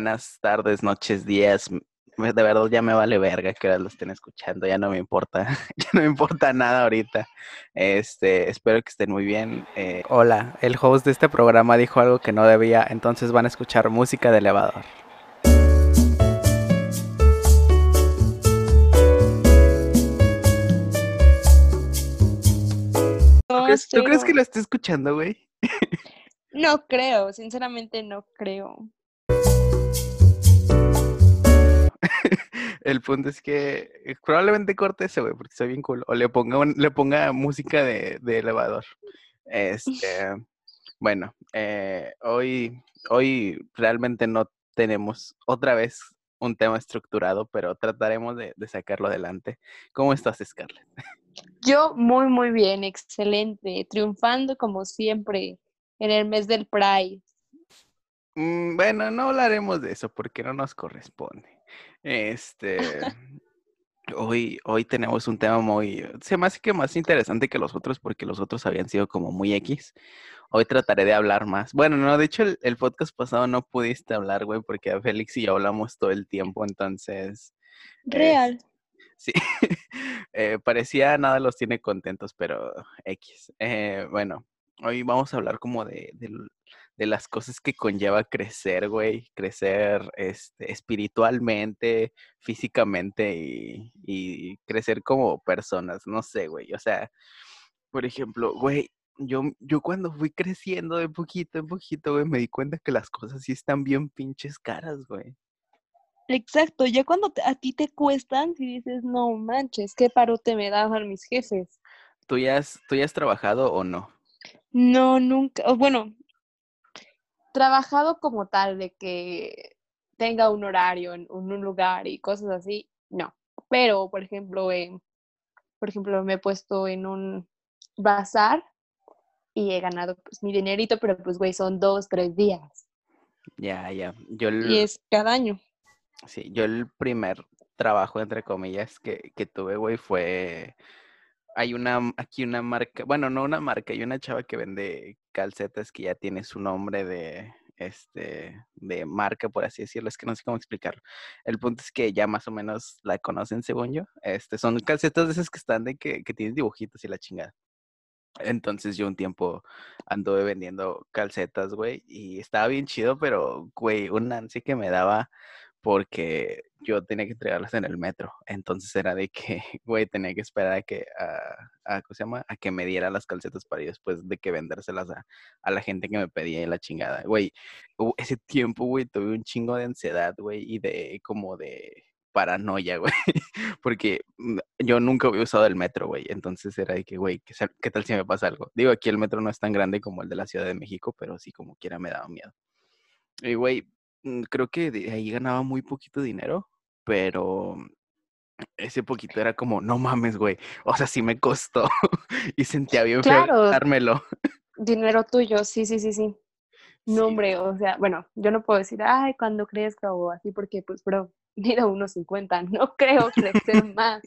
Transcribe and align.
buenas 0.00 0.38
tardes, 0.40 0.82
noches, 0.82 1.26
días. 1.26 1.68
De 1.68 2.42
verdad 2.42 2.66
ya 2.70 2.80
me 2.80 2.94
vale 2.94 3.18
verga 3.18 3.52
que 3.52 3.66
ahora 3.66 3.78
lo 3.78 3.88
estén 3.88 4.08
escuchando, 4.08 4.66
ya 4.66 4.78
no 4.78 4.88
me 4.88 4.96
importa, 4.96 5.46
ya 5.76 5.88
no 5.92 6.00
me 6.00 6.06
importa 6.06 6.54
nada 6.54 6.84
ahorita. 6.84 7.28
Este, 7.74 8.48
espero 8.48 8.80
que 8.80 8.88
estén 8.88 9.10
muy 9.10 9.26
bien. 9.26 9.66
Eh, 9.76 10.02
Hola, 10.08 10.56
el 10.62 10.78
host 10.80 11.04
de 11.04 11.10
este 11.10 11.28
programa 11.28 11.76
dijo 11.76 12.00
algo 12.00 12.18
que 12.18 12.32
no 12.32 12.46
debía, 12.46 12.86
entonces 12.88 13.30
van 13.30 13.44
a 13.44 13.48
escuchar 13.48 13.90
música 13.90 14.32
de 14.32 14.38
elevador. 14.38 14.84
¿Tú 23.46 23.64
crees, 23.66 23.88
¿tú 23.90 24.02
crees 24.02 24.24
que 24.24 24.32
lo 24.32 24.40
esté 24.40 24.60
escuchando, 24.60 25.14
güey? 25.14 25.36
No 26.52 26.86
creo, 26.86 27.34
sinceramente 27.34 28.02
no 28.02 28.24
creo. 28.36 28.88
El 32.82 33.00
punto 33.02 33.28
es 33.28 33.42
que 33.42 33.90
probablemente 34.24 34.74
corte 34.76 35.04
ese, 35.06 35.20
güey, 35.20 35.34
porque 35.34 35.54
soy 35.54 35.68
bien 35.68 35.82
cool. 35.82 36.02
O 36.06 36.14
le 36.14 36.28
ponga, 36.28 36.58
un- 36.58 36.74
le 36.76 36.90
ponga 36.90 37.32
música 37.32 37.82
de, 37.84 38.18
de 38.22 38.38
elevador. 38.38 38.84
Este, 39.44 40.34
bueno, 40.98 41.34
eh, 41.52 42.14
hoy, 42.22 42.82
hoy 43.10 43.58
realmente 43.74 44.26
no 44.26 44.50
tenemos 44.74 45.36
otra 45.46 45.74
vez 45.74 46.00
un 46.38 46.56
tema 46.56 46.78
estructurado, 46.78 47.46
pero 47.46 47.74
trataremos 47.74 48.36
de, 48.36 48.54
de 48.56 48.68
sacarlo 48.68 49.08
adelante. 49.08 49.58
¿Cómo 49.92 50.12
estás, 50.14 50.38
Scarlett? 50.42 50.86
Yo 51.66 51.94
muy, 51.94 52.28
muy 52.28 52.50
bien, 52.50 52.82
excelente, 52.84 53.86
triunfando 53.90 54.56
como 54.56 54.84
siempre 54.86 55.58
en 55.98 56.10
el 56.10 56.26
mes 56.26 56.46
del 56.46 56.66
Pride. 56.66 57.20
Mm, 58.34 58.76
Bueno, 58.76 59.10
no 59.10 59.24
hablaremos 59.28 59.80
de 59.82 59.92
eso 59.92 60.08
porque 60.08 60.42
no 60.42 60.54
nos 60.54 60.74
corresponde. 60.74 61.59
Este, 62.02 62.78
hoy, 64.16 64.58
hoy 64.64 64.84
tenemos 64.84 65.28
un 65.28 65.38
tema 65.38 65.58
muy, 65.60 66.06
se 66.22 66.36
me 66.36 66.46
hace 66.46 66.60
que 66.60 66.72
más 66.72 66.96
interesante 66.96 67.48
que 67.48 67.58
los 67.58 67.74
otros 67.74 67.98
porque 68.00 68.26
los 68.26 68.40
otros 68.40 68.64
habían 68.66 68.88
sido 68.88 69.06
como 69.06 69.30
muy 69.32 69.52
X. 69.54 69.92
Hoy 70.50 70.64
trataré 70.64 71.04
de 71.04 71.12
hablar 71.14 71.46
más. 71.46 71.72
Bueno, 71.72 71.96
no, 71.96 72.18
de 72.18 72.24
hecho 72.24 72.42
el, 72.42 72.58
el 72.62 72.76
podcast 72.76 73.14
pasado 73.14 73.46
no 73.46 73.62
pudiste 73.66 74.14
hablar, 74.14 74.44
güey, 74.44 74.60
porque 74.62 74.90
a 74.90 75.00
Félix 75.00 75.36
y 75.36 75.42
yo 75.42 75.52
hablamos 75.52 75.96
todo 75.96 76.10
el 76.10 76.26
tiempo, 76.26 76.64
entonces, 76.64 77.54
Real. 78.04 78.58
sí, 79.16 79.32
eh, 80.32 80.58
parecía 80.64 81.16
nada 81.18 81.38
los 81.38 81.56
tiene 81.56 81.80
contentos, 81.80 82.34
pero 82.34 82.72
X. 83.04 83.52
Eh, 83.60 84.06
bueno, 84.10 84.44
hoy 84.82 85.02
vamos 85.04 85.32
a 85.32 85.36
hablar 85.36 85.58
como 85.60 85.84
de, 85.84 86.10
del- 86.14 86.48
de 87.00 87.06
las 87.06 87.28
cosas 87.28 87.62
que 87.62 87.72
conlleva 87.72 88.24
crecer, 88.24 88.90
güey, 88.90 89.30
crecer 89.34 90.02
este, 90.18 90.70
espiritualmente, 90.70 92.12
físicamente 92.40 93.34
y, 93.34 93.90
y 94.04 94.58
crecer 94.66 95.02
como 95.02 95.42
personas, 95.42 96.02
no 96.04 96.20
sé, 96.22 96.48
güey, 96.48 96.74
o 96.74 96.78
sea, 96.78 97.10
por 97.90 98.04
ejemplo, 98.04 98.52
güey, 98.52 98.90
yo, 99.16 99.44
yo 99.60 99.80
cuando 99.80 100.12
fui 100.12 100.28
creciendo 100.30 100.98
de 100.98 101.08
poquito 101.08 101.58
en 101.58 101.68
poquito, 101.68 102.12
güey, 102.12 102.26
me 102.26 102.38
di 102.38 102.48
cuenta 102.48 102.76
que 102.76 102.92
las 102.92 103.08
cosas 103.08 103.44
sí 103.44 103.52
están 103.52 103.82
bien 103.82 104.10
pinches 104.10 104.58
caras, 104.58 104.98
güey. 105.08 105.34
Exacto, 106.28 106.84
ya 106.84 107.02
cuando 107.04 107.30
te- 107.30 107.40
a 107.42 107.54
ti 107.54 107.72
te 107.72 107.88
cuestan, 107.88 108.54
si 108.56 108.74
dices, 108.74 109.02
no 109.04 109.30
manches, 109.30 109.94
qué 109.94 110.10
parote 110.10 110.54
me 110.54 110.68
daban 110.68 111.08
mis 111.08 111.24
jefes. 111.24 111.80
¿Tú 112.26 112.36
ya 112.36 112.58
has, 112.58 112.78
tú 112.90 112.94
ya 112.94 113.06
has 113.06 113.14
trabajado 113.14 113.72
o 113.72 113.84
no? 113.84 114.10
No, 114.70 115.18
nunca, 115.18 115.72
bueno, 115.72 116.14
trabajado 117.52 118.20
como 118.20 118.46
tal, 118.46 118.78
de 118.78 118.90
que 118.94 119.76
tenga 120.16 120.50
un 120.50 120.64
horario 120.64 121.14
en, 121.14 121.26
un 121.30 121.60
lugar 121.60 122.06
y 122.06 122.18
cosas 122.20 122.50
así, 122.50 122.88
no. 123.10 123.34
Pero, 123.68 124.10
por 124.10 124.22
ejemplo, 124.22 124.72
en- 124.72 125.02
por 125.78 125.88
ejemplo, 125.88 126.22
me 126.24 126.34
he 126.34 126.38
puesto 126.38 126.88
en 126.88 127.06
un 127.06 127.48
bazar 127.96 128.64
y 129.54 129.72
he 129.72 129.80
ganado 129.80 130.16
pues 130.16 130.42
mi 130.42 130.52
dinerito, 130.52 130.98
pero 130.98 131.16
pues, 131.18 131.38
güey, 131.38 131.52
son 131.52 131.80
dos, 131.80 132.08
tres 132.08 132.36
días. 132.36 132.86
Ya, 133.58 133.90
ya. 133.92 134.14
Yo 134.28 134.48
el, 134.48 134.64
Y 134.66 134.78
es 134.78 135.00
cada 135.10 135.32
año. 135.32 135.60
sí, 136.26 136.50
yo 136.52 136.64
el 136.64 136.88
primer 136.98 137.44
trabajo, 137.76 138.20
entre 138.20 138.42
comillas, 138.42 138.98
que, 139.00 139.32
que 139.36 139.46
tuve, 139.46 139.76
güey, 139.76 139.96
fue... 139.96 140.76
Hay 141.56 141.74
una, 141.74 142.00
aquí 142.18 142.44
una 142.44 142.62
marca, 142.62 143.04
bueno, 143.04 143.30
no 143.30 143.44
una 143.44 143.60
marca, 143.60 143.92
hay 143.94 144.02
una 144.04 144.20
chava 144.20 144.44
que 144.44 144.56
vende 144.58 145.18
calcetas 145.32 145.92
que 145.92 146.04
ya 146.04 146.14
tiene 146.14 146.44
su 146.44 146.60
nombre 146.60 147.04
de, 147.04 147.52
este, 147.80 148.64
de 148.74 149.06
marca, 149.06 149.48
por 149.48 149.64
así 149.64 149.82
decirlo, 149.82 150.08
es 150.08 150.16
que 150.16 150.26
no 150.26 150.36
sé 150.36 150.42
cómo 150.44 150.56
explicarlo. 150.56 151.02
El 151.44 151.58
punto 151.58 151.82
es 151.82 151.90
que 151.90 152.12
ya 152.12 152.26
más 152.26 152.46
o 152.48 152.50
menos 152.50 153.00
la 153.02 153.18
conocen, 153.18 153.62
según 153.62 153.92
yo. 153.92 154.04
Este, 154.22 154.58
son 154.58 154.78
calcetas 154.80 155.26
de 155.26 155.32
esas 155.32 155.50
que 155.50 155.58
están 155.58 155.84
de 155.84 155.96
que, 155.96 156.22
que 156.22 156.34
tienen 156.34 156.54
dibujitos 156.54 157.02
y 157.04 157.08
la 157.08 157.18
chingada. 157.18 157.54
Entonces 158.38 158.96
yo 158.96 159.06
un 159.06 159.16
tiempo 159.16 159.62
anduve 160.06 160.44
vendiendo 160.44 161.06
calcetas, 161.10 161.74
güey, 161.74 162.04
y 162.06 162.38
estaba 162.38 162.68
bien 162.68 162.86
chido, 162.86 163.18
pero, 163.18 163.70
güey, 163.74 164.08
un 164.08 164.32
ansia 164.32 164.60
que 164.60 164.76
me 164.76 164.88
daba 164.90 165.30
porque 165.80 166.62
yo 166.80 167.02
tenía 167.04 167.26
que 167.26 167.32
entregarlas 167.32 167.74
en 167.74 167.84
el 167.84 167.98
metro. 167.98 168.32
Entonces 168.46 168.94
era 168.96 169.14
de 169.14 169.28
que, 169.28 169.62
güey, 169.84 170.06
tenía 170.06 170.34
que 170.34 170.40
esperar 170.40 170.72
a 170.74 170.82
que, 170.82 171.06
a, 171.18 171.96
a- 171.96 172.02
¿cómo 172.02 172.14
se 172.14 172.24
llama? 172.24 172.44
A 172.48 172.56
que 172.56 172.70
me 172.70 172.86
diera 172.86 173.10
las 173.10 173.26
calcetas 173.26 173.64
para 173.64 173.82
ir 173.82 173.88
después 173.88 174.26
de 174.28 174.38
que 174.38 174.50
vendérselas 174.50 175.10
a, 175.10 175.24
a 175.62 175.70
la 175.70 175.82
gente 175.82 176.08
que 176.08 176.18
me 176.18 176.28
pedía 176.28 176.62
y 176.62 176.66
la 176.66 176.78
chingada. 176.78 177.22
Güey, 177.24 177.52
ese 178.16 178.36
tiempo, 178.36 178.84
güey, 178.86 179.04
tuve 179.06 179.32
un 179.32 179.42
chingo 179.44 179.76
de 179.76 179.84
ansiedad, 179.84 180.34
güey, 180.38 180.64
y 180.66 180.78
de 180.78 181.20
como 181.24 181.56
de 181.56 182.04
paranoia, 182.32 182.96
güey, 182.98 183.12
porque 183.82 184.20
mm, 184.38 184.58
yo 184.78 185.00
nunca 185.00 185.28
había 185.28 185.42
usado 185.42 185.66
el 185.66 185.76
metro, 185.76 186.06
güey. 186.06 186.24
Entonces 186.28 186.76
era 186.78 186.94
de 186.94 187.04
que, 187.04 187.16
güey, 187.16 187.40
¿qué, 187.40 187.54
qué 187.80 187.90
tal 187.90 188.04
si 188.04 188.12
me 188.14 188.24
pasa 188.24 188.46
algo? 188.48 188.70
Digo, 188.74 188.90
aquí 188.90 189.08
el 189.08 189.18
metro 189.18 189.40
no 189.40 189.50
es 189.50 189.58
tan 189.58 189.72
grande 189.72 190.00
como 190.00 190.22
el 190.22 190.28
de 190.28 190.36
la 190.36 190.46
Ciudad 190.46 190.64
de 190.66 190.74
México, 190.74 191.14
pero 191.18 191.38
sí 191.38 191.52
como 191.52 191.76
quiera 191.76 191.98
me 191.98 192.10
daba 192.10 192.28
miedo. 192.28 192.52
Y, 193.42 193.54
güey, 193.54 193.86
creo 194.50 194.68
que 194.68 194.90
de 194.90 195.10
ahí 195.10 195.30
ganaba 195.30 195.62
muy 195.62 195.82
poquito 195.82 196.20
dinero, 196.22 196.68
pero 197.04 197.76
ese 198.76 199.02
poquito 199.02 199.40
era 199.40 199.54
como, 199.54 199.80
no 199.80 199.98
mames, 199.98 200.36
güey. 200.36 200.58
O 200.84 200.94
sea, 200.96 201.06
sí 201.06 201.22
me 201.22 201.38
costó 201.40 201.88
y 202.56 202.64
sentía 202.64 203.02
bien 203.04 203.24
feo 203.24 203.46
Claro. 203.46 203.70
dármelo. 203.70 204.22
Dinero 204.76 205.24
tuyo, 205.24 205.64
sí, 205.64 205.86
sí, 205.86 205.98
sí, 205.98 206.12
sí. 206.12 206.36
Sí, 207.06 207.14
No, 207.14 207.26
hombre, 207.28 207.56
o 207.58 207.76
sea, 207.78 207.96
bueno, 207.98 208.26
yo 208.34 208.50
no 208.50 208.62
puedo 208.62 208.78
decir, 208.78 209.02
ay, 209.02 209.34
cuando 209.38 209.66
crezca 209.66 210.12
o 210.12 210.30
así, 210.30 210.52
porque 210.52 210.82
pues, 210.82 211.02
bro, 211.04 211.32
mido 211.56 211.88
unos 211.90 212.12
50, 212.12 212.62
no 212.64 212.94
creo 212.96 213.30
crecer 213.30 213.84
más. 213.94 214.22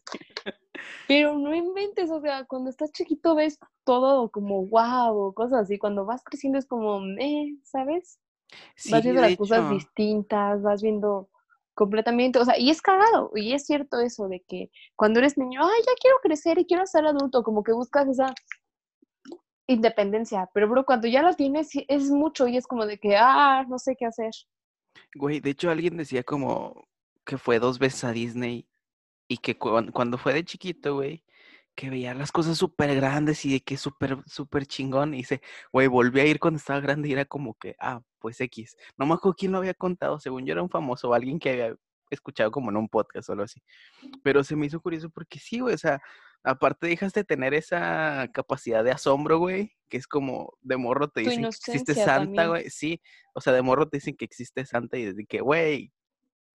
Pero 1.08 1.38
no 1.38 1.54
inventes, 1.54 2.10
o 2.12 2.22
sea, 2.22 2.46
cuando 2.46 2.70
estás 2.70 2.92
chiquito 2.92 3.36
ves 3.36 3.60
todo 3.84 4.32
como 4.32 4.66
wow, 4.68 5.34
cosas 5.34 5.64
así. 5.64 5.78
Cuando 5.78 6.06
vas 6.06 6.24
creciendo 6.24 6.60
es 6.60 6.66
como, 6.66 7.02
eh, 7.20 7.58
¿sabes? 7.64 8.20
Sí, 8.76 8.92
Vas 8.92 9.04
viendo 9.04 9.22
las 9.22 9.36
cosas 9.38 9.70
distintas, 9.70 10.62
vas 10.62 10.82
viendo 10.82 11.30
completamente, 11.74 12.38
o 12.40 12.46
sea, 12.46 12.58
y 12.60 12.70
es 12.70 12.82
cagado, 12.82 13.32
y 13.36 13.54
es 13.54 13.66
cierto 13.66 14.00
eso 14.00 14.28
de 14.28 14.42
que 14.48 14.70
cuando 14.96 15.20
eres 15.20 15.38
niño, 15.38 15.62
ay, 15.64 15.82
ya 15.86 15.94
quiero 16.00 16.18
crecer 16.22 16.60
y 16.60 16.66
quiero 16.66 16.86
ser 16.86 17.06
adulto, 17.06 17.44
como 17.44 17.64
que 17.64 17.72
buscas 17.74 18.08
esa 18.08 18.34
independencia, 19.68 20.50
pero 20.54 20.68
bro, 20.70 20.86
cuando 20.86 21.08
ya 21.08 21.22
la 21.24 21.34
tienes 21.34 21.70
es 21.88 22.10
mucho 22.12 22.48
y 22.48 22.58
es 22.58 22.68
como 22.68 22.86
de 22.86 22.98
que, 23.00 23.16
ah, 23.18 23.66
no 23.68 23.80
sé 23.80 23.96
qué 23.96 24.06
hacer. 24.06 24.32
güey, 25.16 25.40
de 25.40 25.52
hecho 25.52 25.70
alguien 25.72 25.98
decía 25.98 26.24
como 26.24 26.88
que 27.26 27.38
fue 27.38 27.60
dos 27.60 27.80
veces 27.80 28.04
a 28.04 28.12
Disney 28.12 28.68
y 29.28 29.38
que 29.38 29.58
cuan- 29.58 29.92
cuando 29.92 30.18
fue 30.18 30.34
de 30.34 30.44
chiquito, 30.44 30.96
güey, 30.96 31.24
que 31.76 31.90
veía 31.90 32.14
las 32.14 32.32
cosas 32.32 32.58
súper 32.58 32.96
grandes 32.96 33.44
y 33.46 33.54
de 33.54 33.60
que 33.62 33.78
súper, 33.78 34.18
súper 34.26 34.66
chingón. 34.66 35.14
Y 35.14 35.18
dice, 35.18 35.42
güey, 35.72 35.88
volví 35.88 36.20
a 36.20 36.26
ir 36.26 36.40
cuando 36.40 36.58
estaba 36.58 36.80
grande 36.80 37.10
y 37.10 37.14
era 37.14 37.26
como 37.26 37.56
que, 37.56 37.76
ah, 37.80 38.02
pues 38.20 38.40
X. 38.42 38.76
No 38.98 39.06
me 39.06 39.14
acuerdo 39.16 39.36
quién 39.38 39.52
lo 39.52 39.58
había 39.60 39.74
contado, 39.74 40.20
según 40.20 40.46
yo 40.46 40.54
era 40.54 40.64
un 40.64 40.70
famoso 40.70 41.10
o 41.10 41.14
alguien 41.14 41.40
que 41.40 41.50
había 41.50 41.76
escuchado 42.10 42.52
como 42.52 42.70
en 42.70 42.78
un 42.78 42.90
podcast 42.90 43.30
o 43.30 43.34
algo 43.34 43.46
así. 43.46 43.62
Pero 44.24 44.44
se 44.44 44.56
me 44.56 44.66
hizo 44.68 44.80
curioso 44.80 45.10
porque 45.10 45.40
sí, 45.40 45.60
güey, 45.60 45.76
o 45.76 45.78
sea, 45.78 46.02
aparte 46.44 46.88
dejas 46.88 47.14
de 47.14 47.24
tener 47.24 47.54
esa 47.54 48.28
capacidad 48.34 48.84
de 48.84 48.92
asombro, 48.92 49.40
güey, 49.40 49.74
que 49.90 49.98
es 49.98 50.08
como 50.08 50.54
de 50.62 50.78
morro 50.78 51.10
te 51.10 51.22
dicen 51.22 51.44
que 51.44 51.48
existe 51.48 51.96
Santa, 51.96 52.14
también. 52.16 52.50
güey, 52.50 52.70
sí, 52.70 53.02
o 53.34 53.42
sea, 53.42 53.54
de 53.54 53.62
morro 53.62 53.88
te 53.90 53.98
dicen 53.98 54.16
que 54.16 54.26
existe 54.26 54.66
Santa 54.66 54.98
y 54.98 55.06
desde 55.06 55.26
que, 55.26 55.42
güey, 55.42 55.92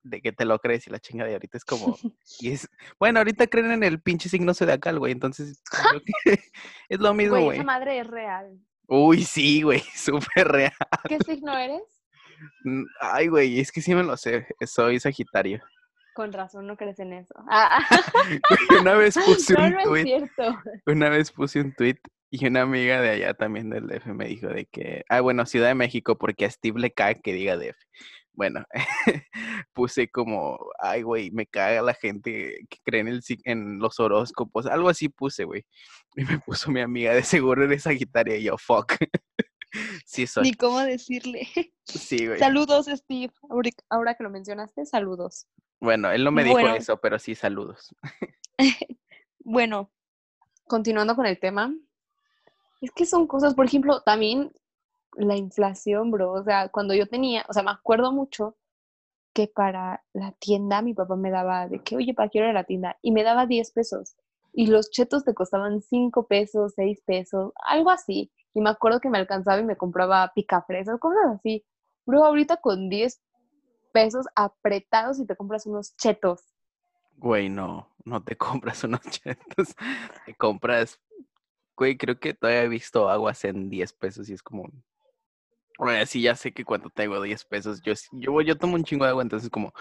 de 0.03 0.21
que 0.21 0.33
te 0.33 0.45
lo 0.45 0.59
crees 0.59 0.87
y 0.87 0.91
la 0.91 0.99
chingada 1.01 1.31
y 1.31 1.35
ahorita 1.35 1.57
es 1.59 1.65
como, 1.65 1.97
y 2.41 2.51
es, 2.53 2.69
bueno, 2.99 3.19
ahorita 3.21 3.47
creen 3.47 3.73
en 3.73 3.83
el 3.85 4.01
pinche 4.01 4.29
signo 4.29 4.55
zodiacal, 4.55 4.99
güey, 4.99 5.13
entonces 5.13 5.63
creo 5.71 6.01
que 6.25 6.39
es 6.89 6.99
lo 7.01 7.15
mismo, 7.15 7.35
Güey, 7.35 7.45
güey. 7.45 7.57
esa 7.59 7.65
madre 7.65 7.99
es 8.01 8.07
real. 8.07 8.59
Uy, 8.87 9.23
sí, 9.23 9.63
güey, 9.63 9.81
súper 9.95 10.49
real. 10.49 10.73
¿Qué 11.09 11.19
signo 11.19 11.57
eres? 11.57 11.83
Mm, 12.65 12.85
Ay, 13.01 13.29
güey, 13.29 13.61
es 13.61 13.71
que 13.73 13.83
sí 13.83 13.95
me 13.95 14.03
lo 14.03 14.17
sé, 14.17 14.47
soy 14.67 14.99
Sagitario. 15.01 15.63
Con 16.15 16.33
razón, 16.33 16.67
no 16.67 16.77
crees 16.77 16.99
en 16.99 17.13
eso. 17.13 17.35
Ah, 17.49 17.85
Una 18.81 18.95
vez 18.95 19.15
puse 19.17 19.55
no, 19.55 19.65
un 19.67 19.73
no 19.73 19.97
es 19.97 20.03
cierto. 20.05 20.59
Una 20.87 21.09
vez 21.11 21.31
puse 21.31 21.61
un 21.61 21.73
tweet 21.75 21.99
y 22.31 22.45
una 22.47 22.63
amiga 22.63 23.01
de 23.01 23.11
allá 23.11 23.35
también 23.35 23.71
del 23.71 23.87
DF 23.87 24.07
me 24.07 24.27
dijo 24.27 24.49
de 24.49 24.67
que, 24.67 25.05
ah, 25.09 25.21
bueno, 25.21 25.47
Ciudad 25.47 25.69
de 25.69 25.75
México, 25.77 26.19
porque 26.19 26.45
a 26.47 26.51
Steve 26.51 26.81
le 26.81 26.93
cae 26.93 27.21
que 27.21 27.33
diga 27.33 27.57
DF. 27.57 27.77
Bueno, 28.39 28.65
puse 29.75 30.09
como, 30.09 30.57
ay, 30.79 31.03
güey, 31.03 31.33
me 31.33 31.45
caga 31.49 31.83
la 31.83 31.93
gente 31.93 32.61
que 32.71 32.79
cree 32.85 33.01
en, 33.01 33.09
el, 33.09 33.21
en 33.45 33.81
los 33.81 33.99
horóscopos. 33.99 34.67
Algo 34.67 34.89
así 34.89 35.09
puse, 35.09 35.43
güey. 35.43 35.65
Y 36.15 36.25
me 36.25 36.39
puso 36.39 36.71
mi 36.71 36.81
amiga, 36.81 37.13
de 37.13 37.25
seguro 37.25 37.65
eres 37.65 37.83
Sagitaria. 37.83 38.37
Y 38.37 38.45
yo, 38.45 38.57
fuck. 38.57 38.93
sí 40.07 40.29
soy. 40.29 40.45
Ni 40.45 40.55
cómo 40.55 40.79
decirle. 40.81 41.49
Sí, 41.85 42.27
güey. 42.27 42.39
Saludos, 42.39 42.85
Steve. 42.87 43.33
Ahora, 43.89 44.15
que 44.15 44.23
lo 44.23 44.29
mencionaste, 44.29 44.85
saludos. 44.85 45.49
Bueno, 45.81 46.11
él 46.13 46.23
no 46.23 46.31
me 46.31 46.45
dijo 46.45 46.59
eso, 46.59 46.99
pero 46.99 47.19
sí, 47.19 47.35
saludos. 47.35 47.95
Bueno, 49.39 49.91
continuando 50.67 51.17
con 51.17 51.25
el 51.25 51.41
tema, 51.41 51.75
es 52.83 52.91
que 52.91 53.07
son 53.07 53.27
cosas, 53.27 53.55
por 53.55 53.65
ejemplo, 53.65 54.03
también 54.03 54.53
la 55.17 55.37
inflación, 55.37 56.11
bro. 56.11 56.33
O 56.33 56.43
sea, 56.45 56.69
cuando 56.69 56.95
yo 56.95 57.09
tenía, 57.09 57.45
o 57.49 57.53
sea, 57.53 57.63
me 57.63 57.71
acuerdo 57.71 58.13
mucho 58.13 58.57
que 59.33 59.47
para 59.47 60.05
la 60.13 60.33
tienda 60.33 60.83
mi 60.83 60.95
papá 60.95 61.17
me 61.17 61.31
daba 61.31 61.69
de 61.69 61.81
que, 61.81 61.97
oye, 61.97 62.15
para 62.15 62.29
quiero 62.29 62.47
ir 62.47 62.51
a 62.51 62.61
la 62.61 62.65
tienda, 62.65 62.99
y 63.03 63.13
me 63.13 63.23
daba 63.23 63.47
10 63.47 63.71
pesos. 63.73 64.17
Y 64.53 64.67
los 64.67 64.91
chetos 64.91 65.25
te 65.25 65.35
costaban 65.35 65.81
5 65.81 66.27
pesos, 66.27 66.73
6 66.75 67.03
pesos, 67.07 67.53
algo 67.65 67.91
así. 67.91 68.33
Y 68.55 68.61
me 68.61 68.71
acuerdo 68.71 69.01
que 69.01 69.11
me 69.11 69.19
alcanzaba 69.19 69.61
y 69.61 69.65
me 69.65 69.77
compraba 69.77 70.33
picafresas, 70.35 70.99
cosas 70.99 71.37
así. 71.37 71.65
Bro, 72.07 72.25
ahorita 72.25 72.57
con 72.57 72.89
10 72.89 73.21
pesos 73.93 74.27
apretados 74.35 75.21
y 75.21 75.27
te 75.27 75.37
compras 75.37 75.67
unos 75.67 75.95
chetos. 75.97 76.43
Güey, 77.17 77.49
no, 77.49 77.89
no 78.05 78.23
te 78.23 78.37
compras 78.37 78.85
unos 78.85 79.03
chetos. 79.03 79.77
Te 80.27 80.35
compras, 80.35 81.01
güey, 81.77 81.97
creo 81.97 82.19
que 82.19 82.35
todavía 82.35 82.63
he 82.63 82.69
visto 82.69 83.09
aguas 83.09 83.45
en 83.45 83.69
10 83.69 83.93
pesos 83.93 84.29
y 84.29 84.33
es 84.33 84.43
como, 84.43 84.69
bueno, 85.79 86.05
sí, 86.07 86.23
ya 86.23 86.37
sé 86.37 86.53
que 86.53 86.65
cuando 86.65 86.91
tengo 86.91 87.21
10 87.23 87.45
pesos, 87.45 87.81
yo, 87.83 87.95
yo, 88.13 88.41
yo 88.43 88.59
tomo 88.59 88.75
un 88.75 88.85
chingo 88.85 89.05
de 89.05 89.11
agua, 89.11 89.23
entonces 89.23 89.51
como, 89.51 89.73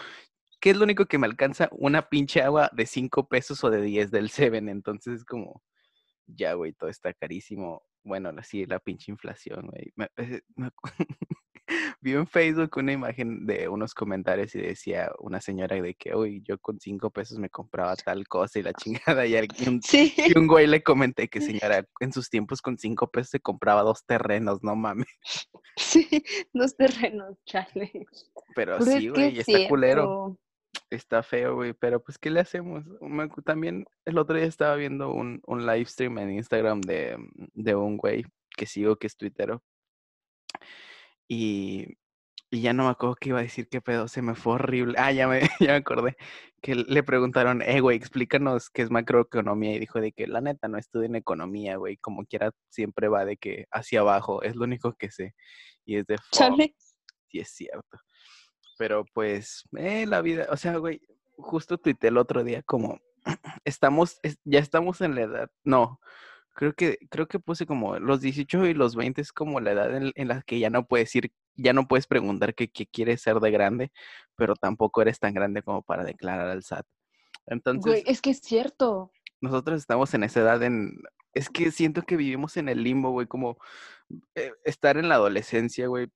¿qué 0.62 0.72
es 0.72 0.78
lo 0.78 0.86
único 0.86 1.06
que 1.08 1.18
me 1.20 1.28
alcanza? 1.28 1.70
Una 1.72 2.10
pinche 2.10 2.42
agua 2.42 2.70
de 2.74 2.86
5 2.86 3.28
pesos 3.28 3.64
o 3.64 3.70
de 3.72 3.82
10 3.82 4.12
del 4.12 4.30
Seven, 4.32 4.70
entonces 4.70 5.20
es 5.22 5.26
como, 5.26 5.64
ya, 6.28 6.54
güey, 6.54 6.74
todo 6.74 6.90
está 6.90 7.14
carísimo. 7.14 7.84
Bueno, 8.04 8.32
sí, 8.44 8.66
la 8.68 8.80
pinche 8.80 9.12
inflación, 9.12 9.68
güey. 9.68 9.92
Me- 9.96 10.10
eh, 10.18 10.42
Vi 12.02 12.14
en 12.14 12.28
Facebook 12.28 12.72
una 12.78 12.92
imagen 12.94 13.46
de 13.46 13.68
unos 13.68 13.94
comentarios 13.94 14.56
y 14.56 14.60
decía 14.62 15.12
una 15.20 15.42
señora 15.42 15.76
de 15.82 15.94
que, 15.96 16.16
uy, 16.16 16.42
yo 16.48 16.58
con 16.60 16.80
5 16.80 17.10
pesos 17.12 17.40
me 17.40 17.50
compraba 17.50 17.96
tal 17.96 18.28
cosa 18.28 18.60
y 18.60 18.64
la 18.64 18.74
chingada, 19.22 19.26
y, 19.26 19.36
alguien- 19.36 19.82
Sí. 19.82 20.14
y 20.18 20.38
un 20.38 20.48
güey 20.48 20.68
le 20.68 20.82
comenté 20.84 21.28
que, 21.28 21.40
señora, 21.62 21.86
en 22.00 22.14
sus 22.14 22.30
tiempos 22.30 22.62
con 22.62 22.78
5 22.78 23.12
pesos 23.12 23.30
se 23.32 23.40
compraba 23.40 23.82
dos 23.84 24.06
terrenos, 24.06 24.64
no 24.64 24.76
mames. 24.76 25.08
Sí, 25.76 26.08
los 26.54 26.76
terrenos, 26.76 27.38
chale. 27.46 27.92
Pero 28.56 28.78
Pero 28.80 28.82
sí, 29.00 29.10
güey, 29.10 29.40
es 29.40 29.48
está 29.48 29.68
culero. 29.68 30.38
Está 30.90 31.22
feo, 31.22 31.56
güey, 31.56 31.74
pero 31.74 32.02
pues, 32.02 32.18
¿qué 32.18 32.30
le 32.30 32.40
hacemos? 32.40 32.86
También 33.44 33.86
el 34.06 34.18
otro 34.18 34.38
día 34.38 34.46
estaba 34.46 34.76
viendo 34.76 35.12
un, 35.12 35.42
un 35.46 35.66
live 35.66 35.86
stream 35.86 36.18
en 36.20 36.32
Instagram 36.32 36.80
de, 36.82 37.18
de 37.54 37.76
un 37.76 37.98
güey 37.98 38.26
que 38.56 38.66
sigo 38.66 38.96
que 38.96 39.08
es 39.08 39.18
tuitero. 39.18 39.62
Y, 41.28 41.98
y 42.50 42.62
ya 42.62 42.74
no 42.74 42.86
me 42.86 42.90
acuerdo 42.90 43.16
qué 43.20 43.30
iba 43.30 43.40
a 43.40 43.44
decir, 43.44 43.68
qué 43.70 43.82
pedo, 43.82 44.08
se 44.08 44.22
me 44.22 44.36
fue 44.36 44.54
horrible. 44.54 44.96
Ah, 44.98 45.12
ya 45.12 45.28
me, 45.28 45.42
ya 45.60 45.72
me 45.72 45.76
acordé. 45.78 46.16
Que 46.62 46.76
le 46.76 47.04
preguntaron, 47.04 47.62
eh, 47.62 47.82
güey, 47.82 47.98
explícanos 47.98 48.70
qué 48.70 48.82
es 48.82 48.90
macroeconomía. 48.92 49.74
Y 49.76 49.80
dijo 49.80 50.00
de 50.02 50.12
que 50.12 50.28
la 50.28 50.42
neta 50.42 50.68
no 50.68 50.78
estudio 50.78 51.06
en 51.06 51.16
economía, 51.16 51.76
güey. 51.78 51.98
Como 51.98 52.26
quiera, 52.26 52.52
siempre 52.70 53.08
va 53.10 53.26
de 53.26 53.38
que 53.38 53.66
hacia 53.72 54.00
abajo, 54.02 54.42
es 54.42 54.56
lo 54.56 54.64
único 54.66 54.94
que 54.94 55.12
sé. 55.12 55.34
Y 55.86 55.98
es 55.98 56.06
de 56.08 56.18
Chale. 56.32 56.76
sí 57.30 57.40
es 57.40 57.50
cierto. 57.50 57.98
Pero 58.78 59.06
pues, 59.14 59.64
eh, 59.78 60.06
la 60.06 60.22
vida, 60.22 60.48
o 60.52 60.58
sea, 60.58 60.78
güey, 60.78 61.02
justo 61.38 61.78
tuiteé 61.78 62.10
el 62.10 62.18
otro 62.18 62.44
día 62.44 62.62
como, 62.64 63.00
estamos, 63.66 64.20
es- 64.24 64.38
ya 64.44 64.60
estamos 64.60 65.02
en 65.02 65.16
la 65.16 65.22
edad, 65.22 65.50
no, 65.64 66.00
creo 66.58 66.74
que, 66.74 66.98
creo 67.12 67.28
que 67.28 67.38
puse 67.38 67.68
como 67.68 68.00
los 68.00 68.20
18 68.20 68.66
y 68.66 68.74
los 68.74 68.96
20 68.96 69.22
es 69.22 69.32
como 69.32 69.60
la 69.60 69.74
edad 69.74 69.96
en, 69.96 70.12
en 70.16 70.28
la 70.28 70.42
que 70.42 70.58
ya 70.58 70.72
no 70.72 70.88
puedes 70.88 71.16
ir, 71.16 71.32
ya 71.54 71.72
no 71.72 71.88
puedes 71.88 72.08
preguntar 72.08 72.56
qué, 72.56 72.68
qué 72.68 72.88
quieres 72.88 73.22
ser 73.22 73.40
de 73.40 73.52
grande, 73.52 73.92
pero 74.36 74.56
tampoco 74.56 75.04
eres 75.04 75.20
tan 75.20 75.36
grande 75.36 75.62
como 75.62 75.84
para 75.84 76.04
declarar 76.04 76.48
al 76.48 76.64
SAT. 76.64 76.88
Entonces, 77.46 77.86
Güey, 77.86 78.04
es 78.08 78.22
que 78.22 78.32
es 78.32 78.40
cierto. 78.40 79.12
nosotros 79.40 79.80
estamos 79.80 80.12
en 80.16 80.24
esa 80.24 80.40
edad 80.40 80.64
en... 80.64 81.00
Es 81.36 81.48
que 81.50 81.70
siento 81.70 82.02
que 82.02 82.18
vivimos 82.18 82.58
en 82.58 82.70
el 82.70 82.82
limbo, 82.82 83.12
güey, 83.12 83.28
como 83.28 83.60
eh, 84.34 84.52
estar 84.64 84.98
en 84.98 85.10
la 85.10 85.16
adolescencia, 85.16 85.86
güey, 85.86 86.08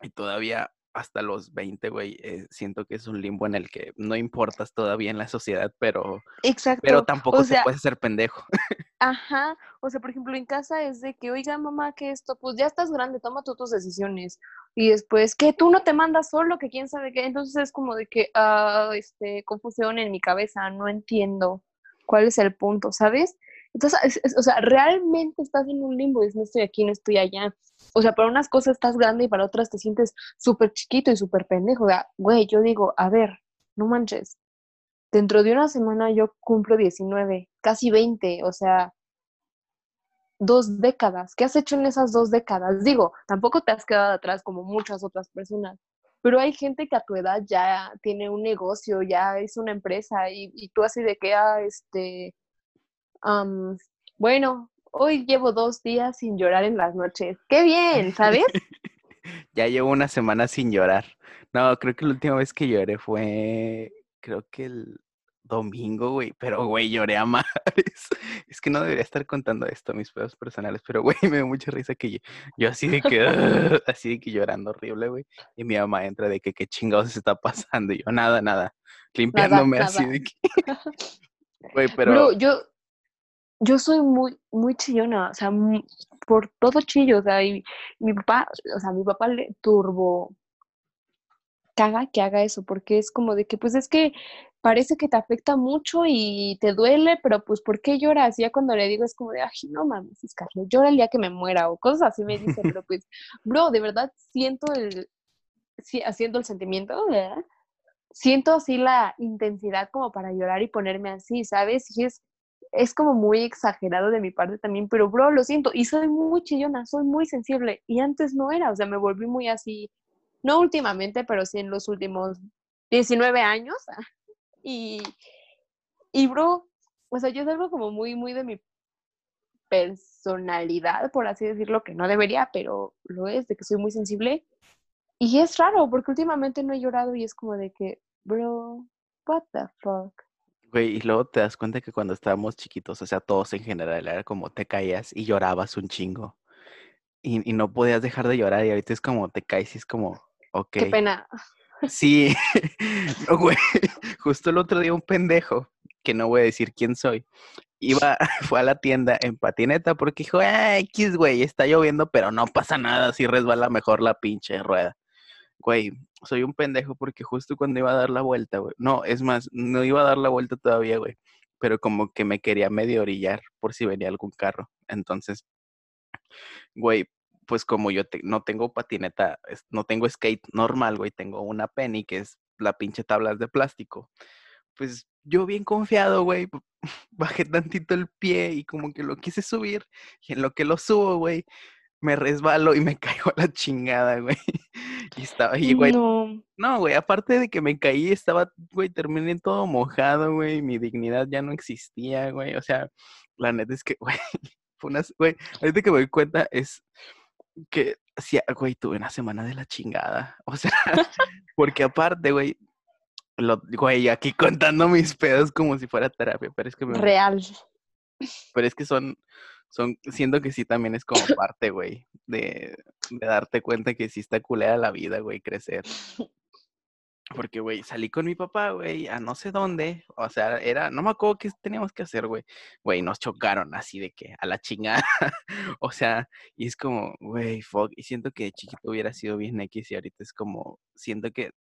y 0.00 0.10
todavía 0.10 0.70
hasta 0.94 1.22
los 1.22 1.52
20, 1.54 1.88
güey, 1.88 2.16
eh, 2.22 2.46
siento 2.50 2.84
que 2.84 2.96
es 2.96 3.06
un 3.06 3.20
limbo 3.20 3.46
en 3.46 3.54
el 3.54 3.70
que 3.70 3.92
no 3.96 4.14
importas 4.16 4.72
todavía 4.72 5.10
en 5.10 5.18
la 5.18 5.28
sociedad, 5.28 5.72
pero, 5.78 6.20
Exacto. 6.42 6.82
pero 6.84 7.04
tampoco 7.04 7.38
o 7.38 7.44
sea, 7.44 7.62
puedes 7.62 7.78
hacer 7.78 7.98
pendejo. 7.98 8.44
ajá. 8.98 9.56
O 9.80 9.90
sea, 9.90 10.00
por 10.00 10.10
ejemplo, 10.10 10.36
en 10.36 10.46
casa 10.46 10.82
es 10.82 11.00
de 11.00 11.14
que, 11.14 11.30
oiga, 11.30 11.56
mamá, 11.58 11.92
que 11.92 12.10
esto, 12.10 12.36
pues 12.36 12.56
ya 12.56 12.66
estás 12.66 12.90
grande, 12.90 13.20
toma 13.20 13.42
tú 13.42 13.54
tus 13.54 13.70
decisiones. 13.70 14.38
Y 14.74 14.90
después, 14.90 15.34
que 15.34 15.52
tú 15.52 15.70
no 15.70 15.82
te 15.82 15.92
mandas 15.92 16.30
solo, 16.30 16.58
que 16.58 16.68
quién 16.68 16.88
sabe 16.88 17.12
qué. 17.12 17.26
Entonces 17.26 17.56
es 17.62 17.72
como 17.72 17.94
de 17.94 18.06
que, 18.06 18.28
ah, 18.34 18.90
este, 18.94 19.44
confusión 19.44 19.98
en 19.98 20.10
mi 20.10 20.20
cabeza, 20.20 20.70
no 20.70 20.88
entiendo 20.88 21.62
cuál 22.06 22.24
es 22.24 22.38
el 22.38 22.54
punto, 22.54 22.92
¿sabes? 22.92 23.36
Entonces, 23.74 23.98
es- 24.04 24.20
es- 24.24 24.36
o 24.38 24.42
sea, 24.42 24.60
realmente 24.60 25.42
estás 25.42 25.68
en 25.68 25.82
un 25.82 25.96
limbo, 25.96 26.22
es 26.22 26.36
no 26.36 26.42
estoy 26.44 26.62
aquí, 26.62 26.84
no 26.84 26.92
estoy 26.92 27.18
allá. 27.18 27.54
O 27.94 28.02
sea, 28.02 28.12
para 28.14 28.28
unas 28.28 28.48
cosas 28.48 28.72
estás 28.74 28.96
grande 28.96 29.24
y 29.24 29.28
para 29.28 29.44
otras 29.44 29.70
te 29.70 29.78
sientes 29.78 30.14
súper 30.38 30.72
chiquito 30.72 31.10
y 31.10 31.16
súper 31.16 31.46
pendejo. 31.46 31.84
O 31.84 31.88
sea, 31.88 32.08
güey, 32.18 32.46
yo 32.46 32.60
digo, 32.62 32.94
a 32.96 33.08
ver, 33.10 33.38
no 33.76 33.86
manches. 33.86 34.36
Dentro 35.12 35.42
de 35.44 35.52
una 35.52 35.68
semana 35.68 36.10
yo 36.12 36.34
cumplo 36.40 36.76
19, 36.76 37.48
casi 37.62 37.90
20, 37.90 38.42
o 38.44 38.52
sea, 38.52 38.94
dos 40.38 40.80
décadas. 40.80 41.34
¿Qué 41.34 41.44
has 41.44 41.56
hecho 41.56 41.76
en 41.76 41.86
esas 41.86 42.12
dos 42.12 42.30
décadas? 42.30 42.82
Digo, 42.84 43.12
tampoco 43.26 43.60
te 43.62 43.72
has 43.72 43.84
quedado 43.86 44.12
atrás 44.12 44.42
como 44.42 44.64
muchas 44.64 45.04
otras 45.04 45.28
personas, 45.30 45.78
pero 46.20 46.40
hay 46.40 46.52
gente 46.52 46.88
que 46.88 46.96
a 46.96 47.04
tu 47.06 47.14
edad 47.16 47.42
ya 47.46 47.92
tiene 48.02 48.28
un 48.30 48.42
negocio, 48.42 49.02
ya 49.02 49.38
es 49.38 49.56
una 49.56 49.72
empresa 49.72 50.30
y, 50.30 50.50
y 50.54 50.68
tú 50.70 50.82
así 50.82 51.02
de 51.02 51.16
que, 51.16 51.34
ah, 51.34 51.60
este, 51.62 52.34
am, 53.22 53.78
bueno, 54.18 54.70
hoy 54.90 55.24
llevo 55.26 55.52
dos 55.52 55.82
días 55.82 56.18
sin 56.18 56.38
llorar 56.38 56.64
en 56.64 56.76
las 56.76 56.94
noches. 56.94 57.38
¡Qué 57.48 57.62
bien! 57.62 58.14
¿Sabes? 58.14 58.44
ya 59.54 59.66
llevo 59.66 59.90
una 59.90 60.08
semana 60.08 60.48
sin 60.48 60.70
llorar. 60.70 61.04
No, 61.52 61.76
creo 61.78 61.94
que 61.94 62.04
la 62.04 62.12
última 62.12 62.36
vez 62.36 62.52
que 62.52 62.68
lloré 62.68 62.98
fue, 62.98 63.92
creo 64.20 64.46
que 64.50 64.66
el 64.66 65.00
domingo, 65.42 66.10
güey, 66.12 66.32
pero, 66.38 66.66
güey, 66.66 66.90
lloré 66.90 67.16
a 67.16 67.26
mares. 67.26 68.08
Es 68.46 68.60
que 68.60 68.70
no 68.70 68.80
debería 68.80 69.02
estar 69.02 69.26
contando 69.26 69.66
esto, 69.66 69.92
mis 69.92 70.10
pedos 70.10 70.34
personales, 70.36 70.80
pero, 70.86 71.02
güey, 71.02 71.16
me 71.22 71.36
dio 71.36 71.46
mucha 71.46 71.70
risa 71.70 71.94
que 71.94 72.12
yo, 72.12 72.18
yo 72.56 72.68
así 72.68 72.88
de 72.88 73.02
que, 73.02 73.20
así 73.86 74.10
de 74.10 74.20
que 74.20 74.30
llorando 74.30 74.70
horrible, 74.70 75.08
güey, 75.08 75.26
y 75.56 75.64
mi 75.64 75.76
mamá 75.76 76.06
entra 76.06 76.28
de 76.28 76.40
que 76.40 76.52
qué 76.52 76.66
chingados 76.66 77.12
se 77.12 77.18
está 77.18 77.34
pasando, 77.34 77.92
y 77.92 78.02
yo, 78.04 78.12
nada, 78.12 78.40
nada, 78.40 78.74
limpiándome 79.14 79.78
así 79.78 80.00
nada. 80.00 80.12
de 80.12 80.22
que, 80.22 80.32
güey, 81.74 81.88
pero, 81.94 82.12
Bro, 82.12 82.32
yo, 82.32 82.62
yo 83.62 83.78
soy 83.78 84.00
muy, 84.02 84.38
muy 84.52 84.74
chillona, 84.76 85.30
o 85.30 85.34
sea, 85.34 85.50
mu- 85.50 85.82
por 86.26 86.50
todo 86.60 86.80
chillo, 86.82 87.18
o 87.20 87.22
sea, 87.22 87.42
y 87.44 87.64
mi 88.00 88.14
papá, 88.14 88.48
o 88.76 88.80
sea, 88.80 88.92
mi 88.92 89.04
papá 89.04 89.28
le 89.28 89.56
turbo 89.62 90.34
caga 91.76 92.06
que 92.12 92.20
haga 92.22 92.42
eso, 92.42 92.62
porque 92.64 92.98
es 92.98 93.10
como 93.10 93.34
de 93.34 93.46
que, 93.46 93.58
pues 93.58 93.74
es 93.74 93.88
que 93.88 94.12
parece 94.60 94.96
que 94.96 95.08
te 95.08 95.16
afecta 95.16 95.56
mucho 95.56 96.02
y 96.06 96.58
te 96.60 96.72
duele, 96.74 97.18
pero 97.22 97.44
pues, 97.44 97.60
¿por 97.62 97.80
qué 97.80 97.98
lloras? 97.98 98.38
Y 98.38 98.42
ya 98.42 98.52
cuando 98.52 98.76
le 98.76 98.88
digo 98.88 99.04
es 99.04 99.14
como 99.14 99.32
de, 99.32 99.42
ay, 99.42 99.50
no 99.70 99.84
mames, 99.86 100.18
Scarlett, 100.26 100.68
llora 100.68 100.88
el 100.90 100.96
día 100.96 101.08
que 101.08 101.18
me 101.18 101.30
muera, 101.30 101.70
o 101.70 101.78
cosas 101.78 102.02
así 102.02 102.24
me 102.24 102.38
dice, 102.38 102.64
pero 102.68 102.82
pues, 102.84 103.06
bro, 103.44 103.70
de 103.70 103.80
verdad 103.80 104.12
siento 104.32 104.72
el, 104.74 105.08
sí, 105.78 106.02
haciendo 106.02 106.38
el 106.40 106.44
sentimiento, 106.46 107.06
¿verdad? 107.08 107.44
Siento 108.12 108.54
así 108.54 108.78
la 108.78 109.14
intensidad 109.18 109.88
como 109.92 110.12
para 110.12 110.32
llorar 110.32 110.62
y 110.62 110.68
ponerme 110.68 111.10
así, 111.10 111.44
¿sabes? 111.44 111.96
Y 111.96 112.04
es, 112.04 112.22
es 112.72 112.94
como 112.94 113.14
muy 113.14 113.42
exagerado 113.42 114.10
de 114.10 114.20
mi 114.20 114.30
parte 114.30 114.58
también, 114.58 114.88
pero 114.88 115.08
bro, 115.10 115.30
lo 115.30 115.44
siento, 115.44 115.70
y 115.74 115.84
soy 115.84 116.08
muy 116.08 116.42
chillona, 116.42 116.86
soy 116.86 117.04
muy 117.04 117.26
sensible, 117.26 117.82
y 117.86 118.00
antes 118.00 118.34
no 118.34 118.50
era, 118.50 118.70
o 118.70 118.76
sea, 118.76 118.86
me 118.86 118.96
volví 118.96 119.26
muy 119.26 119.48
así, 119.48 119.90
no 120.42 120.58
últimamente, 120.58 121.24
pero 121.24 121.46
sí 121.46 121.58
en 121.58 121.70
los 121.70 121.88
últimos 121.88 122.38
19 122.90 123.40
años, 123.42 123.76
y, 124.62 125.02
y 126.12 126.26
bro, 126.26 126.68
o 127.10 127.18
sea, 127.18 127.30
yo 127.30 127.42
es 127.42 127.48
algo 127.48 127.70
como 127.70 127.90
muy, 127.90 128.14
muy 128.16 128.32
de 128.32 128.44
mi 128.44 128.60
personalidad, 129.68 131.12
por 131.12 131.26
así 131.26 131.46
decirlo, 131.46 131.84
que 131.84 131.94
no 131.94 132.08
debería, 132.08 132.50
pero 132.52 132.94
lo 133.04 133.28
es, 133.28 133.46
de 133.46 133.56
que 133.56 133.64
soy 133.64 133.76
muy 133.76 133.90
sensible, 133.90 134.46
y 135.18 135.40
es 135.40 135.56
raro, 135.58 135.88
porque 135.90 136.10
últimamente 136.10 136.64
no 136.64 136.72
he 136.72 136.80
llorado 136.80 137.14
y 137.14 137.22
es 137.22 137.34
como 137.34 137.56
de 137.56 137.70
que, 137.70 138.00
bro, 138.24 138.86
what 139.26 139.44
the 139.52 139.66
fuck. 139.78 140.12
Güey, 140.72 140.96
y 140.96 141.00
luego 141.02 141.26
te 141.26 141.40
das 141.40 141.56
cuenta 141.56 141.80
que 141.80 141.92
cuando 141.92 142.14
estábamos 142.14 142.56
chiquitos, 142.56 143.02
o 143.02 143.06
sea, 143.06 143.20
todos 143.20 143.52
en 143.52 143.62
general, 143.62 144.08
era 144.08 144.24
como 144.24 144.50
te 144.50 144.66
caías 144.66 145.12
y 145.14 145.24
llorabas 145.24 145.76
un 145.76 145.88
chingo, 145.88 146.36
y, 147.22 147.48
y 147.48 147.52
no 147.52 147.72
podías 147.72 148.02
dejar 148.02 148.26
de 148.26 148.38
llorar, 148.38 148.64
y 148.64 148.70
ahorita 148.70 148.92
es 148.92 149.00
como 149.00 149.28
te 149.28 149.42
caes 149.42 149.74
y 149.74 149.78
es 149.78 149.86
como, 149.86 150.20
ok. 150.52 150.70
Qué 150.70 150.86
pena. 150.86 151.28
Sí, 151.88 152.34
no, 153.28 153.38
güey. 153.38 153.56
Justo 154.20 154.50
el 154.50 154.58
otro 154.58 154.80
día 154.80 154.94
un 154.94 155.02
pendejo, 155.02 155.68
que 156.02 156.14
no 156.14 156.28
voy 156.28 156.40
a 156.40 156.44
decir 156.44 156.72
quién 156.72 156.96
soy, 156.96 157.24
iba, 157.78 158.16
fue 158.42 158.60
a 158.60 158.62
la 158.62 158.76
tienda 158.76 159.18
en 159.20 159.36
patineta 159.36 159.94
porque 159.94 160.24
dijo, 160.24 160.38
ah, 160.40 160.78
X, 160.78 161.16
güey, 161.16 161.42
está 161.42 161.66
lloviendo, 161.66 162.10
pero 162.10 162.32
no 162.32 162.46
pasa 162.46 162.78
nada, 162.78 163.08
así 163.08 163.26
resbala 163.26 163.68
mejor 163.68 164.00
la 164.00 164.14
pinche 164.14 164.62
rueda. 164.62 164.96
Güey, 165.58 165.92
soy 166.24 166.42
un 166.42 166.54
pendejo 166.54 166.94
porque 166.94 167.24
justo 167.24 167.56
cuando 167.56 167.80
iba 167.80 167.92
a 167.92 167.96
dar 167.96 168.10
la 168.10 168.22
vuelta, 168.22 168.58
güey. 168.58 168.74
No, 168.78 169.04
es 169.04 169.22
más, 169.22 169.48
no 169.52 169.84
iba 169.84 170.02
a 170.02 170.04
dar 170.04 170.18
la 170.18 170.28
vuelta 170.28 170.56
todavía, 170.56 170.98
güey. 170.98 171.16
Pero 171.58 171.78
como 171.78 172.12
que 172.12 172.24
me 172.24 172.40
quería 172.40 172.70
medio 172.70 173.02
orillar 173.02 173.42
por 173.60 173.74
si 173.74 173.86
venía 173.86 174.08
algún 174.08 174.30
carro. 174.32 174.70
Entonces, 174.88 175.44
güey, 176.74 177.06
pues 177.46 177.64
como 177.64 177.90
yo 177.90 178.02
no 178.22 178.42
tengo 178.42 178.72
patineta, 178.72 179.38
no 179.70 179.84
tengo 179.84 180.08
skate 180.08 180.42
normal, 180.52 180.96
güey, 180.96 181.10
tengo 181.10 181.42
una 181.42 181.68
penny 181.68 182.04
que 182.04 182.18
es 182.18 182.38
la 182.58 182.74
pinche 182.74 183.04
tabla 183.04 183.34
de 183.34 183.48
plástico. 183.48 184.10
Pues 184.76 185.06
yo 185.24 185.46
bien 185.46 185.64
confiado, 185.64 186.24
güey, 186.24 186.48
bajé 187.10 187.44
tantito 187.44 187.94
el 187.94 188.08
pie 188.08 188.52
y 188.52 188.64
como 188.64 188.92
que 188.92 189.02
lo 189.02 189.16
quise 189.16 189.42
subir 189.42 189.84
y 190.26 190.34
en 190.34 190.42
lo 190.42 190.52
que 190.52 190.64
lo 190.64 190.78
subo, 190.78 191.16
güey, 191.18 191.44
me 192.02 192.16
resbalo 192.16 192.74
y 192.74 192.80
me 192.80 192.96
caigo 192.98 193.30
a 193.30 193.40
la 193.40 193.48
chingada, 193.48 194.20
güey. 194.20 194.36
Y 195.16 195.22
estaba 195.22 195.54
ahí, 195.54 195.72
güey. 195.72 195.92
No. 195.92 196.42
no, 196.56 196.78
güey, 196.78 196.94
aparte 196.94 197.38
de 197.38 197.48
que 197.48 197.60
me 197.60 197.78
caí, 197.78 198.10
estaba, 198.10 198.52
güey, 198.72 198.90
terminé 198.90 199.38
todo 199.38 199.66
mojado, 199.66 200.34
güey, 200.34 200.60
mi 200.60 200.78
dignidad 200.78 201.26
ya 201.30 201.40
no 201.40 201.52
existía, 201.52 202.30
güey. 202.30 202.56
O 202.56 202.62
sea, 202.62 202.88
la 203.36 203.52
neta 203.52 203.72
es 203.72 203.84
que, 203.84 203.96
güey, 204.00 204.16
fue 204.78 204.90
una, 204.90 205.02
güey, 205.18 205.36
ahorita 205.60 205.82
que 205.82 205.90
me 205.90 205.98
doy 205.98 206.08
cuenta 206.08 206.46
es 206.50 206.82
que, 207.70 207.96
sí, 208.16 208.38
güey, 208.56 208.74
tuve 208.74 208.96
una 208.96 209.10
semana 209.10 209.44
de 209.44 209.54
la 209.54 209.64
chingada. 209.64 210.36
O 210.44 210.56
sea, 210.56 210.72
porque 211.56 211.84
aparte, 211.84 212.32
güey, 212.32 212.58
lo, 213.36 213.62
güey, 213.76 214.08
aquí 214.08 214.32
contando 214.32 214.88
mis 214.88 215.16
pedos 215.16 215.52
como 215.52 215.78
si 215.78 215.86
fuera 215.86 216.10
terapia, 216.10 216.50
pero 216.54 216.68
es 216.68 216.76
que 216.76 216.84
me... 216.84 216.98
Real. 216.98 217.40
Pero 218.54 218.66
es 218.66 218.74
que 218.74 218.84
son, 218.84 219.16
son, 219.72 219.96
siento 220.04 220.42
que 220.42 220.52
sí 220.52 220.66
también 220.66 220.94
es 220.94 221.04
como 221.04 221.22
parte, 221.34 221.70
güey, 221.70 222.06
de, 222.26 222.76
de 223.10 223.26
darte 223.26 223.62
cuenta 223.62 223.94
que 223.94 224.10
sí 224.10 224.20
está 224.20 224.38
culera 224.40 224.76
la 224.76 224.90
vida, 224.90 225.20
güey, 225.20 225.40
crecer. 225.40 225.82
Porque, 227.34 227.60
güey, 227.60 227.82
salí 227.82 228.10
con 228.10 228.26
mi 228.26 228.34
papá, 228.34 228.72
güey, 228.72 229.08
a 229.08 229.18
no 229.18 229.34
sé 229.34 229.50
dónde. 229.50 230.04
O 230.16 230.28
sea, 230.28 230.58
era, 230.58 230.90
no 230.90 231.02
me 231.02 231.08
acuerdo 231.08 231.38
qué 231.38 231.50
teníamos 231.62 231.90
que 231.90 232.02
hacer, 232.02 232.26
güey. 232.26 232.44
Güey, 232.84 233.00
nos 233.00 233.18
chocaron 233.18 233.74
así 233.74 233.98
de 233.98 234.10
que 234.10 234.36
a 234.38 234.46
la 234.46 234.58
chingada. 234.58 235.02
o 235.80 235.90
sea, 235.90 236.28
y 236.54 236.66
es 236.66 236.76
como, 236.76 237.14
güey, 237.20 237.62
fuck. 237.62 237.92
Y 237.96 238.02
siento 238.02 238.30
que 238.30 238.44
de 238.44 238.52
chiquito 238.52 238.90
hubiera 238.90 239.14
sido 239.14 239.38
bien 239.38 239.58
X 239.62 239.90
y 239.90 239.94
ahorita 239.94 240.22
es 240.22 240.34
como, 240.34 240.78
siento 240.94 241.30
que, 241.32 241.52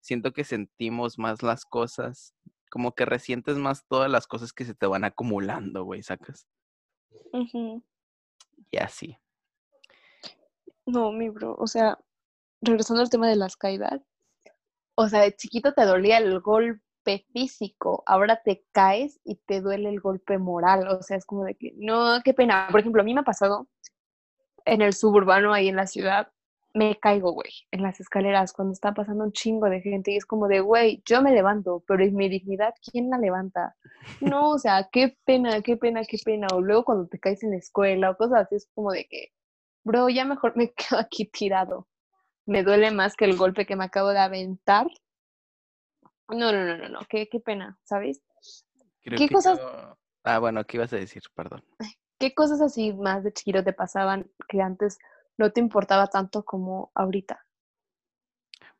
siento 0.00 0.32
que 0.32 0.44
sentimos 0.44 1.18
más 1.18 1.42
las 1.42 1.64
cosas, 1.64 2.32
como 2.70 2.94
que 2.94 3.06
resientes 3.06 3.56
más 3.58 3.84
todas 3.88 4.08
las 4.08 4.28
cosas 4.28 4.52
que 4.52 4.64
se 4.64 4.74
te 4.76 4.86
van 4.86 5.02
acumulando, 5.02 5.82
güey, 5.82 6.04
sacas. 6.04 6.46
Y 8.70 8.78
así. 8.78 9.18
No, 10.86 11.12
mi 11.12 11.28
bro, 11.28 11.56
o 11.58 11.66
sea, 11.66 11.98
regresando 12.60 13.02
al 13.02 13.10
tema 13.10 13.28
de 13.28 13.36
las 13.36 13.56
caídas, 13.56 14.00
o 14.94 15.08
sea, 15.08 15.22
de 15.22 15.34
chiquito 15.34 15.72
te 15.72 15.84
dolía 15.84 16.18
el 16.18 16.40
golpe 16.40 17.26
físico, 17.32 18.02
ahora 18.06 18.42
te 18.42 18.64
caes 18.72 19.20
y 19.24 19.36
te 19.36 19.60
duele 19.60 19.88
el 19.88 20.00
golpe 20.00 20.38
moral, 20.38 20.88
o 20.88 21.02
sea, 21.02 21.16
es 21.16 21.26
como 21.26 21.44
de 21.44 21.54
que, 21.54 21.72
no, 21.76 22.20
qué 22.24 22.34
pena. 22.34 22.68
Por 22.70 22.80
ejemplo, 22.80 23.02
a 23.02 23.04
mí 23.04 23.14
me 23.14 23.20
ha 23.20 23.24
pasado 23.24 23.68
en 24.64 24.82
el 24.82 24.94
suburbano, 24.94 25.52
ahí 25.52 25.68
en 25.68 25.76
la 25.76 25.86
ciudad, 25.86 26.32
me 26.76 26.94
caigo, 26.96 27.32
güey, 27.32 27.50
en 27.70 27.82
las 27.82 28.00
escaleras 28.00 28.52
cuando 28.52 28.72
está 28.72 28.92
pasando 28.92 29.24
un 29.24 29.32
chingo 29.32 29.70
de 29.70 29.80
gente 29.80 30.10
y 30.10 30.16
es 30.16 30.26
como 30.26 30.46
de, 30.46 30.60
güey, 30.60 31.02
yo 31.06 31.22
me 31.22 31.32
levanto, 31.32 31.82
pero 31.88 32.04
es 32.04 32.12
mi 32.12 32.28
dignidad, 32.28 32.74
¿quién 32.92 33.08
la 33.08 33.16
levanta? 33.16 33.74
No, 34.20 34.50
o 34.50 34.58
sea, 34.58 34.86
qué 34.92 35.16
pena, 35.24 35.62
qué 35.62 35.78
pena, 35.78 36.02
qué 36.04 36.18
pena. 36.22 36.48
O 36.52 36.60
luego 36.60 36.84
cuando 36.84 37.06
te 37.08 37.18
caes 37.18 37.42
en 37.42 37.52
la 37.52 37.56
escuela 37.56 38.10
o 38.10 38.16
cosas 38.18 38.42
así, 38.42 38.56
es 38.56 38.68
como 38.74 38.92
de 38.92 39.06
que, 39.06 39.28
bro, 39.84 40.10
ya 40.10 40.26
mejor 40.26 40.54
me 40.54 40.70
quedo 40.76 40.98
aquí 40.98 41.24
tirado. 41.24 41.88
Me 42.44 42.62
duele 42.62 42.90
más 42.90 43.16
que 43.16 43.24
el 43.24 43.38
golpe 43.38 43.64
que 43.64 43.74
me 43.74 43.84
acabo 43.84 44.10
de 44.10 44.18
aventar. 44.18 44.86
No, 46.28 46.52
no, 46.52 46.62
no, 46.62 46.76
no, 46.76 46.90
no, 46.90 47.00
qué, 47.08 47.26
qué 47.30 47.40
pena, 47.40 47.78
¿sabes? 47.84 48.22
¿Qué 49.00 49.30
cosas? 49.30 49.58
Ah, 50.24 50.40
bueno, 50.40 50.62
¿qué 50.64 50.76
ibas 50.76 50.92
a 50.92 50.96
decir? 50.96 51.22
Perdón. 51.34 51.64
¿Qué 52.18 52.34
cosas 52.34 52.60
así 52.60 52.92
más 52.92 53.24
de 53.24 53.32
chiquito 53.32 53.64
te 53.64 53.72
pasaban 53.72 54.30
que 54.48 54.60
antes 54.60 54.98
no 55.38 55.50
te 55.50 55.60
importaba 55.60 56.06
tanto 56.06 56.44
como 56.44 56.90
ahorita? 56.94 57.44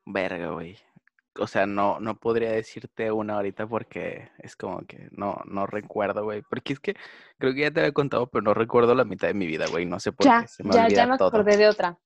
Verga, 0.04 0.50
güey. 0.50 0.78
O 1.38 1.46
sea, 1.46 1.66
no, 1.66 2.00
no 2.00 2.18
podría 2.18 2.50
decirte 2.52 3.12
una 3.12 3.34
ahorita 3.34 3.66
porque 3.66 4.30
es 4.38 4.56
como 4.56 4.78
que 4.86 5.08
no, 5.10 5.38
no 5.44 5.66
recuerdo, 5.66 6.24
güey. 6.24 6.42
Porque 6.42 6.72
es 6.72 6.80
que 6.80 6.96
creo 7.38 7.52
que 7.52 7.60
ya 7.60 7.70
te 7.70 7.80
había 7.80 7.92
contado, 7.92 8.28
pero 8.28 8.42
no 8.42 8.54
recuerdo 8.54 8.94
la 8.94 9.04
mitad 9.04 9.28
de 9.28 9.34
mi 9.34 9.46
vida, 9.46 9.66
güey. 9.70 9.84
No 9.84 10.00
sé 10.00 10.12
por 10.12 10.26
qué. 10.26 10.48
Se 10.48 10.64
me 10.64 10.74
ya, 10.74 10.88
ya 10.88 11.06
me 11.06 11.14
acordé 11.14 11.56
de 11.56 11.68
otra. 11.68 11.98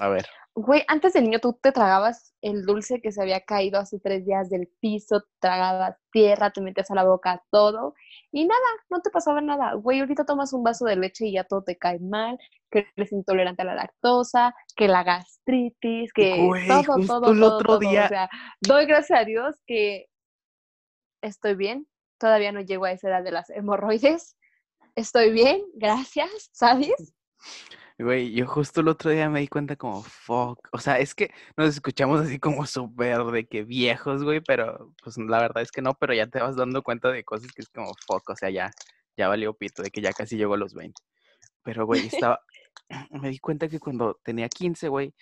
A 0.00 0.08
ver. 0.08 0.26
Güey, 0.54 0.84
antes 0.86 1.14
de 1.14 1.22
niño 1.22 1.38
tú 1.40 1.54
te 1.54 1.72
tragabas 1.72 2.34
el 2.42 2.66
dulce 2.66 3.00
que 3.00 3.10
se 3.10 3.22
había 3.22 3.40
caído 3.40 3.80
hace 3.80 3.98
tres 3.98 4.26
días 4.26 4.50
del 4.50 4.68
piso, 4.80 5.24
tragabas 5.38 5.96
tierra, 6.10 6.50
te 6.50 6.60
metías 6.60 6.90
a 6.90 6.94
la 6.94 7.04
boca 7.04 7.42
todo 7.50 7.94
y 8.30 8.44
nada, 8.44 8.60
no 8.90 9.00
te 9.00 9.08
pasaba 9.08 9.40
nada. 9.40 9.72
Güey, 9.74 10.00
ahorita 10.00 10.26
tomas 10.26 10.52
un 10.52 10.62
vaso 10.62 10.84
de 10.84 10.96
leche 10.96 11.26
y 11.26 11.32
ya 11.32 11.44
todo 11.44 11.62
te 11.64 11.78
cae 11.78 11.98
mal, 12.00 12.38
que 12.72 12.88
eres 12.96 13.12
intolerante 13.12 13.62
a 13.62 13.66
la 13.66 13.74
lactosa, 13.74 14.54
que 14.74 14.88
la 14.88 15.04
gastritis, 15.04 16.12
que 16.12 16.36
todo, 16.66 16.84
todo, 17.06 17.32
el 17.32 17.38
todo, 17.38 17.56
otro 17.56 17.78
Día... 17.78 18.06
O 18.06 18.08
sea, 18.08 18.30
doy 18.60 18.86
gracias 18.86 19.20
a 19.20 19.24
Dios 19.24 19.56
que 19.66 20.06
estoy 21.22 21.54
bien. 21.54 21.86
Todavía 22.18 22.50
no 22.50 22.60
llego 22.60 22.86
a 22.86 22.92
esa 22.92 23.08
edad 23.08 23.22
de 23.22 23.32
las 23.32 23.50
hemorroides. 23.50 24.36
Estoy 24.96 25.30
bien, 25.32 25.62
gracias, 25.74 26.50
¿sabes? 26.52 27.14
Güey, 27.98 28.32
yo 28.32 28.46
justo 28.46 28.80
el 28.80 28.88
otro 28.88 29.10
día 29.10 29.28
me 29.28 29.40
di 29.40 29.48
cuenta 29.48 29.76
como, 29.76 30.02
fuck, 30.02 30.68
o 30.72 30.78
sea, 30.78 30.98
es 30.98 31.14
que 31.14 31.30
nos 31.56 31.68
escuchamos 31.68 32.20
así 32.20 32.38
como 32.38 32.66
súper 32.66 33.22
de 33.26 33.46
que 33.46 33.62
viejos, 33.62 34.24
güey, 34.24 34.40
pero 34.40 34.92
pues 35.02 35.18
la 35.18 35.40
verdad 35.40 35.62
es 35.62 35.70
que 35.70 35.82
no, 35.82 35.94
pero 35.94 36.14
ya 36.14 36.26
te 36.26 36.40
vas 36.40 36.56
dando 36.56 36.82
cuenta 36.82 37.12
de 37.12 37.22
cosas 37.22 37.52
que 37.52 37.62
es 37.62 37.68
como, 37.68 37.92
fuck, 38.06 38.28
o 38.30 38.36
sea, 38.36 38.50
ya, 38.50 38.70
ya 39.16 39.28
valió 39.28 39.54
pito, 39.54 39.82
de 39.82 39.90
que 39.90 40.00
ya 40.00 40.12
casi 40.12 40.36
llegó 40.36 40.54
a 40.54 40.58
los 40.58 40.74
20. 40.74 41.00
Pero, 41.62 41.86
güey, 41.86 42.06
estaba, 42.26 42.40
me 43.10 43.30
di 43.30 43.38
cuenta 43.38 43.68
que 43.68 43.80
cuando 43.80 44.18
tenía 44.22 44.48
15, 44.48 44.88
güey, 44.88 45.14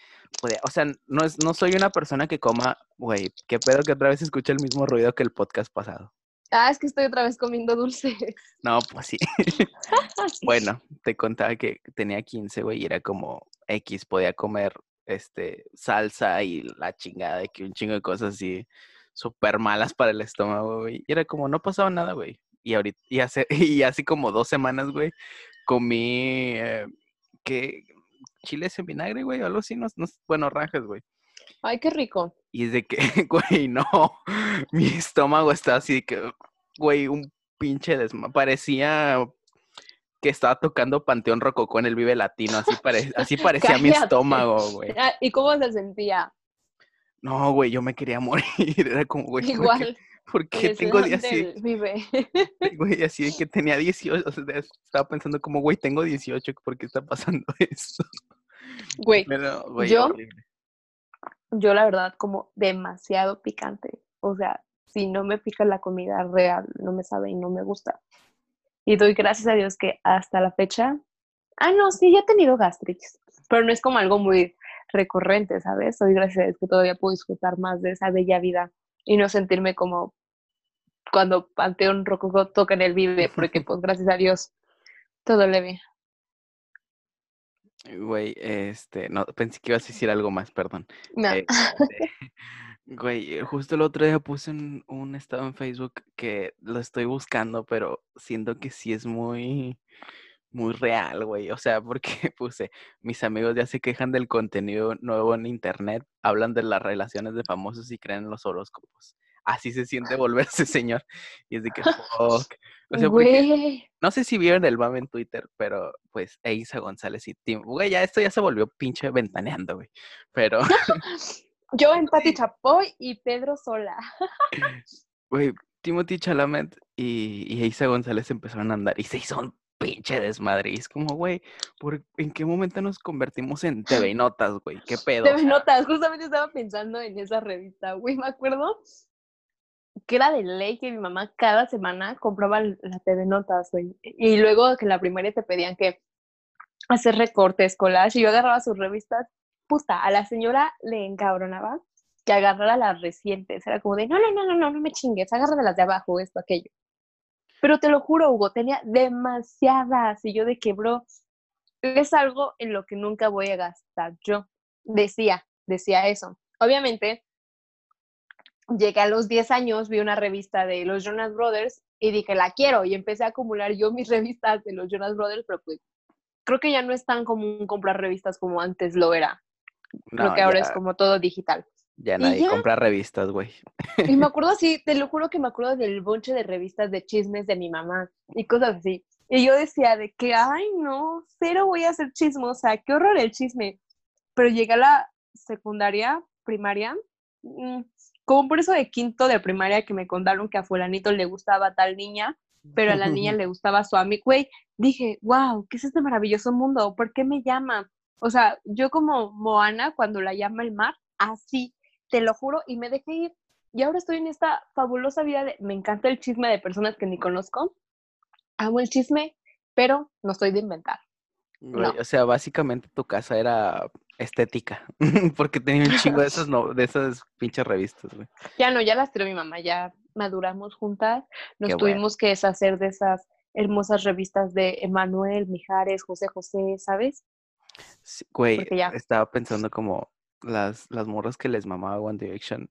o 0.62 0.70
sea, 0.70 0.86
no, 1.06 1.24
es, 1.24 1.42
no 1.42 1.54
soy 1.54 1.72
una 1.72 1.90
persona 1.90 2.26
que 2.26 2.38
coma, 2.38 2.76
güey, 2.98 3.32
qué 3.46 3.58
pedo 3.58 3.82
que 3.82 3.92
otra 3.92 4.08
vez 4.08 4.22
escucha 4.22 4.52
el 4.52 4.60
mismo 4.60 4.86
ruido 4.86 5.14
que 5.14 5.22
el 5.22 5.32
podcast 5.32 5.72
pasado. 5.72 6.12
Ah, 6.52 6.70
es 6.70 6.78
que 6.78 6.88
estoy 6.88 7.04
otra 7.04 7.22
vez 7.22 7.36
comiendo 7.36 7.76
dulces. 7.76 8.14
No, 8.62 8.80
pues 8.90 9.06
sí. 9.06 9.16
bueno, 10.42 10.82
te 11.02 11.16
contaba 11.16 11.54
que 11.56 11.80
tenía 11.94 12.22
15, 12.22 12.62
güey, 12.62 12.82
y 12.82 12.86
era 12.86 13.00
como 13.00 13.46
X, 13.66 14.04
podía 14.04 14.32
comer 14.32 14.74
este 15.06 15.64
salsa 15.74 16.42
y 16.42 16.62
la 16.76 16.94
chingada 16.94 17.38
de 17.38 17.48
que 17.48 17.64
un 17.64 17.72
chingo 17.72 17.94
de 17.94 18.02
cosas 18.02 18.34
así 18.34 18.66
súper 19.12 19.58
malas 19.58 19.94
para 19.94 20.10
el 20.12 20.20
estómago, 20.20 20.80
güey. 20.80 21.04
Y 21.06 21.12
era 21.12 21.24
como, 21.24 21.48
no 21.48 21.60
pasaba 21.60 21.90
nada, 21.90 22.12
güey. 22.12 22.40
Y 22.62 22.74
ahorita, 22.74 23.00
y 23.08 23.20
hace, 23.20 23.46
y 23.50 23.82
así 23.82 24.04
como 24.04 24.32
dos 24.32 24.48
semanas, 24.48 24.90
güey, 24.90 25.12
comí, 25.66 26.54
eh, 26.56 26.86
¿qué? 27.44 27.84
Chiles 28.44 28.78
en 28.78 28.86
vinagre, 28.86 29.22
güey, 29.22 29.42
algo 29.42 29.58
así, 29.58 29.76
no, 29.76 29.86
no, 29.96 30.06
bueno, 30.26 30.50
rajas, 30.50 30.82
güey. 30.84 31.02
Ay, 31.62 31.78
qué 31.78 31.90
rico. 31.90 32.34
Y 32.52 32.66
es 32.66 32.72
de 32.72 32.86
que, 32.86 32.96
güey, 33.28 33.68
no, 33.68 33.84
mi 34.72 34.86
estómago 34.86 35.52
está 35.52 35.76
así 35.76 35.94
de 35.94 36.02
que, 36.04 36.32
güey, 36.78 37.08
un 37.08 37.30
pinche 37.58 37.96
desma. 37.96 38.32
Parecía 38.32 39.26
que 40.20 40.28
estaba 40.28 40.56
tocando 40.56 41.04
Panteón 41.04 41.40
Rococó 41.40 41.78
en 41.78 41.86
el 41.86 41.94
Vive 41.94 42.14
Latino, 42.14 42.58
así, 42.58 42.72
así 43.16 43.36
parecía 43.36 43.78
mi 43.78 43.90
estómago, 43.90 44.58
güey. 44.72 44.92
Ah, 44.96 45.12
¿Y 45.20 45.30
cómo 45.30 45.56
se 45.58 45.72
sentía? 45.72 46.32
No, 47.22 47.52
güey, 47.52 47.70
yo 47.70 47.82
me 47.82 47.94
quería 47.94 48.20
morir, 48.20 48.44
era 48.76 49.04
como, 49.04 49.24
güey. 49.24 49.50
Igual. 49.50 49.96
¿Por 50.30 50.48
qué 50.48 50.74
tengo 50.74 51.02
18? 51.02 51.60
Vive. 51.60 52.04
Güey, 52.78 53.02
así 53.02 53.24
de 53.24 53.32
que 53.36 53.46
tenía 53.46 53.76
18, 53.76 54.24
o 54.26 54.32
sea, 54.32 54.44
estaba 54.58 55.08
pensando 55.08 55.40
como, 55.40 55.60
güey, 55.60 55.76
tengo 55.76 56.02
18, 56.02 56.52
¿por 56.64 56.76
qué 56.76 56.86
está 56.86 57.02
pasando 57.04 57.44
eso? 57.58 58.04
Güey, 58.98 59.26
yo, 59.88 60.12
yo 61.50 61.74
la 61.74 61.84
verdad 61.84 62.14
como 62.16 62.50
demasiado 62.54 63.42
picante. 63.42 64.00
O 64.20 64.36
sea, 64.36 64.62
si 64.86 65.06
no 65.06 65.24
me 65.24 65.38
pica 65.38 65.64
la 65.64 65.80
comida 65.80 66.22
real, 66.24 66.66
no 66.78 66.92
me 66.92 67.02
sabe 67.02 67.30
y 67.30 67.34
no 67.34 67.50
me 67.50 67.62
gusta. 67.62 68.00
Y 68.84 68.96
doy 68.96 69.14
gracias 69.14 69.48
a 69.48 69.54
Dios 69.54 69.76
que 69.76 70.00
hasta 70.02 70.40
la 70.40 70.52
fecha, 70.52 70.98
ah, 71.56 71.72
no, 71.72 71.90
sí, 71.92 72.12
ya 72.12 72.20
he 72.20 72.24
tenido 72.24 72.56
gastritis, 72.56 73.18
pero 73.48 73.64
no 73.64 73.72
es 73.72 73.80
como 73.80 73.98
algo 73.98 74.18
muy 74.18 74.56
recurrente, 74.92 75.60
¿sabes? 75.60 75.98
Doy 75.98 76.14
gracias 76.14 76.38
a 76.38 76.46
Dios 76.46 76.58
que 76.58 76.66
todavía 76.66 76.94
puedo 76.94 77.12
disfrutar 77.12 77.58
más 77.58 77.82
de 77.82 77.92
esa 77.92 78.10
bella 78.10 78.38
vida 78.38 78.72
y 79.04 79.16
no 79.16 79.28
sentirme 79.28 79.74
como 79.74 80.14
cuando 81.12 81.48
Panteón 81.48 82.04
Rococó 82.04 82.48
toca 82.48 82.74
en 82.74 82.82
el 82.82 82.94
Vive, 82.94 83.30
porque 83.34 83.60
pues 83.66 83.80
gracias 83.80 84.08
a 84.08 84.16
Dios 84.16 84.52
todo 85.24 85.46
leve. 85.46 85.80
Güey, 87.84 88.34
este, 88.36 89.08
no, 89.08 89.24
pensé 89.26 89.58
que 89.60 89.72
ibas 89.72 89.84
a 89.84 89.88
decir 89.88 90.10
algo 90.10 90.30
más, 90.30 90.50
perdón. 90.50 90.86
No. 91.14 91.30
Este, 91.30 91.46
Güey, 92.92 93.34
eh, 93.34 93.42
justo 93.44 93.76
el 93.76 93.82
otro 93.82 94.04
día 94.04 94.18
puse 94.18 94.50
un, 94.50 94.84
un 94.88 95.14
estado 95.14 95.46
en 95.46 95.54
Facebook 95.54 96.02
que 96.16 96.54
lo 96.60 96.80
estoy 96.80 97.04
buscando, 97.04 97.64
pero 97.64 98.02
siento 98.16 98.58
que 98.58 98.70
sí 98.70 98.92
es 98.92 99.06
muy, 99.06 99.78
muy 100.52 100.72
real, 100.72 101.24
güey. 101.24 101.50
O 101.50 101.56
sea, 101.56 101.80
porque 101.80 102.08
puse, 102.36 102.70
mis 103.00 103.22
amigos 103.24 103.54
ya 103.54 103.66
se 103.66 103.80
quejan 103.80 104.12
del 104.12 104.28
contenido 104.28 104.94
nuevo 105.00 105.34
en 105.34 105.46
internet, 105.46 106.04
hablan 106.22 106.54
de 106.54 106.62
las 106.62 106.82
relaciones 106.82 107.34
de 107.34 107.44
famosos 107.44 107.90
y 107.90 107.98
creen 107.98 108.24
en 108.24 108.30
los 108.30 108.46
horóscopos. 108.46 109.16
Así 109.44 109.72
se 109.72 109.86
siente 109.86 110.16
volverse 110.16 110.66
señor. 110.66 111.04
Y 111.48 111.56
es 111.56 111.62
de 111.62 111.70
que, 111.70 111.82
fuck. 112.18 112.54
O 112.92 112.98
sea, 112.98 113.08
porque 113.08 113.88
no 114.00 114.10
sé 114.10 114.24
si 114.24 114.36
vieron 114.36 114.64
el 114.64 114.76
mame 114.76 114.98
en 114.98 115.06
Twitter, 115.06 115.48
pero 115.56 115.92
pues 116.10 116.40
Eiza 116.42 116.80
González 116.80 117.28
y 117.28 117.34
Tim. 117.34 117.62
Güey, 117.62 117.90
ya 117.90 118.02
esto 118.02 118.20
ya 118.20 118.30
se 118.30 118.40
volvió 118.40 118.66
pinche 118.66 119.10
ventaneando, 119.10 119.76
güey. 119.76 119.88
Pero, 120.32 120.60
Yo 121.72 121.94
en 121.94 122.06
Pati 122.06 122.34
Chapoy 122.34 122.92
y 122.98 123.20
Pedro 123.20 123.56
Sola. 123.56 123.96
güey, 125.30 125.52
Timothy 125.82 126.18
Chalamet 126.18 126.76
y, 126.96 127.46
y 127.48 127.62
Eiza 127.62 127.86
González 127.86 128.28
empezaron 128.32 128.72
a 128.72 128.74
andar 128.74 128.98
y 128.98 129.04
se 129.04 129.18
hizo 129.18 129.38
un 129.38 129.54
pinche 129.80 130.20
desmadre. 130.20 130.70
Y 130.70 130.74
es 130.74 130.88
como, 130.88 131.14
güey, 131.16 131.42
¿por, 131.80 132.04
¿en 132.18 132.30
qué 132.30 132.44
momento 132.44 132.80
nos 132.82 132.98
convertimos 132.98 133.64
en 133.64 133.82
TV 134.12 134.14
Notas, 134.14 134.52
güey? 134.62 134.80
¿Qué 134.86 134.96
pedo? 134.98 135.24
Te 135.24 135.42
notas, 135.42 135.86
justamente 135.86 136.26
estaba 136.26 136.52
pensando 136.52 137.00
en 137.00 137.18
esa 137.18 137.40
revista, 137.40 137.94
güey, 137.94 138.16
me 138.16 138.26
acuerdo 138.26 138.80
que 140.06 140.16
era 140.16 140.30
de 140.30 140.42
ley 140.42 140.78
que 140.78 140.90
mi 140.90 140.98
mamá 140.98 141.32
cada 141.36 141.66
semana 141.66 142.14
compraba 142.16 142.60
la 142.60 142.98
TV 143.04 143.26
Notas, 143.26 143.70
güey. 143.72 143.96
Y 144.02 144.36
luego 144.36 144.76
que 144.76 144.84
en 144.84 144.90
la 144.90 145.00
primaria 145.00 145.32
te 145.32 145.42
pedían 145.42 145.76
que 145.76 146.00
hacer 146.88 147.16
recortes, 147.16 147.76
collage, 147.76 148.18
y 148.18 148.22
yo 148.22 148.28
agarraba 148.28 148.60
sus 148.60 148.78
revistas, 148.78 149.26
puta, 149.66 150.02
a 150.02 150.10
la 150.10 150.26
señora 150.26 150.72
le 150.82 151.06
encabronaba 151.06 151.80
que 152.24 152.32
agarrara 152.32 152.76
las 152.76 153.00
recientes. 153.00 153.66
Era 153.66 153.80
como 153.80 153.96
de, 153.96 154.06
no, 154.08 154.18
no, 154.18 154.30
no, 154.32 154.46
no, 154.46 154.54
no, 154.54 154.70
no 154.70 154.80
me 154.80 154.92
chingues, 154.92 155.32
agarra 155.32 155.62
las 155.62 155.76
de 155.76 155.82
abajo, 155.82 156.20
esto, 156.20 156.40
aquello. 156.40 156.70
Pero 157.60 157.78
te 157.78 157.88
lo 157.88 158.00
juro, 158.00 158.30
Hugo, 158.30 158.52
tenía 158.52 158.80
demasiadas. 158.84 160.24
Y 160.24 160.32
yo 160.34 160.44
de 160.44 160.58
que, 160.58 160.72
bro, 160.72 161.04
es 161.82 162.12
algo 162.12 162.54
en 162.58 162.72
lo 162.72 162.84
que 162.86 162.96
nunca 162.96 163.28
voy 163.28 163.48
a 163.48 163.56
gastar 163.56 164.14
yo. 164.24 164.46
Decía, 164.84 165.46
decía 165.66 166.08
eso. 166.08 166.38
Obviamente, 166.58 167.24
llegué 168.68 169.00
a 169.00 169.08
los 169.08 169.28
10 169.28 169.50
años, 169.50 169.88
vi 169.88 170.00
una 170.00 170.16
revista 170.16 170.66
de 170.66 170.84
los 170.84 171.04
Jonas 171.04 171.34
Brothers 171.34 171.82
y 171.98 172.10
dije, 172.12 172.34
la 172.34 172.50
quiero. 172.52 172.84
Y 172.84 172.94
empecé 172.94 173.24
a 173.24 173.28
acumular 173.28 173.72
yo 173.72 173.92
mis 173.92 174.08
revistas 174.10 174.64
de 174.64 174.72
los 174.72 174.88
Jonas 174.90 175.16
Brothers, 175.16 175.44
pero 175.46 175.60
pues 175.64 175.80
creo 176.44 176.60
que 176.60 176.72
ya 176.72 176.82
no 176.82 176.92
es 176.92 177.04
tan 177.04 177.24
común 177.24 177.66
comprar 177.66 178.00
revistas 178.00 178.38
como 178.38 178.60
antes 178.60 178.96
lo 178.96 179.14
era. 179.14 179.42
Creo 180.06 180.28
No, 180.30 180.34
que 180.34 180.42
ahora 180.42 180.60
ya, 180.60 180.66
es 180.66 180.70
como 180.70 180.94
todo 180.94 181.18
digital. 181.18 181.66
Ya 182.02 182.18
nadie 182.18 182.40
ya. 182.42 182.48
compra 182.48 182.76
revistas, 182.76 183.30
güey. 183.30 183.50
Y 184.06 184.16
me 184.16 184.26
acuerdo 184.26 184.50
así, 184.50 184.82
te 184.84 184.94
lo 184.94 185.08
juro 185.08 185.28
que 185.28 185.38
me 185.38 185.48
acuerdo 185.48 185.76
del 185.76 186.00
bonche 186.00 186.32
de 186.32 186.42
revistas 186.42 186.90
de 186.90 187.04
chismes 187.04 187.46
de 187.46 187.56
mi 187.56 187.70
mamá 187.70 188.10
y 188.28 188.46
cosas 188.46 188.76
así. 188.76 189.04
Y 189.28 189.44
yo 189.44 189.54
decía 189.54 189.96
de 189.96 190.12
que, 190.12 190.34
ay, 190.34 190.64
no, 190.78 191.24
cero 191.38 191.66
voy 191.66 191.84
a 191.84 191.92
ser 191.92 192.12
chismosa, 192.12 192.78
qué 192.78 192.94
horror 192.94 193.18
el 193.18 193.30
chisme. 193.30 193.78
Pero 194.34 194.48
llegué 194.48 194.72
a 194.72 194.78
la 194.78 195.10
secundaria, 195.34 196.22
primaria, 196.44 196.96
mm, 197.42 197.82
como 198.24 198.48
por 198.48 198.60
eso 198.60 198.72
de 198.72 198.90
quinto 198.90 199.28
de 199.28 199.40
primaria 199.40 199.84
que 199.84 199.94
me 199.94 200.06
contaron 200.06 200.48
que 200.48 200.58
a 200.58 200.64
fulanito 200.64 201.12
le 201.12 201.26
gustaba 201.26 201.74
tal 201.74 201.96
niña, 201.96 202.38
pero 202.74 202.92
a 202.92 202.96
la 202.96 203.08
niña 203.08 203.32
le 203.32 203.46
gustaba 203.46 203.84
su 203.84 203.96
amigo, 203.96 204.22
güey, 204.24 204.48
dije, 204.78 205.18
wow, 205.22 205.66
¿qué 205.68 205.76
es 205.76 205.84
este 205.84 206.00
maravilloso 206.00 206.52
mundo? 206.52 206.94
¿Por 206.96 207.12
qué 207.12 207.24
me 207.24 207.42
llama? 207.42 207.90
O 208.20 208.30
sea, 208.30 208.58
yo 208.64 208.90
como 208.90 209.32
Moana 209.32 209.94
cuando 209.94 210.20
la 210.20 210.34
llama 210.34 210.62
el 210.62 210.72
mar, 210.72 210.94
así, 211.18 211.74
te 212.10 212.20
lo 212.20 212.34
juro, 212.34 212.62
y 212.66 212.76
me 212.76 212.90
dejé 212.90 213.12
ir. 213.12 213.32
Y 213.72 213.82
ahora 213.82 213.98
estoy 213.98 214.16
en 214.16 214.26
esta 214.26 214.64
fabulosa 214.74 215.22
vida 215.22 215.44
de, 215.44 215.56
me 215.60 215.74
encanta 215.74 216.08
el 216.08 216.18
chisme 216.18 216.48
de 216.48 216.58
personas 216.58 216.96
que 216.96 217.06
ni 217.06 217.18
conozco, 217.18 217.74
amo 218.56 218.80
el 218.80 218.88
chisme, 218.88 219.36
pero 219.74 220.10
no 220.22 220.32
estoy 220.32 220.50
de 220.50 220.58
inventar. 220.60 220.98
Güey, 221.60 221.92
No. 221.94 222.00
O 222.00 222.04
sea, 222.04 222.24
básicamente 222.24 222.88
tu 222.92 223.04
casa 223.04 223.38
era 223.38 223.90
estética, 224.18 224.84
porque 225.36 225.60
tenía 225.60 225.84
un 225.84 225.96
chingo 225.98 226.20
de 226.20 226.26
esas, 226.26 226.48
no, 226.48 226.74
de 226.74 226.84
esas 226.84 227.22
pinches 227.38 227.66
revistas, 227.66 228.12
güey. 228.12 228.26
Ya 228.58 228.70
no, 228.70 228.80
ya 228.82 228.94
las 228.94 229.12
tiró 229.12 229.24
mi 229.24 229.34
mamá, 229.34 229.60
ya 229.60 229.92
maduramos 230.14 230.74
juntas, 230.74 231.24
nos 231.58 231.68
Qué 231.68 231.74
bueno. 231.74 231.78
tuvimos 231.78 232.16
que 232.16 232.28
deshacer 232.28 232.78
de 232.78 232.88
esas 232.88 233.28
hermosas 233.54 234.04
revistas 234.04 234.52
de 234.52 234.78
Emanuel, 234.82 235.46
Mijares, 235.46 236.02
José 236.02 236.26
José, 236.28 236.76
¿sabes? 236.78 237.24
Sí, 238.02 238.24
Güey, 238.32 238.66
ya. 238.76 238.88
estaba 238.88 239.30
pensando 239.30 239.70
como 239.70 240.10
las, 240.42 240.86
las 240.90 241.06
morras 241.06 241.36
que 241.36 241.48
les 241.48 241.66
mamaba 241.66 242.00
One 242.00 242.18
Direction 242.18 242.68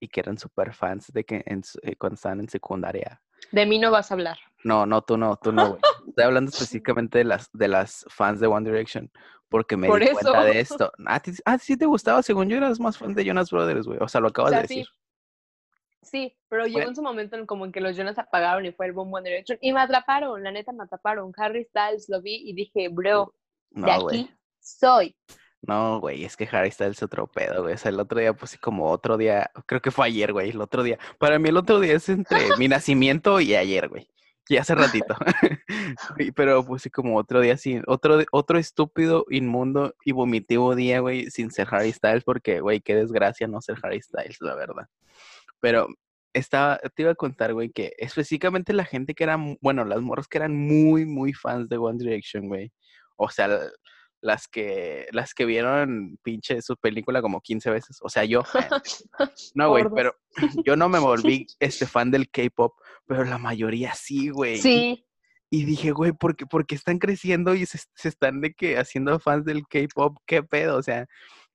y 0.00 0.08
que 0.08 0.20
eran 0.20 0.38
súper 0.38 0.74
fans 0.74 1.12
de 1.12 1.24
que 1.24 1.42
en, 1.46 1.62
eh, 1.82 1.96
cuando 1.96 2.14
estaban 2.14 2.40
en 2.40 2.48
secundaria. 2.48 3.22
De 3.52 3.66
mí 3.66 3.78
no 3.78 3.90
vas 3.90 4.10
a 4.10 4.14
hablar. 4.14 4.38
No, 4.64 4.86
no, 4.86 5.02
tú 5.02 5.16
no, 5.16 5.36
tú 5.36 5.52
no, 5.52 5.70
güey. 5.70 5.80
Estoy 6.08 6.24
hablando 6.24 6.50
específicamente 6.50 7.18
de 7.18 7.24
las, 7.24 7.50
de 7.52 7.68
las 7.68 8.04
fans 8.08 8.40
de 8.40 8.46
One 8.46 8.68
Direction, 8.68 9.10
porque 9.48 9.76
me 9.76 9.88
Por 9.88 10.00
di 10.00 10.08
cuenta 10.10 10.44
de 10.44 10.60
esto. 10.60 10.92
Ah, 11.06 11.22
ah, 11.44 11.58
sí 11.58 11.76
te 11.76 11.86
gustaba, 11.86 12.22
según 12.22 12.48
yo 12.48 12.56
eras 12.56 12.80
más 12.80 12.98
fan 12.98 13.14
de 13.14 13.24
Jonas 13.24 13.50
Brothers, 13.50 13.86
güey. 13.86 13.98
O 14.00 14.08
sea, 14.08 14.20
lo 14.20 14.28
O 14.28 14.30
acabas 14.30 14.50
sea, 14.50 14.58
de 14.58 14.62
decir. 14.62 14.86
sí, 16.02 16.08
sí, 16.30 16.36
pero 16.48 16.66
llegó 16.66 16.88
en 16.88 16.96
su 16.96 17.02
momento 17.02 17.36
en 17.36 17.46
como 17.46 17.64
en 17.64 17.72
que 17.72 17.80
los 17.80 17.96
Jonas 17.96 18.18
apagaron 18.18 18.64
y 18.66 18.72
fue 18.72 18.86
el 18.86 18.92
boom 18.92 19.12
One 19.12 19.28
Direction 19.28 19.58
y 19.60 19.72
me 19.72 19.80
atraparon, 19.80 20.42
la 20.42 20.52
neta 20.52 20.72
me 20.72 20.84
atraparon. 20.84 21.32
Harry 21.36 21.64
Styles 21.64 22.08
lo 22.08 22.20
vi 22.22 22.48
y 22.48 22.54
dije, 22.54 22.88
bro, 22.88 23.32
de 23.70 23.90
aquí 23.90 24.30
soy. 24.60 25.16
No, 25.66 26.00
güey, 26.00 26.24
es 26.24 26.36
que 26.36 26.48
Harry 26.52 26.70
Styles 26.70 26.98
es 26.98 27.02
otro 27.02 27.26
pedo, 27.26 27.62
güey. 27.62 27.74
O 27.74 27.78
sea, 27.78 27.90
el 27.90 27.98
otro 27.98 28.20
día 28.20 28.32
puse 28.32 28.58
como 28.58 28.90
otro 28.90 29.16
día, 29.16 29.50
creo 29.66 29.80
que 29.82 29.90
fue 29.90 30.06
ayer, 30.06 30.32
güey, 30.32 30.50
el 30.50 30.60
otro 30.60 30.82
día. 30.82 30.98
Para 31.18 31.38
mí 31.38 31.48
el 31.48 31.56
otro 31.56 31.80
día 31.80 31.94
es 31.94 32.08
entre 32.08 32.56
mi 32.58 32.68
nacimiento 32.68 33.40
y 33.40 33.54
ayer, 33.54 33.88
güey. 33.88 34.08
Y 34.48 34.58
hace 34.58 34.76
ratito. 34.76 35.16
Pero 36.36 36.64
puse 36.64 36.90
como 36.90 37.16
otro 37.16 37.40
día 37.40 37.56
sin, 37.56 37.82
otro, 37.88 38.22
otro 38.30 38.58
estúpido, 38.58 39.24
inmundo 39.28 39.94
y 40.04 40.12
vomitivo 40.12 40.76
día, 40.76 41.00
güey, 41.00 41.30
sin 41.30 41.50
ser 41.50 41.66
Harry 41.72 41.92
Styles, 41.92 42.22
porque, 42.22 42.60
güey, 42.60 42.80
qué 42.80 42.94
desgracia 42.94 43.48
no 43.48 43.60
ser 43.60 43.76
Harry 43.82 44.00
Styles, 44.00 44.36
la 44.40 44.54
verdad. 44.54 44.86
Pero 45.58 45.88
estaba, 46.32 46.78
te 46.94 47.02
iba 47.02 47.10
a 47.10 47.16
contar, 47.16 47.54
güey, 47.54 47.70
que 47.70 47.92
específicamente 47.98 48.72
la 48.72 48.84
gente 48.84 49.14
que 49.14 49.24
era, 49.24 49.36
bueno, 49.60 49.84
las 49.84 50.00
morras 50.00 50.28
que 50.28 50.38
eran 50.38 50.54
muy, 50.54 51.06
muy 51.06 51.32
fans 51.32 51.68
de 51.68 51.78
One 51.78 51.98
Direction, 51.98 52.46
güey. 52.46 52.70
O 53.16 53.28
sea, 53.30 53.48
las 54.20 54.48
que, 54.48 55.06
las 55.12 55.34
que 55.34 55.44
vieron 55.44 56.18
pinche 56.22 56.60
su 56.62 56.76
película 56.76 57.22
como 57.22 57.40
15 57.40 57.70
veces. 57.70 57.98
O 58.02 58.08
sea, 58.08 58.24
yo. 58.24 58.42
No, 59.54 59.70
güey, 59.70 59.84
pero 59.94 60.14
yo 60.64 60.76
no 60.76 60.88
me 60.88 60.98
volví 60.98 61.46
este 61.60 61.86
fan 61.86 62.10
del 62.10 62.30
K-pop, 62.30 62.74
pero 63.06 63.24
la 63.24 63.38
mayoría 63.38 63.94
sí, 63.94 64.28
güey. 64.28 64.58
Sí, 64.58 65.06
Y 65.50 65.64
dije, 65.64 65.92
güey, 65.92 66.12
¿por 66.12 66.36
qué, 66.36 66.46
por 66.46 66.66
qué 66.66 66.74
están 66.74 66.98
creciendo 66.98 67.54
y 67.54 67.66
se, 67.66 67.78
se 67.94 68.08
están 68.08 68.40
de 68.40 68.52
que 68.52 68.78
haciendo 68.78 69.18
fans 69.18 69.44
del 69.44 69.66
K-pop? 69.66 70.18
¿Qué 70.26 70.42
pedo? 70.42 70.76
O 70.76 70.82
sea, 70.82 71.06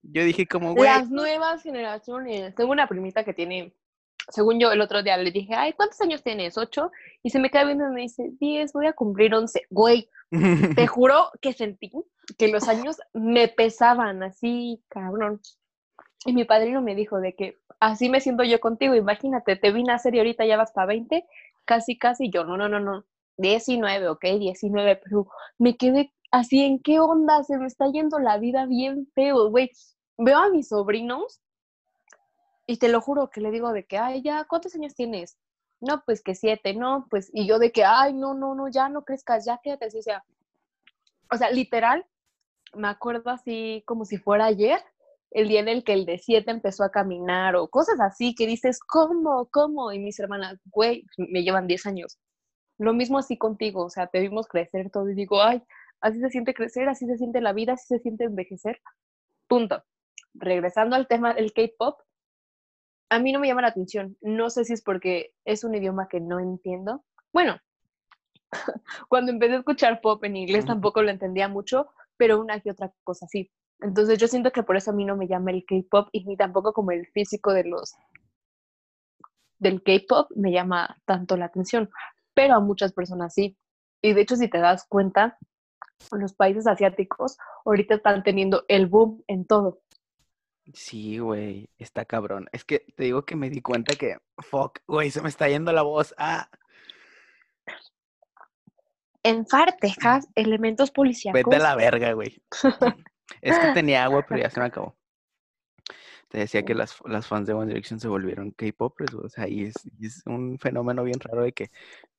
yo 0.04 0.24
dije 0.24 0.48
como, 0.48 0.74
güey, 0.74 0.90
las 0.90 1.10
nuevas 1.10 1.62
generaciones. 1.62 2.56
Tengo 2.56 2.72
una 2.72 2.88
primita 2.88 3.24
que 3.24 3.34
tiene, 3.34 3.74
según 4.30 4.60
yo 4.60 4.72
el 4.72 4.82
otro 4.82 5.04
día 5.04 5.18
le 5.18 5.32
dije, 5.32 5.54
ay, 5.56 5.74
¿cuántos 5.74 6.00
años 6.02 6.24
tienes? 6.24 6.58
¿Ocho? 6.58 6.92
Y 7.24 7.30
se 7.30 7.40
me 7.40 7.50
queda 7.50 7.66
viendo 7.66 7.88
y 7.88 7.92
me 7.92 8.02
dice, 8.02 8.32
diez, 8.40 8.74
voy 8.74 8.88
a 8.88 8.94
cumplir 8.94 9.34
once. 9.34 9.64
Güey, 9.70 10.10
te 10.76 10.88
juro 10.88 11.32
que 11.42 11.54
sentí 11.54 11.92
que 12.38 12.48
los 12.48 12.68
años 12.68 12.98
me 13.14 13.48
pesaban 13.48 14.24
así, 14.24 14.82
cabrón. 14.90 15.42
Y 16.26 16.34
mi 16.34 16.46
padrino 16.46 16.82
me 16.82 16.96
dijo 16.96 17.20
de 17.20 17.34
que 17.34 17.58
así 17.80 18.10
me 18.10 18.22
siento 18.22 18.44
yo 18.44 18.60
contigo, 18.60 18.96
imagínate, 18.96 19.56
te 19.56 19.72
vi 19.72 19.84
nacer 19.84 20.14
y 20.16 20.20
ahorita 20.20 20.46
ya 20.46 20.58
vas 20.58 20.72
para 20.72 20.88
20, 20.88 21.26
casi, 21.66 21.98
casi 21.98 22.30
yo, 22.30 22.46
no, 22.46 22.58
no, 22.58 22.70
no, 22.70 22.80
no, 22.80 23.06
19, 23.38 24.08
ok, 24.10 24.24
19, 24.40 25.02
pero 25.04 25.28
me 25.58 25.76
quedé 25.78 26.14
así, 26.30 26.64
¿en 26.64 26.80
qué 26.80 27.00
onda? 27.00 27.44
Se 27.44 27.58
me 27.58 27.66
está 27.66 27.92
yendo 27.92 28.20
la 28.20 28.38
vida 28.38 28.66
bien 28.68 29.08
feo, 29.16 29.50
güey. 29.50 29.72
Veo 30.18 30.38
a 30.38 30.50
mis 30.50 30.68
sobrinos 30.70 31.42
y 32.72 32.78
te 32.78 32.88
lo 32.88 33.02
juro 33.02 33.30
que 33.30 33.42
le 33.42 33.52
digo 33.52 33.74
de 33.74 33.84
que, 33.84 33.98
ay, 33.98 34.22
ya, 34.22 34.46
¿cuántos 34.46 34.74
años 34.76 34.96
tienes? 34.96 35.38
No, 35.82 36.04
pues 36.06 36.24
que 36.24 36.36
siete, 36.36 36.74
no, 36.74 37.06
pues, 37.10 37.30
y 37.34 37.46
yo 37.46 37.60
de 37.60 37.74
que, 37.74 37.84
ay, 37.84 38.14
no, 38.14 38.34
no, 38.34 38.56
no, 38.56 38.70
ya 38.70 38.88
no 38.88 39.04
crezcas, 39.04 39.46
ya 39.46 39.60
quédate 39.62 39.88
así, 39.88 40.00
o 40.00 40.02
sea, 40.02 40.24
o 41.30 41.36
sea, 41.36 41.52
literal, 41.52 42.06
me 42.74 42.88
acuerdo 42.88 43.30
así 43.30 43.84
como 43.86 44.06
si 44.06 44.18
fuera 44.18 44.46
ayer, 44.46 44.80
el 45.32 45.50
día 45.50 45.60
en 45.60 45.68
el 45.68 45.84
que 45.84 45.92
el 45.92 46.06
de 46.06 46.18
siete 46.18 46.50
empezó 46.50 46.86
a 46.86 46.92
caminar 46.92 47.58
o 47.58 47.68
cosas 47.68 48.00
así 48.00 48.36
que 48.36 48.48
dices, 48.48 48.80
¿cómo? 48.80 49.50
¿Cómo? 49.52 49.92
Y 49.92 50.00
mis 50.00 50.18
hermanas, 50.22 50.58
güey, 50.66 51.06
me 51.18 51.44
llevan 51.44 51.68
10 51.68 51.86
años. 51.88 52.20
Lo 52.78 52.94
mismo 52.94 53.20
así 53.20 53.38
contigo, 53.38 53.84
o 53.84 53.90
sea, 53.90 54.08
te 54.08 54.22
vimos 54.22 54.48
crecer 54.48 54.90
todo 54.92 55.10
y 55.10 55.16
digo, 55.16 55.42
ay, 55.42 55.62
así 56.00 56.22
se 56.22 56.30
siente 56.30 56.54
crecer, 56.54 56.88
así 56.88 57.06
se 57.06 57.18
siente 57.18 57.42
la 57.42 57.52
vida, 57.52 57.74
así 57.74 57.88
se 57.88 58.00
siente 58.00 58.24
envejecer. 58.24 58.82
Punto. 59.48 59.84
Regresando 60.34 60.96
al 60.96 61.08
tema 61.08 61.34
del 61.34 61.52
K-pop, 61.52 62.00
a 63.12 63.20
mí 63.20 63.34
no 63.34 63.40
me 63.40 63.48
llama 63.48 63.62
la 63.62 63.68
atención. 63.68 64.18
No 64.22 64.50
sé 64.50 64.64
si 64.64 64.72
es 64.72 64.82
porque 64.82 65.34
es 65.44 65.66
un 65.66 65.76
idioma 65.76 66.08
que 66.08 66.22
no 66.22 66.40
entiendo. 66.40 67.04
Bueno, 67.34 67.58
cuando 69.10 69.34
empecé 69.34 69.56
a 69.56 69.58
escuchar 69.60 70.00
pop 70.00 70.24
en 70.24 70.38
inglés 70.38 70.66
tampoco 70.66 71.04
lo 71.04 71.12
entendía 71.12 71.50
mucho, 71.50 71.92
pero 72.16 72.40
una 72.40 72.62
que 72.62 72.72
otra 72.72 72.94
cosa 73.04 73.28
sí. 73.28 73.52
Entonces 73.82 74.18
yo 74.18 74.30
siento 74.30 74.52
que 74.52 74.64
por 74.64 74.78
eso 74.78 74.92
a 74.92 74.94
mí 74.94 75.04
no 75.04 75.18
me 75.18 75.28
llama 75.28 75.52
el 75.52 75.66
K-pop 75.66 76.08
y 76.14 76.24
ni 76.24 76.38
tampoco 76.38 76.72
como 76.72 76.92
el 76.92 77.06
físico 77.08 77.52
de 77.52 77.66
los 77.66 77.94
del 79.60 79.84
K-pop 79.84 80.32
me 80.36 80.54
llama 80.54 80.98
tanto 81.06 81.36
la 81.36 81.46
atención, 81.46 81.90
pero 82.34 82.56
a 82.56 82.60
muchas 82.62 82.94
personas 82.94 83.34
sí. 83.34 83.58
Y 84.02 84.14
de 84.14 84.22
hecho, 84.22 84.38
si 84.38 84.48
te 84.48 84.60
das 84.60 84.86
cuenta, 84.88 85.38
los 86.12 86.34
países 86.34 86.66
asiáticos 86.66 87.38
ahorita 87.66 87.96
están 87.96 88.24
teniendo 88.24 88.64
el 88.70 88.88
boom 88.88 89.22
en 89.28 89.46
todo. 89.46 89.82
Sí, 90.74 91.18
güey, 91.18 91.70
está 91.78 92.06
cabrón. 92.06 92.48
Es 92.52 92.64
que 92.64 92.86
te 92.96 93.04
digo 93.04 93.26
que 93.26 93.36
me 93.36 93.50
di 93.50 93.62
cuenta 93.62 93.96
que, 93.96 94.18
fuck, 94.38 94.80
güey, 94.88 95.12
se 95.12 95.22
me 95.22 95.30
está 95.30 95.50
yendo 95.50 95.72
la 95.72 95.82
voz. 95.82 96.14
Ah, 96.18 96.50
En 99.24 99.46
Texas, 99.80 100.28
elementos 100.36 100.92
policíacos. 100.92 101.44
vete 101.44 101.56
a 101.56 101.60
la 101.60 101.76
verga, 101.76 102.14
güey. 102.14 102.42
Es 103.42 103.58
que 103.60 103.68
tenía 103.74 104.04
agua, 104.04 104.26
pero 104.28 104.42
ya 104.42 104.50
se 104.50 104.60
me 104.60 104.66
acabó. 104.66 104.96
Te 106.30 106.40
decía 106.40 106.64
que 106.64 106.74
las, 106.74 106.96
las 107.06 107.28
fans 107.28 107.46
de 107.46 107.54
One 107.54 107.68
Direction 107.68 108.00
se 108.00 108.08
volvieron 108.08 108.52
K-popers, 108.52 109.14
o 109.14 109.28
sea, 109.28 109.48
y 109.50 109.64
es, 109.64 109.74
y 110.00 110.08
es 110.08 110.24
un 110.26 110.58
fenómeno 110.60 111.04
bien 111.04 111.20
raro 111.20 111.44
de 111.44 111.52
que 111.52 111.70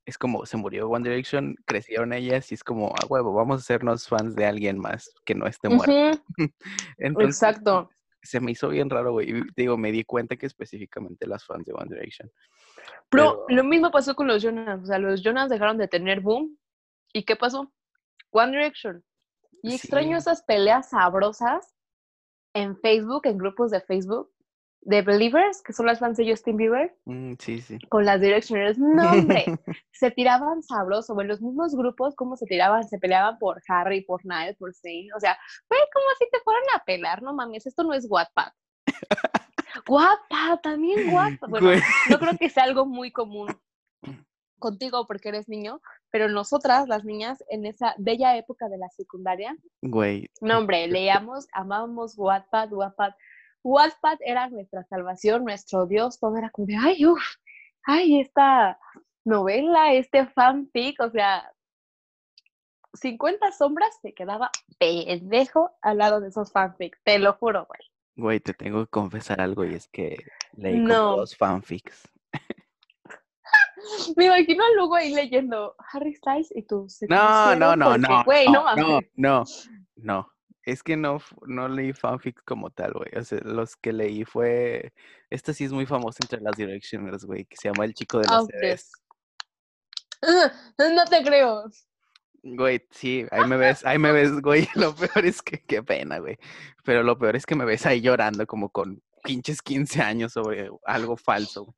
es 0.04 0.18
como 0.18 0.44
se 0.44 0.56
murió 0.58 0.88
One 0.88 1.08
Direction, 1.08 1.56
crecieron 1.64 2.12
ellas 2.12 2.50
y 2.52 2.54
es 2.54 2.62
como, 2.62 2.88
a 2.88 3.06
huevo, 3.06 3.32
vamos 3.32 3.56
a 3.56 3.60
hacernos 3.60 4.08
fans 4.08 4.34
de 4.34 4.44
alguien 4.44 4.78
más 4.78 5.10
que 5.24 5.34
no 5.34 5.46
esté 5.46 5.70
muerto. 5.70 5.92
Ujú, 5.92 6.20
Entonces, 6.98 7.36
Exacto. 7.36 7.90
Se 8.22 8.40
me 8.40 8.52
hizo 8.52 8.68
bien 8.68 8.88
raro, 8.88 9.12
güey. 9.12 9.30
Y 9.30 9.42
digo, 9.56 9.76
me 9.76 9.90
di 9.92 10.04
cuenta 10.04 10.36
que 10.36 10.46
específicamente 10.46 11.26
las 11.26 11.44
fans 11.44 11.64
de 11.66 11.72
One 11.72 11.88
Direction. 11.90 12.30
Pero 13.08 13.44
Pero- 13.46 13.62
lo 13.62 13.64
mismo 13.64 13.90
pasó 13.90 14.14
con 14.14 14.26
los 14.28 14.42
Jonas. 14.42 14.80
O 14.82 14.86
sea, 14.86 14.98
los 14.98 15.22
Jonas 15.22 15.48
dejaron 15.50 15.78
de 15.78 15.88
tener 15.88 16.20
boom. 16.20 16.56
¿Y 17.12 17.24
qué 17.24 17.36
pasó? 17.36 17.72
One 18.30 18.52
Direction. 18.52 19.04
Y 19.62 19.74
extraño 19.74 20.16
esas 20.16 20.42
peleas 20.42 20.90
sabrosas 20.90 21.74
en 22.54 22.76
Facebook, 22.78 23.26
en 23.26 23.38
grupos 23.38 23.70
de 23.70 23.80
Facebook, 23.80 24.30
de 24.84 25.02
Believers, 25.02 25.62
que 25.62 25.72
son 25.72 25.86
las 25.86 26.00
fans 26.00 26.16
de 26.16 26.28
Justin 26.28 26.56
Bieber, 26.56 26.94
Mm, 27.04 27.34
sí, 27.38 27.60
sí. 27.60 27.78
con 27.88 28.04
las 28.04 28.20
Directioners. 28.20 28.78
No, 28.78 29.10
hombre, 29.12 29.44
se 29.92 30.10
tiraban 30.10 30.62
sabroso. 30.62 31.18
En 31.20 31.28
los 31.28 31.40
mismos 31.40 31.74
grupos, 31.76 32.14
¿cómo 32.16 32.36
se 32.36 32.46
tiraban? 32.46 32.82
Se 32.88 32.98
peleaban 32.98 33.38
por 33.38 33.62
Harry, 33.68 34.00
por 34.02 34.24
Niall, 34.26 34.56
por 34.58 34.74
Zayn. 34.74 35.12
O 35.14 35.20
sea, 35.20 35.38
güey, 35.68 35.80
como 35.92 36.06
si 36.18 36.28
te 36.30 36.40
fueran 36.40 36.62
a 36.74 36.84
pelar, 36.84 37.22
no 37.22 37.32
mames, 37.32 37.64
esto 37.66 37.84
no 37.84 37.94
es 37.94 38.06
Wattpad. 38.10 38.52
Wattpad, 39.88 40.60
también 40.62 41.12
Wattpad. 41.14 41.48
Bueno, 41.48 41.66
Güey. 41.68 41.80
no 42.10 42.18
creo 42.18 42.36
que 42.38 42.50
sea 42.50 42.64
algo 42.64 42.84
muy 42.86 43.10
común 43.12 43.48
contigo 44.58 45.06
porque 45.06 45.28
eres 45.30 45.48
niño, 45.48 45.80
pero 46.10 46.28
nosotras, 46.28 46.88
las 46.88 47.04
niñas, 47.04 47.42
en 47.48 47.66
esa 47.66 47.94
bella 47.98 48.36
época 48.36 48.68
de 48.68 48.78
la 48.78 48.88
secundaria, 48.90 49.56
Güey, 49.80 50.28
no 50.40 50.58
hombre, 50.58 50.86
leíamos, 50.88 51.46
amábamos 51.52 52.14
Wattpad, 52.18 52.72
Wattpad. 52.72 53.12
Wattpad 53.64 54.18
era 54.20 54.48
nuestra 54.48 54.84
salvación, 54.84 55.44
nuestro 55.44 55.86
Dios, 55.86 56.18
todo 56.18 56.36
era 56.36 56.50
como 56.50 56.66
de, 56.66 56.76
ay, 56.76 57.06
uff, 57.06 57.22
ay, 57.84 58.20
esta 58.20 58.78
novela, 59.24 59.92
este 59.92 60.26
fanfic, 60.26 61.00
o 61.00 61.10
sea, 61.10 61.52
50 62.94 63.52
sombras 63.52 63.98
se 64.02 64.12
quedaba 64.12 64.50
pendejo 64.78 65.70
al 65.80 65.98
lado 65.98 66.20
de 66.20 66.28
esos 66.28 66.52
fanfics, 66.52 66.98
te 67.04 67.18
lo 67.18 67.32
juro, 67.34 67.66
güey. 67.66 67.80
güey, 68.16 68.40
te 68.40 68.52
tengo 68.52 68.84
que 68.84 68.90
confesar 68.90 69.40
algo 69.40 69.64
y 69.64 69.74
es 69.74 69.88
que 69.88 70.16
leí 70.52 70.78
No. 70.80 71.16
dos 71.16 71.36
fanfics. 71.36 72.08
Me 74.16 74.26
imagino 74.26 74.64
al 74.64 74.76
Lugo 74.76 74.94
ahí 74.96 75.14
leyendo 75.14 75.74
Harry 75.92 76.14
Styles 76.14 76.52
y 76.54 76.62
tú. 76.62 76.86
No, 77.08 77.56
no, 77.56 77.74
no, 77.76 77.98
no. 77.98 78.24
Güey, 78.24 78.48
no, 78.48 78.76
no, 78.76 79.00
no, 79.16 79.44
no. 79.96 80.32
Es 80.64 80.82
que 80.82 80.96
no, 80.96 81.20
no 81.46 81.68
leí 81.68 81.92
fanfics 81.92 82.42
como 82.42 82.70
tal, 82.70 82.92
güey. 82.92 83.10
O 83.16 83.24
sea, 83.24 83.38
los 83.42 83.76
que 83.76 83.92
leí 83.92 84.24
fue. 84.24 84.92
Esta 85.30 85.52
sí 85.52 85.64
es 85.64 85.72
muy 85.72 85.86
famosa 85.86 86.18
entre 86.22 86.40
las 86.40 86.56
Directioners, 86.56 87.24
güey, 87.24 87.44
que 87.46 87.56
se 87.56 87.68
llama 87.68 87.84
El 87.84 87.94
Chico 87.94 88.18
de 88.18 88.28
los 88.28 88.44
Ah, 88.44 88.46
CDs. 88.48 88.92
No 90.78 91.04
te 91.06 91.22
creo. 91.22 91.64
Güey, 92.44 92.86
sí, 92.90 93.26
ahí 93.30 93.44
me 93.46 93.56
ves, 93.56 93.84
ahí 93.84 93.98
me 93.98 94.12
ves, 94.12 94.40
güey. 94.40 94.68
Lo 94.74 94.94
peor 94.94 95.24
es 95.24 95.42
que, 95.42 95.62
qué 95.64 95.82
pena, 95.82 96.18
güey. 96.18 96.38
Pero 96.84 97.02
lo 97.02 97.16
peor 97.18 97.36
es 97.36 97.46
que 97.46 97.54
me 97.54 97.64
ves 97.64 97.86
ahí 97.86 98.00
llorando 98.00 98.46
como 98.46 98.70
con 98.70 99.00
pinches 99.22 99.62
15 99.62 100.02
años 100.02 100.32
sobre 100.32 100.68
algo 100.84 101.16
falso. 101.16 101.66
güey. 101.66 101.76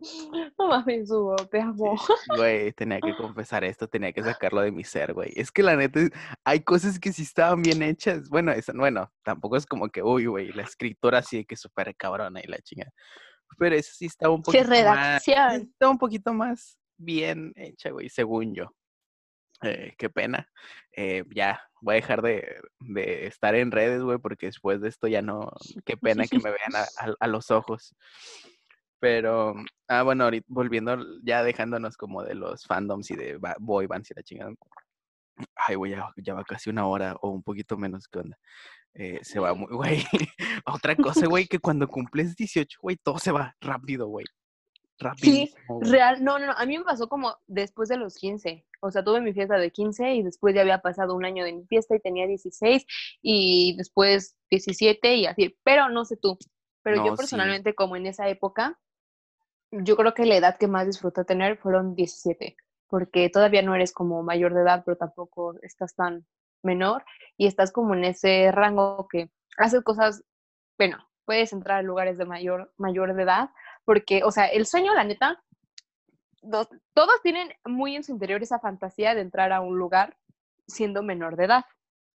No 0.58 0.68
mames, 0.68 1.10
Hugo, 1.10 1.36
te 1.50 1.60
amo. 1.60 1.96
Güey, 2.36 2.72
tenía 2.72 3.00
que 3.00 3.14
confesar 3.16 3.64
esto, 3.64 3.88
tenía 3.88 4.12
que 4.12 4.22
sacarlo 4.22 4.60
de 4.62 4.70
mi 4.72 4.84
ser, 4.84 5.12
güey. 5.14 5.32
Es 5.36 5.50
que 5.50 5.62
la 5.62 5.76
neta, 5.76 6.00
es- 6.00 6.10
hay 6.44 6.60
cosas 6.60 6.98
que 6.98 7.12
sí 7.12 7.22
estaban 7.22 7.62
bien 7.62 7.82
hechas. 7.82 8.28
Bueno, 8.28 8.52
esa- 8.52 8.72
bueno, 8.74 9.12
tampoco 9.22 9.56
es 9.56 9.66
como 9.66 9.88
que, 9.88 10.02
uy, 10.02 10.26
güey, 10.26 10.52
la 10.52 10.62
escritora 10.62 11.22
sí 11.22 11.38
de 11.38 11.44
que 11.44 11.56
súper 11.56 11.94
cabrona 11.96 12.40
y 12.42 12.46
la 12.46 12.58
chingada. 12.58 12.92
Pero 13.58 13.74
esa 13.76 13.92
sí 13.94 14.06
estaba 14.06 14.34
un 14.34 14.42
poquito 14.42 14.64
más, 14.64 14.70
redacción. 14.70 15.62
estaba 15.70 15.90
un 15.92 15.98
poquito 15.98 16.32
más 16.34 16.78
bien 16.96 17.52
hecha, 17.56 17.90
güey, 17.90 18.08
según 18.08 18.54
yo. 18.54 18.74
Eh, 19.62 19.94
qué 19.96 20.10
pena. 20.10 20.48
Eh, 20.92 21.24
ya, 21.34 21.60
voy 21.80 21.92
a 21.94 21.96
dejar 21.96 22.22
de, 22.22 22.60
de 22.80 23.26
estar 23.26 23.54
en 23.54 23.70
redes, 23.70 24.02
güey, 24.02 24.18
porque 24.18 24.46
después 24.46 24.80
de 24.80 24.88
esto 24.88 25.06
ya 25.06 25.22
no, 25.22 25.50
qué 25.84 25.96
pena 25.96 26.26
que 26.26 26.38
me 26.38 26.50
vean 26.50 26.74
a, 26.74 26.82
a- 26.82 27.14
a 27.20 27.26
los 27.28 27.50
ojos. 27.50 27.94
Pero, 29.04 29.54
ah, 29.86 30.02
bueno, 30.02 30.24
ahorita 30.24 30.46
volviendo, 30.48 30.96
ya 31.22 31.42
dejándonos 31.42 31.98
como 31.98 32.22
de 32.22 32.34
los 32.34 32.64
fandoms 32.64 33.10
y 33.10 33.16
de 33.16 33.38
boy 33.58 33.86
bands 33.86 34.10
y 34.10 34.14
la 34.14 34.22
chingada. 34.22 34.54
Ay, 35.56 35.74
güey, 35.74 35.92
ya, 35.92 36.10
ya 36.16 36.32
va 36.32 36.42
casi 36.42 36.70
una 36.70 36.86
hora 36.86 37.14
o 37.20 37.28
un 37.28 37.42
poquito 37.42 37.76
menos, 37.76 38.08
¿qué 38.08 38.20
onda? 38.20 38.38
Eh, 38.94 39.20
se 39.22 39.40
va 39.40 39.52
muy, 39.52 39.68
güey. 39.76 40.02
Otra 40.64 40.96
cosa, 40.96 41.26
güey, 41.26 41.46
que 41.46 41.58
cuando 41.58 41.86
cumples 41.86 42.34
18, 42.34 42.78
güey, 42.80 42.96
todo 42.96 43.18
se 43.18 43.30
va 43.30 43.54
rápido, 43.60 44.06
güey. 44.06 44.24
Rapidísimo, 44.98 45.80
güey. 45.80 45.90
Real, 45.90 46.24
no, 46.24 46.38
no, 46.38 46.46
no, 46.46 46.52
a 46.52 46.64
mí 46.64 46.78
me 46.78 46.84
pasó 46.84 47.06
como 47.06 47.36
después 47.46 47.90
de 47.90 47.98
los 47.98 48.14
15. 48.16 48.64
O 48.80 48.90
sea, 48.90 49.04
tuve 49.04 49.20
mi 49.20 49.34
fiesta 49.34 49.58
de 49.58 49.70
15 49.70 50.14
y 50.14 50.22
después 50.22 50.54
ya 50.54 50.62
había 50.62 50.78
pasado 50.78 51.14
un 51.14 51.26
año 51.26 51.44
de 51.44 51.52
mi 51.52 51.66
fiesta 51.66 51.94
y 51.94 52.00
tenía 52.00 52.26
16 52.26 52.86
y 53.20 53.76
después 53.76 54.34
17 54.50 55.14
y 55.16 55.26
así. 55.26 55.58
Pero 55.62 55.90
no 55.90 56.06
sé 56.06 56.16
tú. 56.16 56.38
Pero 56.82 56.96
No, 56.96 57.06
yo 57.06 57.12
sí. 57.12 57.16
personalmente, 57.18 57.74
como 57.74 57.96
en 57.96 58.06
esa 58.06 58.30
época, 58.30 58.78
yo 59.82 59.96
creo 59.96 60.14
que 60.14 60.26
la 60.26 60.36
edad 60.36 60.56
que 60.58 60.68
más 60.68 60.86
disfruté 60.86 61.24
tener 61.24 61.56
fueron 61.58 61.94
17, 61.94 62.56
porque 62.88 63.28
todavía 63.30 63.62
no 63.62 63.74
eres 63.74 63.92
como 63.92 64.22
mayor 64.22 64.54
de 64.54 64.62
edad, 64.62 64.82
pero 64.84 64.96
tampoco 64.96 65.54
estás 65.62 65.94
tan 65.94 66.26
menor 66.62 67.04
y 67.36 67.46
estás 67.46 67.72
como 67.72 67.94
en 67.94 68.04
ese 68.04 68.50
rango 68.52 69.06
que 69.08 69.30
haces 69.58 69.82
cosas, 69.82 70.24
bueno, 70.78 70.98
puedes 71.24 71.52
entrar 71.52 71.78
a 71.78 71.82
lugares 71.82 72.18
de 72.18 72.24
mayor, 72.24 72.72
mayor 72.76 73.14
de 73.14 73.22
edad, 73.22 73.50
porque, 73.84 74.22
o 74.24 74.30
sea, 74.30 74.46
el 74.46 74.66
sueño, 74.66 74.94
la 74.94 75.04
neta, 75.04 75.42
dos- 76.42 76.68
todos 76.94 77.20
tienen 77.22 77.48
muy 77.64 77.96
en 77.96 78.04
su 78.04 78.12
interior 78.12 78.42
esa 78.42 78.58
fantasía 78.60 79.14
de 79.14 79.20
entrar 79.22 79.52
a 79.52 79.60
un 79.60 79.78
lugar 79.78 80.16
siendo 80.66 81.02
menor 81.02 81.36
de 81.36 81.44
edad. 81.44 81.64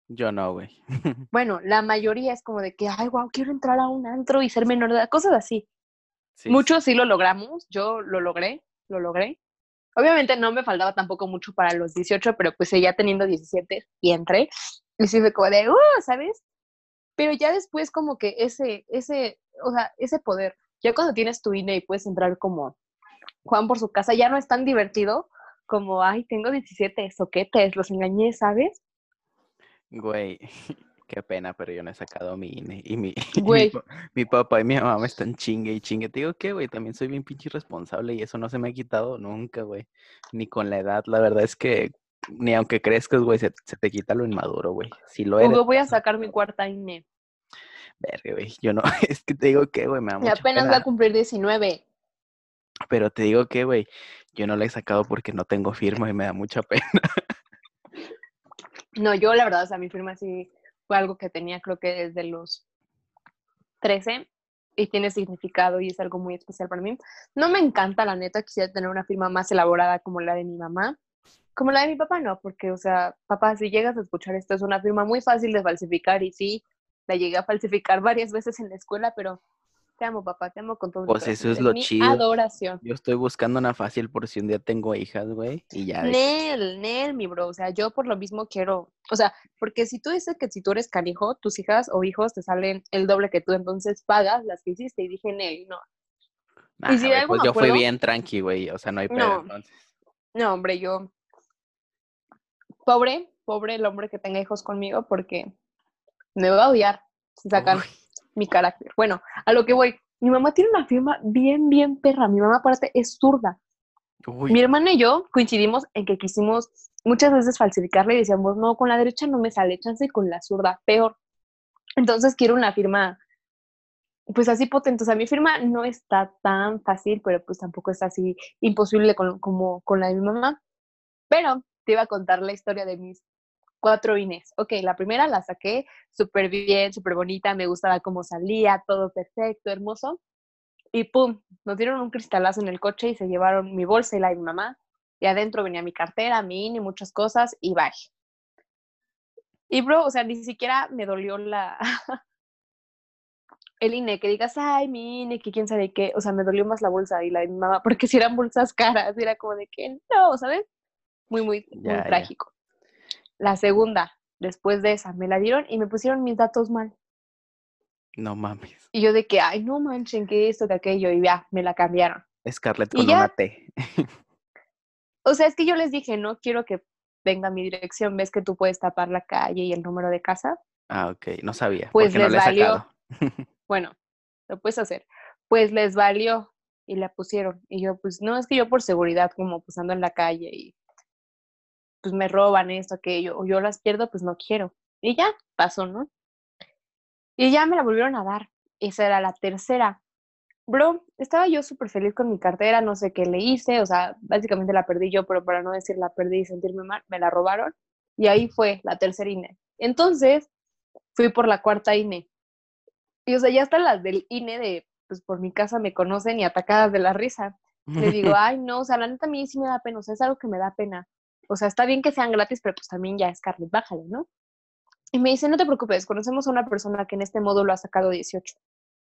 Yo 0.08 0.32
no, 0.32 0.54
güey. 0.54 0.70
Bueno, 1.32 1.60
la 1.64 1.82
mayoría 1.82 2.34
es 2.34 2.42
como 2.42 2.62
de 2.62 2.76
que, 2.76 2.88
ay, 2.90 3.08
wow, 3.10 3.30
quiero 3.32 3.52
entrar 3.52 3.80
a 3.80 3.88
un 3.88 4.08
antro 4.08 4.42
y 4.42 4.50
ser 4.50 4.66
menor 4.66 4.90
de 4.90 4.96
edad, 4.96 5.10
cosas 5.10 5.34
así. 5.34 5.68
Sí, 6.40 6.50
Muchos 6.50 6.86
sí 6.86 6.94
lo 6.94 7.04
logramos, 7.04 7.68
yo 7.70 8.00
lo 8.00 8.22
logré, 8.22 8.64
lo 8.88 9.02
logré. 9.02 9.42
Obviamente 9.94 10.38
no 10.38 10.54
me 10.54 10.64
faltaba 10.64 10.96
tampoco 10.96 11.28
mucho 11.28 11.52
para 11.54 11.74
los 11.74 11.94
18, 11.94 12.38
pero 12.38 12.54
pues 12.54 12.70
seguía 12.70 12.94
teniendo 12.94 13.28
17 13.28 13.86
y 14.00 14.12
entré. 14.14 14.48
Y 14.98 15.08
sí 15.08 15.20
fue 15.20 15.34
como 15.34 15.50
de, 15.50 15.70
uh, 15.70 15.76
¿sabes? 16.02 16.42
Pero 17.16 17.34
ya 17.34 17.52
después 17.52 17.92
como 17.92 18.18
que 18.18 18.36
ese, 18.38 18.86
ese, 18.88 19.38
o 19.66 19.72
sea, 19.72 19.92
ese 19.98 20.20
poder, 20.20 20.56
ya 20.82 20.94
cuando 20.94 21.14
tienes 21.14 21.42
tu 21.42 21.54
INE 21.54 21.76
y 21.76 21.82
puedes 21.82 22.06
entrar 22.06 22.38
como 22.38 22.78
Juan 23.44 23.68
por 23.68 23.78
su 23.78 23.92
casa, 23.92 24.14
ya 24.14 24.30
no 24.30 24.38
es 24.38 24.48
tan 24.48 24.64
divertido 24.64 25.28
como, 25.66 26.02
ay, 26.04 26.24
tengo 26.24 26.52
17 26.52 27.12
soquetes, 27.12 27.76
los 27.76 27.92
engañé, 27.92 28.32
¿sabes? 28.32 28.82
Güey, 29.90 30.40
qué 31.10 31.22
pena, 31.24 31.54
pero 31.54 31.74
yo 31.74 31.84
no 31.84 31.90
he 31.90 31.94
sacado 31.94 32.38
mi 32.38 32.48
INE. 32.50 32.82
Y 32.86 32.96
mi, 32.96 33.14
y 33.36 33.72
mi 34.14 34.26
papá 34.26 34.62
y 34.62 34.64
mi 34.64 34.76
mamá 34.76 34.98
me 35.00 35.08
están 35.08 35.36
chingue 35.36 35.74
y 35.74 35.82
chingue. 35.82 36.08
Te 36.08 36.22
digo 36.22 36.34
que, 36.36 36.54
güey, 36.54 36.70
también 36.70 36.94
soy 36.94 37.08
bien 37.08 37.24
pinche 37.24 37.50
irresponsable 37.50 38.14
y 38.14 38.22
eso 38.22 38.38
no 38.38 38.48
se 38.48 38.60
me 38.60 38.70
ha 38.70 38.74
quitado 38.74 39.18
nunca, 39.18 39.64
güey. 39.64 39.88
Ni 40.32 40.48
con 40.48 40.70
la 40.70 40.80
edad. 40.80 41.04
La 41.08 41.20
verdad 41.20 41.44
es 41.44 41.56
que 41.58 41.92
ni 42.30 42.54
aunque 42.54 42.82
crezcas, 42.82 43.22
güey, 43.22 43.40
se, 43.40 43.52
se 43.66 43.76
te 43.76 43.90
quita 43.90 44.14
lo 44.14 44.24
inmaduro, 44.26 44.72
güey. 44.72 44.90
Si 45.08 45.26
lo 45.26 45.40
eres, 45.40 45.52
Hugo, 45.52 45.66
voy 45.66 45.78
a 45.78 45.86
sacar 45.86 46.18
mi 46.18 46.30
cuarta 46.30 46.68
INE. 46.70 47.06
verga, 48.00 48.34
güey. 48.34 48.54
Yo 48.62 48.72
no, 48.74 48.82
es 49.10 49.24
que 49.24 49.34
te 49.34 49.48
digo 49.48 49.68
que, 49.68 49.88
güey, 49.88 50.02
me 50.02 50.12
da 50.12 50.18
Y 50.20 50.22
mucha 50.22 50.34
apenas 50.34 50.64
pena. 50.64 50.72
va 50.72 50.78
a 50.78 50.84
cumplir 50.84 51.12
19. 51.12 51.84
Pero 52.88 53.10
te 53.10 53.24
digo 53.24 53.48
que, 53.48 53.64
güey, 53.66 53.88
yo 54.34 54.48
no 54.48 54.56
la 54.56 54.66
he 54.66 54.70
sacado 54.70 55.04
porque 55.06 55.34
no 55.34 55.44
tengo 55.44 55.74
firma 55.74 56.10
y 56.10 56.14
me 56.14 56.26
da 56.26 56.34
mucha 56.34 56.62
pena. 56.70 56.84
No, 58.94 59.16
yo 59.16 59.34
la 59.34 59.44
verdad, 59.46 59.64
o 59.64 59.68
sea, 59.68 59.78
mi 59.78 59.90
firma 59.90 60.16
sí 60.16 60.52
fue 60.90 60.98
algo 60.98 61.18
que 61.18 61.30
tenía 61.30 61.62
creo 61.62 61.78
que 61.78 61.90
desde 61.90 62.24
los 62.24 62.66
13 63.82 64.28
y 64.76 64.88
tiene 64.88 65.12
significado 65.12 65.80
y 65.80 65.88
es 65.88 66.00
algo 66.00 66.18
muy 66.18 66.34
especial 66.34 66.68
para 66.68 66.82
mí. 66.82 66.98
No 67.36 67.48
me 67.48 67.60
encanta, 67.60 68.06
la 68.06 68.16
neta, 68.16 68.42
quisiera 68.42 68.72
tener 68.72 68.90
una 68.90 69.04
firma 69.04 69.30
más 69.30 69.52
elaborada 69.52 70.00
como 70.00 70.20
la 70.20 70.34
de 70.34 70.44
mi 70.44 70.58
mamá. 70.58 70.98
Como 71.54 71.72
la 71.72 71.82
de 71.82 71.90
mi 71.90 71.96
papá, 71.96 72.20
no, 72.20 72.40
porque, 72.40 72.72
o 72.72 72.78
sea, 72.78 73.16
papá, 73.28 73.56
si 73.56 73.70
llegas 73.70 73.98
a 73.98 74.02
escuchar 74.02 74.34
esto, 74.34 74.56
es 74.56 74.64
una 74.64 74.82
firma 74.82 75.06
muy 75.06 75.22
fácil 75.22 75.52
de 75.52 75.62
falsificar 75.62 76.24
y 76.24 76.32
sí, 76.32 76.64
la 77.06 77.16
llegué 77.16 77.38
a 77.38 77.44
falsificar 77.44 78.02
varias 78.10 78.32
veces 78.32 78.60
en 78.60 78.70
la 78.70 78.76
escuela, 78.76 79.14
pero 79.16 79.44
te 80.00 80.06
amo, 80.06 80.24
papá, 80.24 80.50
te 80.50 80.62
amo 80.62 80.78
con 80.78 80.92
todo 80.92 81.04
mi 81.04 81.08
Pues 81.08 81.28
eso 81.28 81.52
es 81.52 81.60
lo 81.60 81.74
mi 81.74 81.82
chido. 81.82 82.06
adoración. 82.10 82.80
Yo 82.82 82.96
estoy 82.96 83.14
buscando 83.14 83.60
una 83.60 83.76
fácil 83.76 84.10
por 84.10 84.28
si 84.28 84.40
un 84.40 84.48
día 84.48 84.58
tengo 84.58 84.96
hijas, 84.96 85.28
güey, 85.30 85.64
y 85.72 85.86
ya. 85.86 86.02
Nel, 86.02 86.82
Nel, 86.82 87.14
mi 87.14 87.28
bro, 87.28 87.48
o 87.48 87.54
sea, 87.54 87.70
yo 87.70 87.92
por 87.92 88.08
lo 88.08 88.18
mismo 88.18 88.48
quiero, 88.48 88.92
o 89.12 89.16
sea, 89.16 89.34
porque 89.60 89.86
si 89.86 90.00
tú 90.00 90.10
dices 90.10 90.36
que 90.40 90.50
si 90.50 90.64
tú 90.64 90.72
eres 90.72 90.90
canijo, 90.90 91.36
tus 91.36 91.60
hijas 91.60 91.90
o 91.94 92.04
hijos 92.04 92.34
te 92.34 92.42
salen 92.42 92.84
el 92.90 93.06
doble 93.06 93.30
que 93.30 93.42
tú, 93.42 93.52
entonces 93.52 94.02
pagas 94.04 94.44
las 94.46 94.64
que 94.64 94.72
hiciste, 94.72 95.04
y 95.04 95.08
dije, 95.10 95.32
Nel, 95.34 95.68
no, 95.68 95.78
Nah, 96.80 96.94
y 96.94 96.98
si 96.98 97.10
pues 97.28 97.42
yo 97.44 97.54
fui 97.54 97.72
bien 97.72 98.00
tranqui, 98.00 98.40
güey, 98.40 98.70
o 98.70 98.78
sea, 98.78 98.92
no 98.94 99.02
hay 99.02 99.10
pedo, 99.10 99.18
No. 99.18 99.42
entonces. 99.42 99.72
no, 100.34 100.54
hombre, 100.54 100.80
yo, 100.80 101.12
pobre, 102.86 103.30
pobre 103.44 103.76
el 103.76 103.86
hombre 103.86 104.10
que 104.10 104.18
tenga 104.18 104.40
hijos 104.40 104.64
conmigo, 104.64 105.04
porque 105.04 105.54
me 106.36 106.50
va 106.50 106.66
a 106.66 106.70
odiar 106.70 107.02
si 107.36 107.50
sacan 107.50 107.78
Uy, 107.80 107.84
mi 108.36 108.48
carácter. 108.48 108.92
Bueno, 108.96 109.22
a 109.46 109.54
lo 109.54 109.66
que 109.66 109.74
voy, 109.74 109.96
mi 110.20 110.30
mamá 110.30 110.54
tiene 110.54 110.70
una 110.72 110.86
firma 110.86 111.20
bien, 111.24 111.70
bien 111.70 111.98
perra, 111.98 112.28
mi 112.28 112.40
mamá 112.42 112.58
aparte 112.58 112.92
es 112.94 113.18
zurda, 113.20 113.60
uy, 114.28 114.52
Mi 114.52 114.62
hermana 114.62 114.92
y 114.92 114.98
yo 115.00 115.28
coincidimos 115.32 115.86
en 115.94 116.06
que 116.06 116.18
quisimos 116.18 116.70
muchas 117.06 117.32
veces 117.32 117.58
falsificarla 117.58 118.14
y 118.14 118.18
decíamos, 118.18 118.58
no, 118.58 118.76
con 118.76 118.90
la 118.90 118.98
derecha 118.98 119.28
no 119.28 119.40
me 119.40 119.52
sale, 119.52 119.80
chance 119.80 120.10
con 120.10 120.30
la 120.30 120.42
zurda, 120.42 120.82
peor. 120.86 121.18
Entonces 121.96 122.36
quiero 122.36 122.56
una 122.56 122.74
firma, 122.74 123.18
pues 124.26 124.48
así 124.50 124.66
potente. 124.68 125.04
O 125.04 125.06
sea, 125.06 125.16
mi 125.16 125.28
firma 125.28 125.58
no 125.60 125.84
está 125.86 126.34
tan 126.42 126.82
fácil, 126.82 127.22
pero 127.24 127.44
pues 127.44 127.58
tampoco 127.58 127.92
está 127.92 128.08
así 128.08 128.36
imposible 128.62 129.16
con- 129.16 129.40
como 129.40 129.82
con 129.82 130.00
la 130.00 130.08
de 130.10 130.16
mi 130.16 130.22
mamá. 130.22 130.62
Pero 131.30 131.64
te 131.86 131.94
iba 131.94 132.04
a 132.04 132.08
contar 132.08 132.42
la 132.42 132.54
historia 132.54 132.86
de 132.86 132.98
mis 132.98 133.24
cuatro 133.80 134.18
INES. 134.18 134.54
Ok, 134.58 134.74
la 134.82 134.96
primera 134.96 135.28
la 135.28 135.42
saqué 135.42 135.86
súper 136.12 136.50
bien, 136.50 136.94
súper 136.94 137.16
bonita, 137.16 137.54
me 137.56 137.68
gustaba 137.68 138.00
cómo 138.00 138.24
salía, 138.24 138.84
todo 138.88 139.12
perfecto, 139.12 139.72
hermoso. 139.72 140.20
Y 140.92 141.06
pum, 141.06 141.42
nos 141.66 141.78
dieron 141.78 142.02
un 142.02 142.10
cristalazo 142.10 142.62
en 142.62 142.68
el 142.68 142.80
coche 142.80 143.10
y 143.10 143.16
se 143.16 143.28
llevaron 143.28 143.76
mi 143.76 143.86
bolsa 143.86 144.18
y 144.18 144.20
la 144.20 144.30
de 144.30 144.36
mi 144.36 144.44
mamá. 144.44 144.78
Y 145.20 145.28
adentro 145.28 145.64
venía 145.64 145.84
mi 145.84 145.94
cartera, 145.94 146.42
mi 146.42 146.68
INE, 146.68 146.82
muchas 146.82 147.12
cosas 147.12 147.56
y 147.62 147.74
bye. 147.74 147.92
Y 149.70 149.82
bro, 149.82 150.06
o 150.06 150.10
sea, 150.10 150.24
ni 150.24 150.36
siquiera 150.44 150.88
me 150.90 151.06
dolió 151.06 151.38
la 151.38 151.78
el 153.80 153.94
INE, 153.94 154.20
que 154.20 154.28
digas, 154.28 154.58
ay, 154.58 154.88
mi 154.88 155.22
INE, 155.22 155.40
que 155.40 155.52
quién 155.52 155.68
sabe 155.68 155.94
qué. 155.94 156.12
O 156.16 156.22
sea, 156.22 156.32
me 156.32 156.44
dolió 156.44 156.66
más 156.66 156.82
la 156.82 156.90
bolsa 156.90 157.24
y 157.24 157.30
la 157.30 157.42
de 157.42 157.48
mi 157.48 157.58
mamá, 157.58 157.82
porque 157.84 158.08
si 158.08 158.18
eran 158.18 158.36
bolsas 158.36 158.74
caras, 158.74 159.18
era 159.18 159.36
como 159.36 159.56
de 159.56 159.68
que 159.68 160.00
no, 160.10 160.38
¿sabes? 160.38 160.66
Muy, 161.30 161.44
muy, 161.44 161.66
muy 161.72 162.04
trágico. 162.04 162.52
La 163.40 163.56
segunda, 163.56 164.18
después 164.40 164.82
de 164.82 164.92
esa, 164.94 165.14
me 165.14 165.28
la 165.28 165.40
dieron 165.40 165.66
y 165.70 165.80
me 165.80 165.88
pusieron 165.88 166.24
mis 166.24 166.38
datos 166.38 166.70
mal. 166.70 166.94
no 168.18 168.36
mames. 168.36 168.90
Y 168.92 169.02
yo 169.02 169.14
de 169.14 169.26
que, 169.28 169.40
ay, 169.40 169.64
no 169.64 169.80
manchen, 169.80 170.28
que 170.28 170.50
esto, 170.50 170.68
que 170.68 170.74
aquello, 170.74 171.10
y 171.12 171.22
ya, 171.24 171.48
me 171.52 171.64
la 171.64 171.74
cambiaron. 171.74 172.24
Scarlett 172.50 172.94
Y 172.94 172.98
con 172.98 173.08
ya. 173.08 173.30
T. 173.30 173.68
O 175.26 175.34
sea, 175.36 175.48
es 175.48 175.56
que 175.56 175.66
yo 175.66 175.76
les 175.76 175.92
dije, 175.92 176.18
no 176.18 176.40
quiero 176.40 176.66
que 176.66 176.82
venga 177.24 177.50
mi 177.50 177.62
dirección, 177.64 178.16
ves 178.18 178.32
que 178.32 178.42
tú 178.42 178.56
puedes 178.56 178.80
tapar 178.80 179.10
la 179.10 179.22
calle 179.22 179.62
y 179.64 179.74
el 179.74 179.84
número 179.84 180.10
de 180.10 180.22
casa. 180.22 180.58
Ah, 180.88 181.10
ok, 181.10 181.44
no 181.44 181.54
sabía. 181.54 181.90
Pues 181.92 182.16
no 182.16 182.22
les 182.22 182.32
le 182.32 182.38
he 182.38 182.42
valió. 182.42 182.88
Bueno, 183.68 183.94
lo 184.48 184.60
puedes 184.60 184.80
hacer. 184.80 185.06
Pues 185.48 185.72
les 185.72 185.94
valió 185.94 186.52
y 186.88 186.96
la 186.96 187.10
pusieron. 187.14 187.62
Y 187.70 187.84
yo, 187.84 187.98
pues 187.98 188.22
no, 188.22 188.38
es 188.38 188.48
que 188.48 188.56
yo 188.56 188.68
por 188.70 188.82
seguridad, 188.82 189.32
como 189.36 189.62
pues 189.62 189.78
ando 189.78 189.94
en 189.94 190.02
la 190.02 190.10
calle 190.12 190.50
y 190.52 190.76
pues 192.02 192.14
me 192.14 192.28
roban 192.28 192.72
esto, 192.72 192.96
aquello, 192.96 193.38
o 193.38 193.46
yo 193.46 193.62
las 193.62 193.80
pierdo, 193.80 194.10
pues 194.10 194.24
no 194.24 194.38
quiero. 194.38 194.74
Y 195.02 195.16
ya, 195.16 195.34
pasó, 195.56 195.86
¿no? 195.86 196.10
Y 197.38 197.52
ya 197.52 197.66
me 197.66 197.76
la 197.76 197.84
volvieron 197.84 198.16
a 198.16 198.24
dar. 198.24 198.50
Esa 198.80 199.06
era 199.06 199.22
la 199.22 199.34
tercera. 199.34 200.02
Bro, 200.68 201.06
estaba 201.18 201.48
yo 201.48 201.64
súper 201.64 201.90
feliz 201.90 202.14
con 202.14 202.30
mi 202.30 202.38
cartera, 202.38 202.82
no 202.82 202.96
sé 202.96 203.12
qué 203.12 203.26
le 203.26 203.40
hice, 203.40 203.82
o 203.82 203.86
sea, 203.86 204.16
básicamente 204.22 204.72
la 204.74 204.86
perdí 204.86 205.12
yo, 205.12 205.26
pero 205.26 205.44
para 205.44 205.64
no 205.64 205.72
decir 205.72 205.98
la 205.98 206.10
perdí 206.10 206.40
y 206.42 206.46
sentirme 206.46 206.84
mal, 206.84 207.04
me 207.08 207.18
la 207.18 207.30
robaron. 207.30 207.74
Y 208.18 208.28
ahí 208.28 208.50
fue 208.50 208.82
la 208.84 208.98
tercera 208.98 209.30
INE. 209.30 209.58
Entonces, 209.78 210.50
fui 211.14 211.30
por 211.30 211.48
la 211.48 211.62
cuarta 211.62 211.96
INE. 211.96 212.30
Y 213.26 213.36
o 213.36 213.40
sea, 213.40 213.50
ya 213.50 213.64
hasta 213.64 213.80
las 213.80 214.04
del 214.04 214.26
INE 214.30 214.60
de, 214.60 214.88
pues 215.08 215.22
por 215.22 215.40
mi 215.40 215.52
casa 215.52 215.80
me 215.80 215.94
conocen 215.94 216.40
y 216.40 216.44
atacadas 216.44 216.92
de 216.92 217.00
la 217.00 217.14
risa. 217.14 217.58
Le 217.88 218.12
digo, 218.12 218.34
ay, 218.36 218.58
no, 218.58 218.82
o 218.82 218.86
sea, 218.86 218.98
la 218.98 219.08
neta 219.08 219.26
a 219.26 219.30
mí 219.30 219.48
sí 219.48 219.60
me 219.60 219.68
da 219.68 219.80
pena, 219.80 220.00
o 220.00 220.02
sea, 220.04 220.14
es 220.14 220.22
algo 220.22 220.38
que 220.38 220.48
me 220.48 220.58
da 220.58 220.76
pena. 220.76 221.08
O 221.50 221.56
sea, 221.56 221.68
está 221.68 221.86
bien 221.86 222.02
que 222.04 222.12
sean 222.12 222.32
gratis, 222.32 222.62
pero 222.62 222.76
pues 222.76 222.88
también 222.88 223.18
ya 223.18 223.30
es 223.30 223.40
Scarlett, 223.40 223.72
bájale, 223.72 224.04
¿no? 224.08 224.28
Y 225.12 225.18
me 225.20 225.32
dice, 225.32 225.50
no 225.50 225.58
te 225.58 225.66
preocupes, 225.66 226.06
conocemos 226.06 226.48
a 226.48 226.52
una 226.52 226.68
persona 226.70 227.06
que 227.08 227.16
en 227.16 227.24
este 227.24 227.42
módulo 227.42 227.74
ha 227.74 227.78
sacado 227.78 228.12
18. 228.12 228.56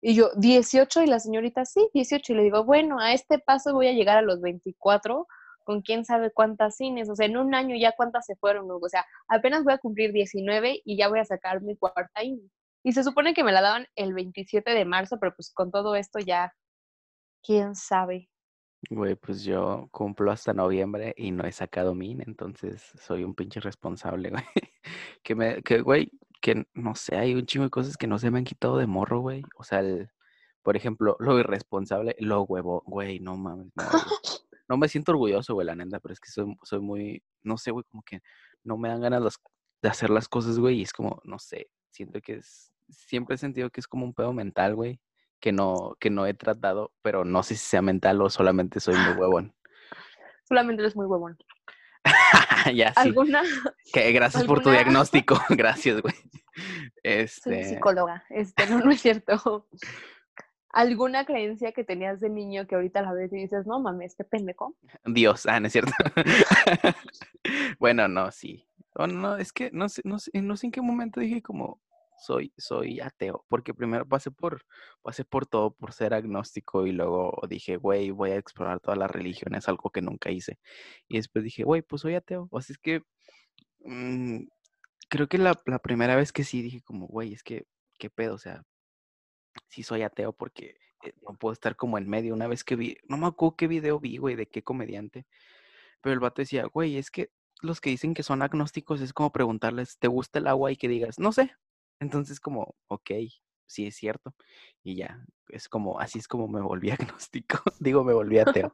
Y 0.01 0.15
yo, 0.15 0.31
18, 0.37 1.03
y 1.03 1.07
la 1.07 1.19
señorita, 1.19 1.65
sí, 1.65 1.89
18. 1.93 2.31
Y 2.31 2.35
le 2.37 2.43
digo, 2.43 2.63
bueno, 2.63 2.99
a 2.99 3.13
este 3.13 3.37
paso 3.37 3.73
voy 3.73 3.87
a 3.87 3.93
llegar 3.93 4.17
a 4.17 4.21
los 4.21 4.39
24, 4.39 5.27
con 5.65 5.81
quién 5.81 6.05
sabe 6.05 6.31
cuántas 6.31 6.77
cines. 6.77 7.09
O 7.09 7.15
sea, 7.15 7.25
en 7.25 7.35
un 7.35 7.53
año 7.53 7.75
ya 7.75 7.91
cuántas 7.97 8.25
se 8.25 8.37
fueron? 8.37 8.71
O 8.71 8.79
sea, 8.89 9.05
apenas 9.27 9.65
voy 9.65 9.73
a 9.73 9.77
cumplir 9.77 10.13
19 10.13 10.81
y 10.85 10.97
ya 10.97 11.09
voy 11.09 11.19
a 11.19 11.25
sacar 11.25 11.61
mi 11.61 11.75
cuarta 11.75 12.23
INE. 12.23 12.49
Y 12.83 12.93
se 12.93 13.03
supone 13.03 13.33
que 13.33 13.43
me 13.43 13.51
la 13.51 13.61
daban 13.61 13.87
el 13.95 14.13
27 14.13 14.71
de 14.71 14.85
marzo, 14.85 15.17
pero 15.19 15.35
pues 15.35 15.51
con 15.53 15.69
todo 15.69 15.95
esto 15.95 16.19
ya, 16.19 16.53
quién 17.43 17.75
sabe. 17.75 18.30
Güey, 18.89 19.15
pues 19.15 19.43
yo 19.43 19.87
cumplo 19.91 20.31
hasta 20.31 20.53
noviembre 20.53 21.13
y 21.15 21.31
no 21.31 21.43
he 21.45 21.51
sacado 21.51 21.93
min, 21.93 22.21
entonces 22.25 22.81
soy 22.99 23.23
un 23.23 23.35
pinche 23.35 23.59
responsable, 23.59 24.29
güey. 24.31 24.43
Que 25.23 25.35
me, 25.35 25.61
que, 25.61 25.81
güey, 25.81 26.11
que 26.41 26.65
no 26.73 26.95
sé, 26.95 27.15
hay 27.15 27.35
un 27.35 27.45
chingo 27.45 27.65
de 27.65 27.69
cosas 27.69 27.95
que 27.97 28.07
no 28.07 28.17
se 28.17 28.31
me 28.31 28.39
han 28.39 28.43
quitado 28.45 28.77
de 28.77 28.87
morro, 28.87 29.19
güey. 29.21 29.43
O 29.55 29.63
sea, 29.63 29.79
el, 29.79 30.09
por 30.63 30.75
ejemplo, 30.75 31.15
lo 31.19 31.39
irresponsable, 31.39 32.15
lo 32.19 32.43
huevo, 32.43 32.83
güey, 32.85 33.19
no 33.19 33.37
mames, 33.37 33.71
no. 33.75 33.83
No 34.69 34.77
me 34.77 34.87
siento 34.87 35.11
orgulloso, 35.11 35.53
güey, 35.53 35.67
la 35.67 35.75
neta, 35.75 35.99
pero 35.99 36.13
es 36.13 36.21
que 36.21 36.29
soy, 36.31 36.55
soy 36.63 36.79
muy, 36.79 37.21
no 37.43 37.57
sé, 37.57 37.71
güey, 37.71 37.83
como 37.89 38.03
que 38.03 38.21
no 38.63 38.77
me 38.77 38.87
dan 38.87 39.01
ganas 39.01 39.37
de 39.81 39.89
hacer 39.89 40.09
las 40.09 40.29
cosas, 40.29 40.57
güey, 40.59 40.79
y 40.79 40.83
es 40.83 40.93
como, 40.93 41.19
no 41.25 41.39
sé, 41.39 41.69
siento 41.89 42.21
que 42.21 42.35
es, 42.35 42.71
siempre 42.89 43.35
he 43.35 43.37
sentido 43.37 43.69
que 43.69 43.81
es 43.81 43.87
como 43.87 44.05
un 44.05 44.13
pedo 44.13 44.31
mental, 44.31 44.75
güey, 44.75 45.01
que 45.41 45.51
no, 45.51 45.97
que 45.99 46.09
no 46.09 46.25
he 46.25 46.33
tratado, 46.33 46.93
pero 47.01 47.25
no 47.25 47.43
sé 47.43 47.55
si 47.55 47.65
sea 47.65 47.81
mental 47.81 48.21
o 48.21 48.29
solamente 48.29 48.79
soy 48.79 48.95
muy 48.95 49.13
huevón. 49.19 49.53
Solamente 50.47 50.83
eres 50.83 50.95
muy 50.95 51.07
huevón. 51.07 51.37
ya, 52.73 52.93
sí. 52.93 52.93
¿Alguna? 52.95 53.43
Que 53.91 54.11
gracias 54.11 54.45
por 54.45 54.61
tu 54.61 54.69
diagnóstico. 54.69 55.39
Gracias, 55.49 56.01
güey. 56.01 56.15
Soy 56.15 56.93
Este, 57.03 57.63
psicóloga. 57.65 58.23
Este, 58.29 58.67
no, 58.67 58.79
no 58.79 58.91
es 58.91 59.01
cierto. 59.01 59.67
¿Alguna 60.69 61.25
creencia 61.25 61.71
que 61.73 61.83
tenías 61.83 62.19
de 62.19 62.29
niño 62.29 62.65
que 62.65 62.75
ahorita 62.75 63.01
la 63.01 63.13
ves 63.13 63.31
y 63.33 63.37
dices, 63.37 63.67
no 63.67 63.79
mames, 63.79 64.15
qué 64.15 64.23
pendejo? 64.23 64.75
Dios, 65.05 65.45
ah, 65.45 65.59
no 65.59 65.67
es 65.67 65.73
cierto. 65.73 65.91
bueno, 67.79 68.07
no, 68.07 68.31
sí. 68.31 68.67
Oh, 68.95 69.07
no, 69.07 69.37
es 69.37 69.53
que 69.53 69.69
no 69.71 69.87
sé, 69.89 70.01
no 70.03 70.19
sé, 70.19 70.31
no 70.41 70.57
sé 70.57 70.67
en 70.67 70.71
qué 70.71 70.81
momento 70.81 71.19
dije 71.19 71.41
como 71.41 71.79
soy, 72.21 72.53
soy 72.57 72.99
ateo, 72.99 73.45
porque 73.49 73.73
primero 73.73 74.07
pasé 74.07 74.31
por, 74.31 74.63
pasé 75.01 75.25
por 75.25 75.45
todo 75.47 75.71
por 75.71 75.93
ser 75.93 76.13
agnóstico 76.13 76.85
y 76.87 76.91
luego 76.91 77.41
dije, 77.49 77.77
güey, 77.77 78.11
voy 78.11 78.31
a 78.31 78.37
explorar 78.37 78.79
todas 78.79 78.97
las 78.97 79.11
religiones, 79.11 79.67
algo 79.67 79.89
que 79.89 80.01
nunca 80.01 80.31
hice. 80.31 80.59
Y 81.07 81.17
después 81.17 81.43
dije, 81.43 81.63
güey, 81.63 81.81
pues 81.81 82.03
soy 82.03 82.15
ateo. 82.15 82.47
Sea, 82.51 82.59
es 82.69 82.77
que 82.77 83.03
mm, 83.79 84.45
creo 85.09 85.27
que 85.27 85.37
la, 85.37 85.59
la 85.65 85.79
primera 85.79 86.15
vez 86.15 86.31
que 86.31 86.43
sí 86.43 86.61
dije 86.61 86.81
como, 86.81 87.07
güey, 87.07 87.33
es 87.33 87.43
que, 87.43 87.65
¿qué 87.99 88.09
pedo? 88.09 88.35
O 88.35 88.39
sea, 88.39 88.63
sí 89.69 89.83
soy 89.83 90.03
ateo 90.03 90.33
porque 90.33 90.75
eh, 91.03 91.13
no 91.27 91.35
puedo 91.37 91.53
estar 91.53 91.75
como 91.75 91.97
en 91.97 92.09
medio. 92.09 92.33
Una 92.33 92.47
vez 92.47 92.63
que 92.63 92.75
vi, 92.75 92.97
no 93.07 93.17
me 93.17 93.27
acuerdo 93.27 93.55
qué 93.57 93.67
video 93.67 93.99
vi, 93.99 94.17
güey, 94.17 94.35
de 94.35 94.47
qué 94.47 94.63
comediante, 94.63 95.25
pero 96.01 96.13
el 96.13 96.19
vato 96.19 96.41
decía, 96.41 96.65
güey, 96.65 96.97
es 96.97 97.11
que 97.11 97.31
los 97.61 97.81
que 97.81 97.91
dicen 97.91 98.13
que 98.13 98.23
son 98.23 98.41
agnósticos 98.41 99.01
es 99.01 99.13
como 99.13 99.31
preguntarles, 99.31 99.97
¿te 99.99 100.07
gusta 100.07 100.39
el 100.39 100.47
agua? 100.47 100.71
Y 100.71 100.77
que 100.77 100.87
digas, 100.87 101.19
no 101.19 101.31
sé. 101.31 101.51
Entonces 102.01 102.39
como, 102.41 102.75
ok, 102.87 103.11
sí 103.65 103.87
es 103.87 103.95
cierto. 103.95 104.35
Y 104.83 104.95
ya, 104.95 105.23
es 105.49 105.69
como, 105.69 105.99
así 105.99 106.19
es 106.19 106.27
como 106.27 106.49
me 106.49 106.59
volví 106.59 106.91
agnóstico. 106.91 107.59
Digo, 107.79 108.03
me 108.03 108.13
volví 108.13 108.39
ateo. 108.39 108.73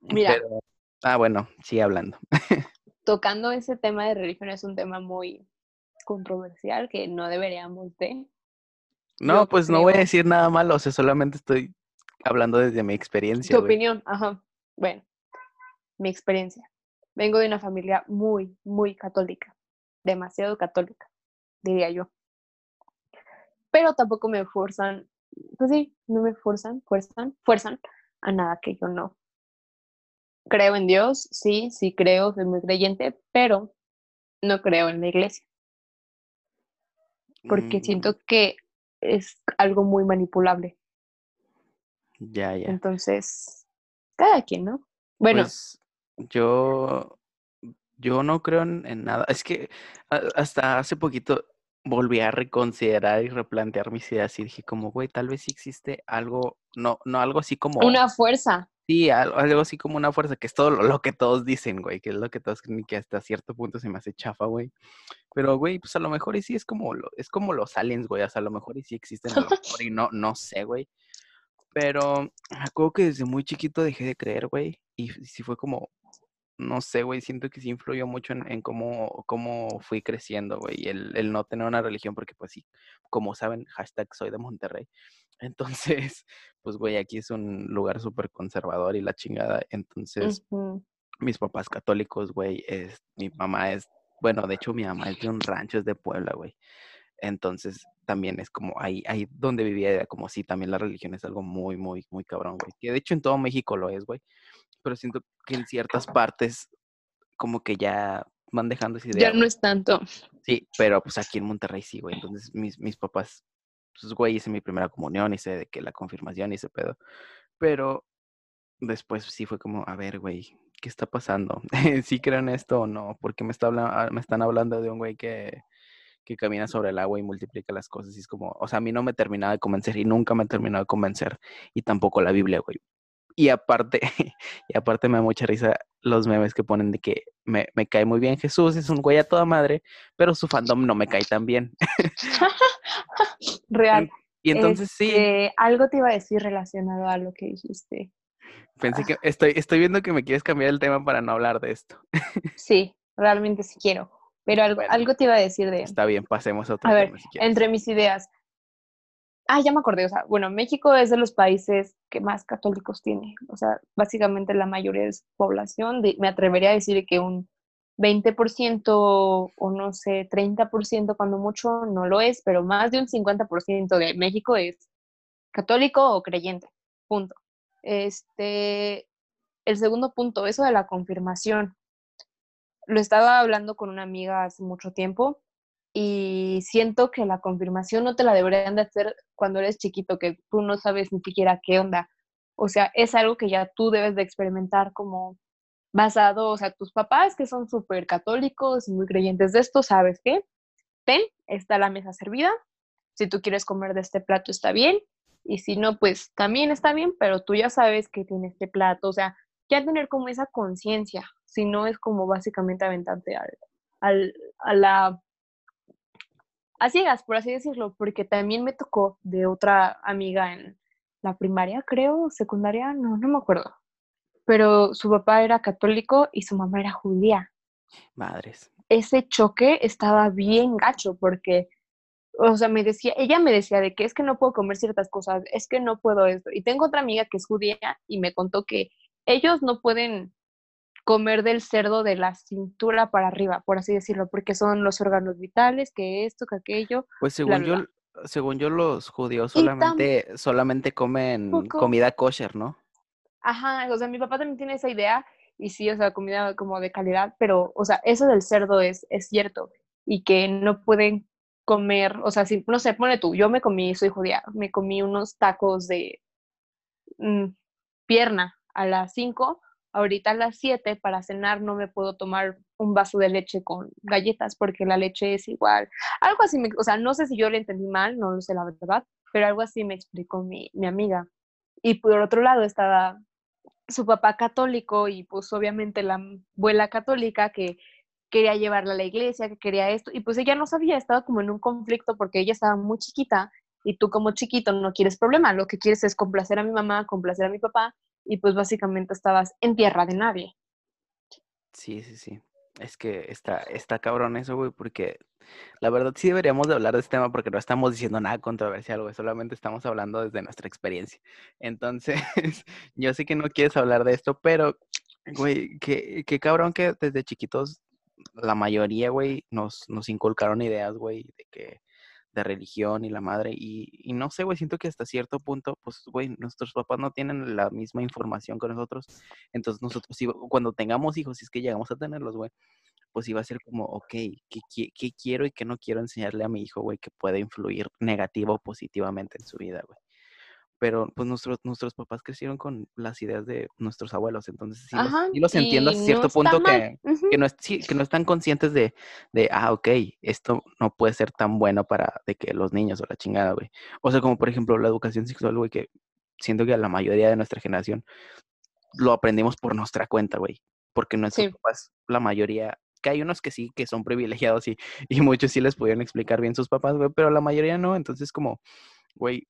Mira, 0.00 0.34
Pero- 0.34 0.60
ah, 1.04 1.16
bueno, 1.16 1.48
sigue 1.62 1.82
hablando. 1.82 2.18
tocando 3.04 3.52
ese 3.52 3.76
tema 3.76 4.06
de 4.08 4.14
religión 4.14 4.50
es 4.50 4.64
un 4.64 4.74
tema 4.74 4.98
muy 5.00 5.46
controversial 6.04 6.88
que 6.88 7.06
no 7.08 7.28
deberíamos 7.28 7.96
de. 7.98 8.26
No, 9.20 9.42
Yo 9.42 9.48
pues 9.48 9.70
no 9.70 9.80
voy 9.80 9.94
a 9.94 9.98
decir 9.98 10.26
nada 10.26 10.50
malo, 10.50 10.74
o 10.74 10.78
sea, 10.78 10.92
solamente 10.92 11.38
estoy 11.38 11.74
hablando 12.24 12.58
desde 12.58 12.82
mi 12.82 12.94
experiencia. 12.94 13.54
Tu 13.54 13.60
güey. 13.62 13.72
opinión, 13.72 14.02
ajá. 14.04 14.42
Bueno, 14.76 15.02
mi 15.98 16.08
experiencia. 16.10 16.68
Vengo 17.14 17.38
de 17.38 17.46
una 17.46 17.58
familia 17.58 18.04
muy, 18.08 18.58
muy 18.64 18.94
católica. 18.94 19.56
Demasiado 20.04 20.58
católica, 20.58 21.08
diría 21.62 21.90
yo. 21.90 22.10
Pero 23.76 23.92
tampoco 23.92 24.28
me 24.30 24.46
forzan, 24.46 25.06
pues 25.58 25.70
sí, 25.70 25.94
no 26.06 26.22
me 26.22 26.34
forzan, 26.34 26.80
fuerzan, 26.86 27.36
fuerzan 27.44 27.78
a 28.22 28.32
nada 28.32 28.58
que 28.62 28.74
yo 28.74 28.88
no. 28.88 29.14
Creo 30.48 30.76
en 30.76 30.86
Dios, 30.86 31.28
sí, 31.30 31.70
sí 31.70 31.94
creo, 31.94 32.32
soy 32.32 32.46
muy 32.46 32.62
creyente, 32.62 33.20
pero 33.32 33.74
no 34.42 34.62
creo 34.62 34.88
en 34.88 35.00
la 35.02 35.08
iglesia. 35.08 35.44
porque 37.48 37.78
Mm, 37.78 37.84
siento 37.84 38.18
que 38.26 38.56
es 39.00 39.42
algo 39.58 39.84
muy 39.84 40.04
manipulable. 40.04 40.76
Ya, 42.20 42.56
ya. 42.56 42.68
Entonces, 42.70 43.66
cada 44.16 44.42
quien, 44.42 44.64
¿no? 44.64 44.86
Bueno, 45.18 45.42
Pues 45.42 45.80
yo, 46.16 47.18
yo 47.98 48.22
no 48.22 48.42
creo 48.42 48.62
en, 48.62 48.86
en 48.86 49.04
nada. 49.04 49.24
Es 49.28 49.44
que 49.44 49.70
hasta 50.10 50.78
hace 50.78 50.96
poquito 50.96 51.44
volví 51.86 52.20
a 52.20 52.30
reconsiderar 52.30 53.24
y 53.24 53.28
replantear 53.28 53.92
mis 53.92 54.10
ideas 54.12 54.38
y 54.38 54.44
dije 54.44 54.62
como, 54.62 54.90
güey, 54.90 55.08
tal 55.08 55.28
vez 55.28 55.42
sí 55.42 55.52
existe 55.52 56.02
algo, 56.06 56.58
no, 56.74 56.98
no 57.04 57.20
algo 57.20 57.38
así 57.38 57.56
como, 57.56 57.80
una 57.86 58.08
fuerza. 58.08 58.68
sí, 58.88 59.08
algo, 59.08 59.36
algo 59.36 59.60
así 59.60 59.78
como 59.78 59.96
una 59.96 60.12
fuerza, 60.12 60.36
que 60.36 60.48
es 60.48 60.54
todo 60.54 60.70
lo, 60.70 60.82
lo 60.82 61.00
que 61.00 61.12
todos 61.12 61.44
dicen, 61.44 61.80
güey, 61.80 62.00
que 62.00 62.10
es 62.10 62.16
lo 62.16 62.28
que 62.28 62.40
todos 62.40 62.60
creen 62.60 62.84
que 62.84 62.96
hasta 62.96 63.20
cierto 63.20 63.54
punto 63.54 63.78
se 63.78 63.88
me 63.88 63.98
hace 63.98 64.12
chafa, 64.12 64.46
güey. 64.46 64.72
Pero, 65.34 65.56
güey, 65.58 65.78
pues 65.78 65.94
a 65.94 66.00
lo 66.00 66.10
mejor 66.10 66.36
y 66.36 66.42
sí 66.42 66.54
es 66.56 66.64
como, 66.64 66.92
lo, 66.94 67.08
es 67.16 67.28
como 67.28 67.52
los 67.52 67.76
aliens, 67.76 68.08
güey, 68.08 68.22
o 68.22 68.28
sea, 68.28 68.40
a 68.40 68.44
lo 68.44 68.50
mejor 68.50 68.76
y 68.78 68.82
sí 68.82 68.96
existen, 68.96 69.32
a 69.32 69.40
lo 69.40 69.48
mejor 69.50 69.82
y 69.82 69.90
no, 69.90 70.08
no 70.10 70.34
sé, 70.34 70.64
güey. 70.64 70.88
Pero 71.72 72.22
me 72.50 72.64
acuerdo 72.64 72.92
que 72.92 73.04
desde 73.04 73.24
muy 73.26 73.44
chiquito 73.44 73.82
dejé 73.82 74.04
de 74.06 74.16
creer, 74.16 74.48
güey. 74.48 74.80
Y 74.96 75.10
sí 75.26 75.42
fue 75.42 75.56
como, 75.56 75.90
no 76.58 76.80
sé, 76.80 77.02
güey, 77.02 77.20
siento 77.20 77.50
que 77.50 77.60
sí 77.60 77.68
influyó 77.68 78.06
mucho 78.06 78.32
en, 78.32 78.50
en 78.50 78.62
cómo, 78.62 79.24
cómo 79.26 79.80
fui 79.80 80.02
creciendo, 80.02 80.58
güey. 80.58 80.88
El, 80.88 81.16
el 81.16 81.32
no 81.32 81.44
tener 81.44 81.66
una 81.66 81.82
religión, 81.82 82.14
porque 82.14 82.34
pues 82.34 82.52
sí, 82.52 82.64
como 83.10 83.34
saben, 83.34 83.64
hashtag 83.66 84.08
soy 84.14 84.30
de 84.30 84.38
Monterrey. 84.38 84.88
Entonces, 85.40 86.24
pues, 86.62 86.76
güey, 86.76 86.96
aquí 86.96 87.18
es 87.18 87.30
un 87.30 87.66
lugar 87.66 88.00
súper 88.00 88.30
conservador 88.30 88.96
y 88.96 89.02
la 89.02 89.12
chingada. 89.12 89.62
Entonces, 89.70 90.42
mis 91.18 91.38
papás 91.38 91.68
católicos, 91.68 92.32
güey, 92.32 92.64
es, 92.66 93.02
mi 93.16 93.30
mamá 93.30 93.72
es, 93.72 93.86
bueno, 94.20 94.46
de 94.46 94.54
hecho 94.54 94.72
mi 94.72 94.84
mamá 94.84 95.10
es 95.10 95.20
de 95.20 95.28
un 95.28 95.40
rancho, 95.40 95.78
es 95.78 95.84
de 95.84 95.94
Puebla, 95.94 96.32
güey. 96.34 96.54
Entonces 97.18 97.82
también 98.04 98.38
es 98.40 98.50
como 98.50 98.74
ahí, 98.78 99.02
ahí 99.06 99.26
donde 99.30 99.64
vivía, 99.64 99.90
era 99.90 100.06
como 100.06 100.28
sí, 100.28 100.44
también 100.44 100.70
la 100.70 100.78
religión 100.78 101.14
es 101.14 101.24
algo 101.24 101.42
muy, 101.42 101.76
muy, 101.76 102.04
muy 102.10 102.24
cabrón, 102.24 102.58
güey. 102.58 102.72
Que 102.78 102.92
de 102.92 102.98
hecho 102.98 103.14
en 103.14 103.22
todo 103.22 103.38
México 103.38 103.76
lo 103.76 103.88
es, 103.88 104.04
güey. 104.04 104.20
Pero 104.86 104.94
siento 104.94 105.20
que 105.44 105.54
en 105.56 105.66
ciertas 105.66 106.06
partes 106.06 106.68
como 107.34 107.58
que 107.64 107.74
ya 107.74 108.24
van 108.52 108.68
dejando 108.68 108.98
esa 108.98 109.08
idea. 109.08 109.32
Ya 109.32 109.36
no 109.36 109.44
es 109.44 109.60
tanto. 109.60 110.00
Sí, 110.44 110.68
pero 110.78 111.00
pues 111.02 111.18
aquí 111.18 111.38
en 111.38 111.44
Monterrey 111.44 111.82
sí, 111.82 111.98
güey. 112.00 112.14
Entonces 112.14 112.54
mis, 112.54 112.78
mis 112.78 112.96
papás, 112.96 113.44
pues 114.00 114.12
güey, 114.14 114.36
hice 114.36 114.48
mi 114.48 114.60
primera 114.60 114.88
comunión, 114.88 115.34
hice 115.34 115.56
de 115.56 115.66
que 115.66 115.82
la 115.82 115.90
confirmación 115.90 116.52
y 116.52 116.54
ese 116.54 116.68
pedo. 116.68 116.96
Pero 117.58 118.04
después 118.78 119.24
sí 119.24 119.44
fue 119.44 119.58
como, 119.58 119.82
a 119.88 119.96
ver, 119.96 120.20
güey, 120.20 120.56
¿qué 120.80 120.88
está 120.88 121.04
pasando? 121.06 121.60
¿Sí 122.04 122.20
creen 122.20 122.48
esto 122.48 122.82
o 122.82 122.86
no? 122.86 123.18
Porque 123.20 123.42
me, 123.42 123.50
está 123.50 123.66
habla- 123.66 124.08
me 124.12 124.20
están 124.20 124.40
hablando 124.40 124.80
de 124.80 124.88
un 124.88 124.98
güey 124.98 125.16
que, 125.16 125.62
que 126.24 126.36
camina 126.36 126.68
sobre 126.68 126.90
el 126.90 126.98
agua 127.00 127.18
y 127.18 127.24
multiplica 127.24 127.72
las 127.72 127.88
cosas. 127.88 128.16
Y 128.16 128.20
es 128.20 128.28
como, 128.28 128.50
o 128.60 128.68
sea, 128.68 128.76
a 128.76 128.80
mí 128.80 128.92
no 128.92 129.02
me 129.02 129.14
terminaba 129.14 129.54
de 129.54 129.58
convencer 129.58 129.96
y 129.96 130.04
nunca 130.04 130.36
me 130.36 130.46
terminó 130.46 130.78
de 130.78 130.86
convencer. 130.86 131.40
Y 131.74 131.82
tampoco 131.82 132.22
la 132.22 132.30
Biblia, 132.30 132.60
güey. 132.60 132.78
Y 133.38 133.50
aparte, 133.50 134.00
y 134.68 134.76
aparte 134.78 135.08
me 135.08 135.18
da 135.18 135.22
mucha 135.22 135.44
risa 135.46 135.78
los 136.00 136.26
memes 136.26 136.54
que 136.54 136.64
ponen 136.64 136.90
de 136.90 136.98
que 136.98 137.24
me, 137.44 137.68
me 137.74 137.86
cae 137.86 138.04
muy 138.06 138.18
bien 138.18 138.38
Jesús, 138.38 138.76
es 138.76 138.88
un 138.88 139.02
güey 139.02 139.18
a 139.18 139.24
toda 139.24 139.44
madre, 139.44 139.82
pero 140.16 140.34
su 140.34 140.48
fandom 140.48 140.86
no 140.86 140.94
me 140.94 141.06
cae 141.06 141.22
tan 141.22 141.44
bien. 141.46 141.72
Real. 143.68 144.10
Y 144.42 144.50
entonces 144.52 144.90
sí, 144.90 145.08
Este, 145.10 145.52
Algo 145.56 145.88
te 145.88 145.98
iba 145.98 146.08
a 146.08 146.12
decir 146.12 146.40
relacionado 146.42 147.08
a 147.08 147.18
lo 147.18 147.32
que 147.32 147.46
dijiste. 147.46 148.12
pensé 148.80 149.04
que 149.04 149.16
estoy, 149.22 149.52
estoy 149.56 149.80
viendo 149.80 150.02
que 150.02 150.12
me 150.12 150.22
quieres 150.24 150.42
cambiar 150.42 150.70
el 150.70 150.78
tema 150.78 151.04
para 151.04 151.20
no 151.20 151.32
hablar 151.32 151.60
de 151.60 151.72
esto. 151.72 151.98
Sí, 152.56 152.94
realmente 153.16 153.62
sí 153.62 153.78
quiero. 153.80 154.10
Pero 154.44 154.62
algo, 154.62 154.76
Bueno, 154.76 154.92
algo 154.92 155.14
te 155.14 155.24
iba 155.24 155.34
a 155.34 155.40
decir 155.40 155.70
de, 155.70 155.82
Está 155.82 156.04
bien, 156.06 156.22
pasemos 156.24 156.70
a 156.70 156.74
otro 156.74 156.88
a 156.88 156.94
ver, 156.94 157.06
tema 157.08 157.18
si 157.18 157.28
quieres. 157.30 157.48
entre 157.48 157.68
mis 157.68 157.88
ideas. 157.88 158.28
Ah, 159.48 159.60
ya 159.60 159.72
me 159.72 159.78
acordé, 159.78 160.06
o 160.06 160.08
sea, 160.08 160.24
bueno, 160.28 160.50
México 160.50 160.94
es 160.94 161.10
de 161.10 161.16
los 161.16 161.32
países 161.32 161.94
que 162.10 162.20
más 162.20 162.44
católicos 162.44 163.00
tiene. 163.02 163.34
O 163.48 163.56
sea, 163.56 163.80
básicamente 163.96 164.54
la 164.54 164.66
mayoría 164.66 165.04
de 165.04 165.12
su 165.12 165.24
población, 165.36 166.02
me 166.18 166.28
atrevería 166.28 166.70
a 166.70 166.74
decir 166.74 167.06
que 167.06 167.20
un 167.20 167.48
20% 167.96 169.52
o 169.56 169.70
no 169.70 169.92
sé, 169.92 170.28
30% 170.30 171.16
cuando 171.16 171.38
mucho 171.38 171.86
no 171.86 172.06
lo 172.06 172.20
es, 172.20 172.42
pero 172.44 172.62
más 172.64 172.90
de 172.90 172.98
un 173.00 173.08
50% 173.08 173.98
de 173.98 174.14
México 174.14 174.56
es 174.56 174.88
católico 175.52 176.14
o 176.14 176.22
creyente. 176.22 176.68
Punto. 177.08 177.34
Este, 177.82 179.06
el 179.64 179.76
segundo 179.78 180.12
punto, 180.12 180.46
eso 180.46 180.64
de 180.64 180.72
la 180.72 180.86
confirmación. 180.86 181.76
Lo 182.86 183.00
estaba 183.00 183.40
hablando 183.40 183.76
con 183.76 183.90
una 183.90 184.02
amiga 184.02 184.44
hace 184.44 184.62
mucho 184.62 184.92
tiempo 184.92 185.40
y 185.98 186.60
siento 186.60 187.10
que 187.10 187.24
la 187.24 187.40
confirmación 187.40 188.04
no 188.04 188.16
te 188.16 188.22
la 188.22 188.34
deberían 188.34 188.76
de 188.76 188.82
hacer 188.82 189.16
cuando 189.34 189.60
eres 189.60 189.78
chiquito, 189.78 190.18
que 190.18 190.36
tú 190.50 190.60
no 190.60 190.76
sabes 190.76 191.10
ni 191.10 191.20
siquiera 191.20 191.58
qué 191.62 191.78
onda. 191.78 192.10
O 192.54 192.68
sea, 192.68 192.90
es 192.94 193.14
algo 193.14 193.38
que 193.38 193.48
ya 193.48 193.70
tú 193.74 193.88
debes 193.88 194.14
de 194.14 194.20
experimentar 194.20 194.92
como 194.92 195.38
basado, 195.94 196.50
o 196.50 196.56
sea, 196.58 196.70
tus 196.72 196.92
papás 196.92 197.34
que 197.34 197.46
son 197.46 197.66
súper 197.66 198.06
católicos 198.06 198.90
muy 198.90 199.06
creyentes 199.06 199.52
de 199.52 199.60
esto, 199.60 199.82
¿sabes 199.82 200.20
qué? 200.22 200.44
Ten, 201.06 201.22
está 201.46 201.78
la 201.78 201.88
mesa 201.88 202.12
servida. 202.12 202.50
Si 203.14 203.26
tú 203.26 203.40
quieres 203.40 203.64
comer 203.64 203.94
de 203.94 204.02
este 204.02 204.20
plato, 204.20 204.50
está 204.50 204.72
bien. 204.72 204.98
Y 205.44 205.60
si 205.60 205.78
no, 205.78 205.98
pues 205.98 206.30
también 206.34 206.70
está 206.72 206.92
bien, 206.92 207.14
pero 207.18 207.42
tú 207.42 207.54
ya 207.54 207.70
sabes 207.70 208.10
que 208.10 208.26
tiene 208.26 208.48
este 208.48 208.68
plato. 208.68 209.08
O 209.08 209.12
sea, 209.14 209.34
ya 209.70 209.82
tener 209.82 210.08
como 210.08 210.28
esa 210.28 210.44
conciencia. 210.44 211.24
Si 211.46 211.64
no, 211.64 211.86
es 211.86 211.98
como 211.98 212.26
básicamente 212.26 212.84
aventarte 212.84 213.34
al, 213.34 213.58
al, 214.02 214.34
a 214.58 214.74
la 214.74 215.22
a 216.78 216.90
ciegas, 216.90 217.22
por 217.22 217.36
así 217.36 217.52
decirlo, 217.52 217.94
porque 217.96 218.24
también 218.24 218.64
me 218.64 218.72
tocó 218.72 219.18
de 219.22 219.46
otra 219.46 219.98
amiga 220.02 220.52
en 220.52 220.78
la 221.22 221.36
primaria, 221.36 221.82
creo, 221.82 222.30
secundaria, 222.30 222.92
no, 222.92 223.16
no 223.16 223.28
me 223.28 223.38
acuerdo. 223.38 223.74
Pero 224.44 224.94
su 224.94 225.10
papá 225.10 225.42
era 225.42 225.60
católico 225.60 226.28
y 226.32 226.42
su 226.42 226.56
mamá 226.56 226.80
era 226.80 226.92
judía. 226.92 227.50
Madres. 228.14 228.72
Ese 228.88 229.26
choque 229.26 229.80
estaba 229.82 230.28
bien 230.28 230.76
gacho 230.76 231.16
porque, 231.18 231.68
o 232.38 232.56
sea, 232.56 232.68
me 232.68 232.84
decía, 232.84 233.12
ella 233.16 233.40
me 233.40 233.52
decía 233.52 233.80
de 233.80 233.94
que 233.94 234.04
es 234.04 234.14
que 234.14 234.22
no 234.22 234.38
puedo 234.38 234.52
comer 234.52 234.76
ciertas 234.76 235.08
cosas, 235.08 235.42
es 235.52 235.66
que 235.66 235.80
no 235.80 235.98
puedo 235.98 236.26
esto. 236.26 236.50
Y 236.52 236.62
tengo 236.62 236.86
otra 236.86 237.00
amiga 237.00 237.24
que 237.24 237.38
es 237.38 237.46
judía 237.46 237.78
y 238.06 238.20
me 238.20 238.32
contó 238.32 238.64
que 238.64 238.90
ellos 239.26 239.62
no 239.62 239.80
pueden 239.80 240.32
comer 241.06 241.44
del 241.44 241.62
cerdo 241.62 242.02
de 242.02 242.16
la 242.16 242.34
cintura 242.34 243.12
para 243.12 243.28
arriba, 243.28 243.62
por 243.64 243.78
así 243.78 243.94
decirlo, 243.94 244.26
porque 244.26 244.56
son 244.56 244.82
los 244.82 245.00
órganos 245.00 245.38
vitales, 245.38 245.92
que 245.94 246.26
esto, 246.26 246.46
que 246.46 246.56
aquello. 246.56 247.06
Pues 247.20 247.32
según 247.32 247.62
bla, 247.62 247.78
yo, 247.78 247.84
según 248.24 248.58
yo, 248.58 248.70
los 248.70 249.08
judíos 249.08 249.52
solamente, 249.52 250.36
solamente 250.36 250.92
comen 250.92 251.68
comida 251.68 252.10
kosher, 252.10 252.56
¿no? 252.56 252.76
Ajá, 253.40 253.86
o 253.92 253.96
sea, 253.96 254.08
mi 254.08 254.18
papá 254.18 254.36
también 254.38 254.56
tiene 254.56 254.74
esa 254.74 254.88
idea 254.88 255.24
y 255.56 255.70
sí, 255.70 255.88
o 255.88 255.96
sea, 255.96 256.12
comida 256.12 256.56
como 256.56 256.80
de 256.80 256.90
calidad, 256.90 257.36
pero, 257.38 257.72
o 257.76 257.84
sea, 257.84 258.00
eso 258.02 258.26
del 258.26 258.42
cerdo 258.42 258.80
es, 258.80 259.06
es 259.08 259.28
cierto 259.28 259.70
y 260.04 260.24
que 260.24 260.48
no 260.48 260.84
pueden 260.84 261.28
comer, 261.64 262.16
o 262.24 262.32
sea, 262.32 262.46
si, 262.46 262.64
no 262.66 262.80
sé, 262.80 262.94
pone 262.94 263.18
tú, 263.18 263.36
yo 263.36 263.48
me 263.48 263.60
comí, 263.60 263.94
soy 263.94 264.08
judía, 264.08 264.42
me 264.54 264.72
comí 264.72 265.02
unos 265.02 265.38
tacos 265.38 265.86
de 265.86 266.20
mm, 267.18 267.46
pierna 268.06 268.58
a 268.74 268.86
las 268.86 269.14
5, 269.14 269.60
ahorita 269.96 270.30
a 270.32 270.34
las 270.34 270.58
7 270.58 270.96
para 270.96 271.22
cenar 271.22 271.60
no 271.62 271.74
me 271.74 271.88
puedo 271.88 272.16
tomar 272.16 272.58
un 272.78 272.94
vaso 272.94 273.18
de 273.18 273.28
leche 273.30 273.62
con 273.64 273.90
galletas 274.02 274.56
porque 274.56 274.84
la 274.86 274.96
leche 274.96 275.34
es 275.34 275.48
igual, 275.48 275.88
algo 276.20 276.42
así, 276.42 276.58
me- 276.58 276.70
o 276.78 276.82
sea, 276.84 276.96
no 276.98 277.14
sé 277.14 277.26
si 277.26 277.36
yo 277.36 277.50
le 277.50 277.58
entendí 277.58 277.86
mal, 277.86 278.18
no 278.18 278.32
lo 278.32 278.40
sé 278.42 278.54
la 278.54 278.64
verdad, 278.64 279.04
pero 279.32 279.46
algo 279.46 279.62
así 279.62 279.84
me 279.84 279.94
explicó 279.94 280.42
mi, 280.42 280.70
mi 280.74 280.86
amiga. 280.86 281.26
Y 281.82 281.96
por 282.00 282.20
otro 282.20 282.42
lado 282.42 282.62
estaba 282.64 283.20
su 283.88 284.04
papá 284.06 284.36
católico 284.36 285.08
y 285.08 285.24
pues 285.24 285.52
obviamente 285.52 286.02
la 286.02 286.20
abuela 286.56 286.88
católica 286.88 287.50
que 287.50 287.78
quería 288.30 288.56
llevarla 288.56 288.94
a 288.94 288.96
la 288.96 289.04
iglesia, 289.04 289.48
que 289.48 289.56
quería 289.58 289.90
esto, 289.90 290.10
y 290.12 290.20
pues 290.20 290.36
ella 290.38 290.54
no 290.56 290.66
sabía, 290.66 290.96
estaba 290.96 291.22
como 291.24 291.40
en 291.40 291.50
un 291.50 291.58
conflicto 291.60 292.16
porque 292.16 292.40
ella 292.40 292.52
estaba 292.52 292.76
muy 292.76 292.98
chiquita 292.98 293.52
y 293.84 293.96
tú 293.98 294.10
como 294.10 294.32
chiquito 294.32 294.72
no 294.72 294.92
quieres 294.92 295.16
problema, 295.18 295.52
lo 295.52 295.66
que 295.66 295.78
quieres 295.78 296.02
es 296.04 296.16
complacer 296.16 296.58
a 296.58 296.64
mi 296.64 296.72
mamá, 296.72 297.06
complacer 297.06 297.46
a 297.46 297.50
mi 297.50 297.58
papá 297.60 297.94
y 298.26 298.38
pues 298.38 298.54
básicamente 298.54 299.14
estabas 299.14 299.54
en 299.60 299.76
tierra 299.76 300.06
de 300.06 300.14
nadie. 300.14 300.56
Sí, 301.72 302.02
sí, 302.02 302.16
sí. 302.16 302.40
Es 302.80 302.96
que 302.96 303.26
está, 303.30 303.58
está 303.58 303.98
cabrón 303.98 304.36
eso, 304.36 304.56
güey, 304.56 304.70
porque 304.70 305.18
la 305.80 305.90
verdad 305.90 306.12
sí 306.16 306.28
deberíamos 306.28 306.66
de 306.66 306.74
hablar 306.74 306.94
de 306.94 307.00
este 307.00 307.16
tema 307.16 307.32
porque 307.32 307.50
no 307.50 307.58
estamos 307.58 307.92
diciendo 307.92 308.20
nada 308.20 308.38
controversial, 308.38 309.02
güey, 309.02 309.14
solamente 309.14 309.54
estamos 309.54 309.86
hablando 309.86 310.22
desde 310.22 310.42
nuestra 310.42 310.68
experiencia. 310.68 311.20
Entonces, 311.58 312.20
yo 312.94 313.14
sé 313.14 313.24
que 313.24 313.34
no 313.34 313.48
quieres 313.48 313.76
hablar 313.76 314.04
de 314.04 314.12
esto, 314.12 314.38
pero, 314.42 314.76
güey, 315.34 315.78
qué, 315.78 316.24
qué 316.26 316.38
cabrón 316.38 316.72
que 316.72 316.94
desde 317.00 317.24
chiquitos 317.24 317.80
la 318.34 318.54
mayoría, 318.54 319.10
güey, 319.10 319.44
nos, 319.50 319.84
nos 319.88 320.08
inculcaron 320.08 320.62
ideas, 320.62 320.94
güey, 320.96 321.24
de 321.36 321.46
que 321.50 321.80
de 322.36 322.44
religión 322.44 323.04
y 323.04 323.10
la 323.10 323.20
madre, 323.20 323.52
y, 323.52 323.88
y 323.92 324.12
no 324.12 324.30
sé, 324.30 324.44
güey, 324.44 324.56
siento 324.56 324.78
que 324.78 324.88
hasta 324.88 325.06
cierto 325.06 325.40
punto, 325.40 325.78
pues, 325.82 326.02
güey, 326.06 326.28
nuestros 326.38 326.72
papás 326.72 326.98
no 326.98 327.10
tienen 327.10 327.56
la 327.56 327.70
misma 327.70 328.02
información 328.02 328.58
que 328.58 328.68
nosotros, 328.68 329.06
entonces 329.52 329.82
nosotros, 329.82 330.16
sí, 330.16 330.26
cuando 330.48 330.72
tengamos 330.72 331.16
hijos, 331.18 331.38
si 331.38 331.44
es 331.44 331.50
que 331.50 331.62
llegamos 331.62 331.90
a 331.90 331.96
tenerlos, 331.96 332.36
güey, 332.36 332.50
pues 333.12 333.28
iba 333.28 333.40
a 333.40 333.44
ser 333.44 333.58
como, 333.64 333.84
ok, 333.84 334.08
¿qué, 334.10 334.60
qué 334.94 335.12
quiero 335.12 335.46
y 335.46 335.50
qué 335.50 335.64
no 335.64 335.78
quiero 335.78 336.00
enseñarle 336.00 336.44
a 336.44 336.48
mi 336.48 336.62
hijo, 336.62 336.82
güey, 336.82 336.98
que 336.98 337.10
puede 337.18 337.38
influir 337.38 337.88
negativa 338.00 338.52
o 338.52 338.58
positivamente 338.58 339.38
en 339.40 339.46
su 339.46 339.56
vida, 339.56 339.82
güey? 339.86 340.05
Pero 340.78 341.10
pues 341.14 341.26
nuestros, 341.26 341.58
nuestros 341.64 341.94
papás 341.94 342.22
crecieron 342.22 342.58
con 342.58 342.86
las 342.96 343.22
ideas 343.22 343.46
de 343.46 343.68
nuestros 343.78 344.12
abuelos, 344.12 344.48
entonces 344.48 344.84
sí, 344.88 344.96
los, 344.96 345.06
Ajá, 345.06 345.28
sí 345.32 345.40
los 345.40 345.54
entiendo 345.54 345.90
no 345.90 345.96
cierto 345.96 346.28
punto 346.28 346.62
que, 346.62 346.98
que 347.30 347.38
no, 347.38 347.46
es- 347.46 347.56
sí, 347.58 347.78
que 347.80 347.94
no 347.94 348.02
están 348.02 348.24
conscientes 348.26 348.74
de, 348.74 348.94
de, 349.32 349.48
ah, 349.50 349.72
ok, 349.72 349.88
esto 350.20 350.62
no 350.78 350.90
puede 350.94 351.14
ser 351.14 351.32
tan 351.32 351.58
bueno 351.58 351.84
para 351.84 352.20
de 352.26 352.34
que 352.34 352.52
los 352.52 352.72
niños 352.74 353.00
o 353.00 353.04
la 353.08 353.16
chingada, 353.16 353.52
güey. 353.52 353.70
O 354.02 354.10
sea, 354.10 354.20
como 354.20 354.36
por 354.36 354.48
ejemplo 354.50 354.76
la 354.76 354.88
educación 354.88 355.26
sexual, 355.26 355.56
güey, 355.56 355.70
que 355.70 355.88
siento 356.38 356.66
que 356.66 356.74
a 356.74 356.78
la 356.78 356.88
mayoría 356.90 357.30
de 357.30 357.36
nuestra 357.36 357.60
generación 357.60 358.04
lo 358.98 359.12
aprendimos 359.12 359.56
por 359.56 359.74
nuestra 359.74 360.06
cuenta, 360.06 360.38
güey. 360.38 360.60
Porque 360.92 361.16
nuestros 361.16 361.46
Sí. 361.46 361.52
papás, 361.52 361.90
la 362.08 362.20
mayoría, 362.20 362.78
que 363.02 363.10
hay 363.10 363.22
unos 363.22 363.40
que 363.40 363.50
sí, 363.50 363.70
que 363.74 363.86
son 363.86 364.04
privilegiados 364.04 364.68
y, 364.68 364.76
y 365.08 365.20
muchos 365.22 365.52
sí 365.52 365.60
les 365.60 365.74
pudieron 365.74 366.02
explicar 366.02 366.40
bien 366.40 366.54
sus 366.54 366.68
papás, 366.68 366.96
güey, 366.96 367.10
pero 367.14 367.30
la 367.30 367.40
mayoría 367.40 367.78
no. 367.78 367.96
Entonces, 367.96 368.32
como, 368.32 368.60
güey, 369.14 369.46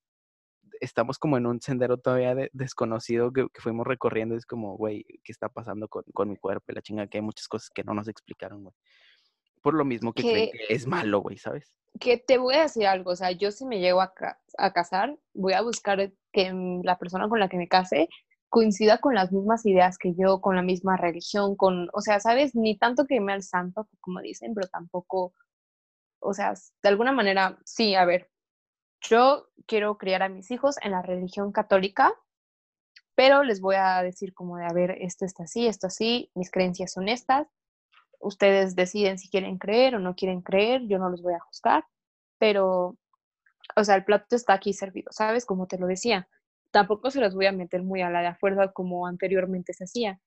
estamos 0.81 1.19
como 1.19 1.37
en 1.37 1.47
un 1.47 1.61
sendero 1.61 1.99
todavía 1.99 2.35
de- 2.35 2.51
desconocido 2.53 3.33
que, 3.33 3.47
que 3.53 3.61
fuimos 3.61 3.87
recorriendo. 3.87 4.35
Es 4.37 4.47
como, 4.47 4.77
güey, 4.77 5.05
¿qué 5.25 5.33
está 5.33 5.49
pasando 5.49 5.89
con, 5.89 6.05
con 6.13 6.29
mi 6.31 6.37
cuerpo? 6.37 6.73
La 6.73 6.83
chinga, 6.83 7.07
que 7.07 7.19
hay 7.19 7.23
muchas 7.23 7.49
cosas 7.49 7.71
que 7.71 7.85
no 7.85 7.95
nos 7.95 8.09
explicaron, 8.09 8.63
güey. 8.65 8.75
Por 9.63 9.75
lo 9.75 9.85
mismo 9.85 10.13
que 10.13 10.23
creen 10.23 10.51
Que- 10.53 10.59
que 10.69 10.75
es 10.75 10.87
malo, 10.87 11.21
güey, 11.21 11.39
¿sabes? 11.39 11.73
que 11.99 12.19
te 12.19 12.37
voy 12.37 12.55
a 12.57 12.61
decir 12.65 12.87
algo, 12.87 13.13
o 13.13 13.17
sea, 13.17 13.31
yo 13.31 13.51
si 13.51 13.65
me 13.65 13.81
llego 13.81 14.03
a, 14.03 14.13
ca- 14.13 14.39
a 14.59 14.71
casar, 14.75 15.19
voy 15.33 15.55
a 15.55 15.63
buscar 15.63 16.13
que 16.31 16.53
mm, 16.53 16.83
la 16.85 16.99
persona 16.99 17.27
con 17.27 17.41
la 17.41 17.49
que 17.49 17.57
me 17.57 17.69
case 17.69 18.11
coincida 18.51 18.99
con 18.99 19.15
las 19.15 19.33
mismas 19.33 19.65
ideas 19.65 19.97
que 19.97 20.15
yo, 20.15 20.43
con 20.43 20.57
la 20.57 20.63
misma 20.63 20.99
religión, 20.99 21.57
con, 21.57 21.89
o 21.95 22.01
sea, 22.03 22.21
sabes, 22.21 22.55
ni 22.55 22.77
tanto 22.77 23.07
que 23.07 23.19
me 23.21 23.33
al 23.33 23.43
santo, 23.43 23.89
como 24.01 24.21
dicen, 24.21 24.53
pero 24.55 24.69
tampoco, 24.69 25.33
o 26.21 26.35
sea, 26.35 26.53
de 26.83 26.89
alguna 26.91 27.13
manera, 27.13 27.59
sí, 27.65 27.95
a 27.95 28.05
ver, 28.05 28.29
yo 29.01 29.49
quiero 29.67 29.99
criar 29.99 30.23
a 30.23 30.29
mis 30.29 30.51
hijos 30.51 30.77
en 30.83 30.93
la 30.93 31.03
religión 31.03 31.53
católica, 31.53 32.13
pero 33.15 33.43
les 33.43 33.61
voy 33.61 33.77
a 33.77 34.03
decir 34.03 34.35
como 34.35 34.59
de, 34.59 34.67
a 34.67 34.73
ver, 34.73 34.99
esto 35.01 35.25
está 35.25 35.45
así, 35.45 35.67
esto 35.67 35.87
así, 35.87 36.31
mis 36.35 36.51
creencias 36.51 36.93
son 36.93 37.09
estas, 37.09 37.49
ustedes 38.21 38.77
deciden 38.77 39.19
si 39.19 39.29
quieren 39.29 39.59
creer 39.59 39.97
o 39.97 39.99
no 39.99 40.15
quieren 40.15 40.43
creer, 40.43 40.83
yo 40.87 40.99
no 40.99 41.09
los 41.09 41.23
voy 41.23 41.35
a 41.35 41.41
juzgar, 41.41 41.85
pero, 42.39 42.97
o 43.75 43.85
sea, 43.85 43.97
el 43.97 44.05
plato 44.05 44.37
está 44.37 44.55
aquí 44.55 44.73
servido, 44.73 45.11
¿sabes? 45.13 45.47
Como 45.47 45.67
te 45.67 45.79
lo 45.79 45.87
decía, 45.87 46.29
tampoco 46.71 47.11
se 47.11 47.21
los 47.21 47.35
voy 47.35 47.47
a 47.47 47.53
meter 47.53 47.83
muy 47.83 48.03
a 48.03 48.11
la 48.11 48.23
de 48.23 48.35
fuerza 48.35 48.73
como 48.73 49.07
anteriormente 49.07 49.73
se 49.73 49.85
hacía. 49.85 50.21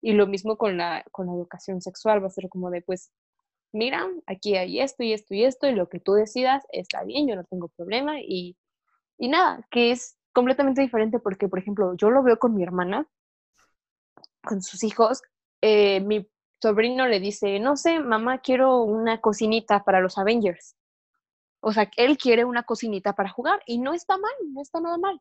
Y 0.00 0.14
lo 0.14 0.26
mismo 0.26 0.56
con 0.56 0.76
la, 0.76 1.04
con 1.12 1.26
la 1.28 1.34
educación 1.34 1.80
sexual, 1.80 2.22
va 2.22 2.26
a 2.26 2.30
ser 2.30 2.48
como 2.48 2.70
de, 2.70 2.82
pues, 2.82 3.12
mira, 3.72 4.08
aquí 4.26 4.56
hay 4.56 4.80
esto 4.80 5.02
y 5.02 5.12
esto 5.12 5.34
y 5.34 5.44
esto, 5.44 5.68
y 5.68 5.74
lo 5.74 5.88
que 5.88 6.00
tú 6.00 6.12
decidas 6.12 6.64
está 6.70 7.04
bien, 7.04 7.28
yo 7.28 7.36
no 7.36 7.44
tengo 7.44 7.68
problema, 7.68 8.20
y, 8.20 8.56
y 9.18 9.28
nada, 9.28 9.66
que 9.70 9.90
es 9.92 10.16
completamente 10.32 10.80
diferente 10.80 11.18
porque, 11.18 11.48
por 11.48 11.58
ejemplo, 11.58 11.94
yo 11.96 12.10
lo 12.10 12.22
veo 12.22 12.38
con 12.38 12.54
mi 12.54 12.62
hermana, 12.62 13.06
con 14.42 14.62
sus 14.62 14.82
hijos, 14.84 15.22
eh, 15.60 16.00
mi 16.00 16.28
sobrino 16.60 17.06
le 17.08 17.20
dice, 17.20 17.58
no 17.60 17.76
sé, 17.76 18.00
mamá, 18.00 18.38
quiero 18.38 18.82
una 18.82 19.20
cocinita 19.20 19.84
para 19.84 20.00
los 20.00 20.18
Avengers. 20.18 20.76
O 21.60 21.72
sea, 21.72 21.90
él 21.96 22.18
quiere 22.18 22.44
una 22.44 22.64
cocinita 22.64 23.14
para 23.14 23.30
jugar 23.30 23.62
y 23.66 23.78
no 23.78 23.94
está 23.94 24.18
mal, 24.18 24.32
no 24.52 24.62
está 24.62 24.80
nada 24.80 24.98
mal. 24.98 25.20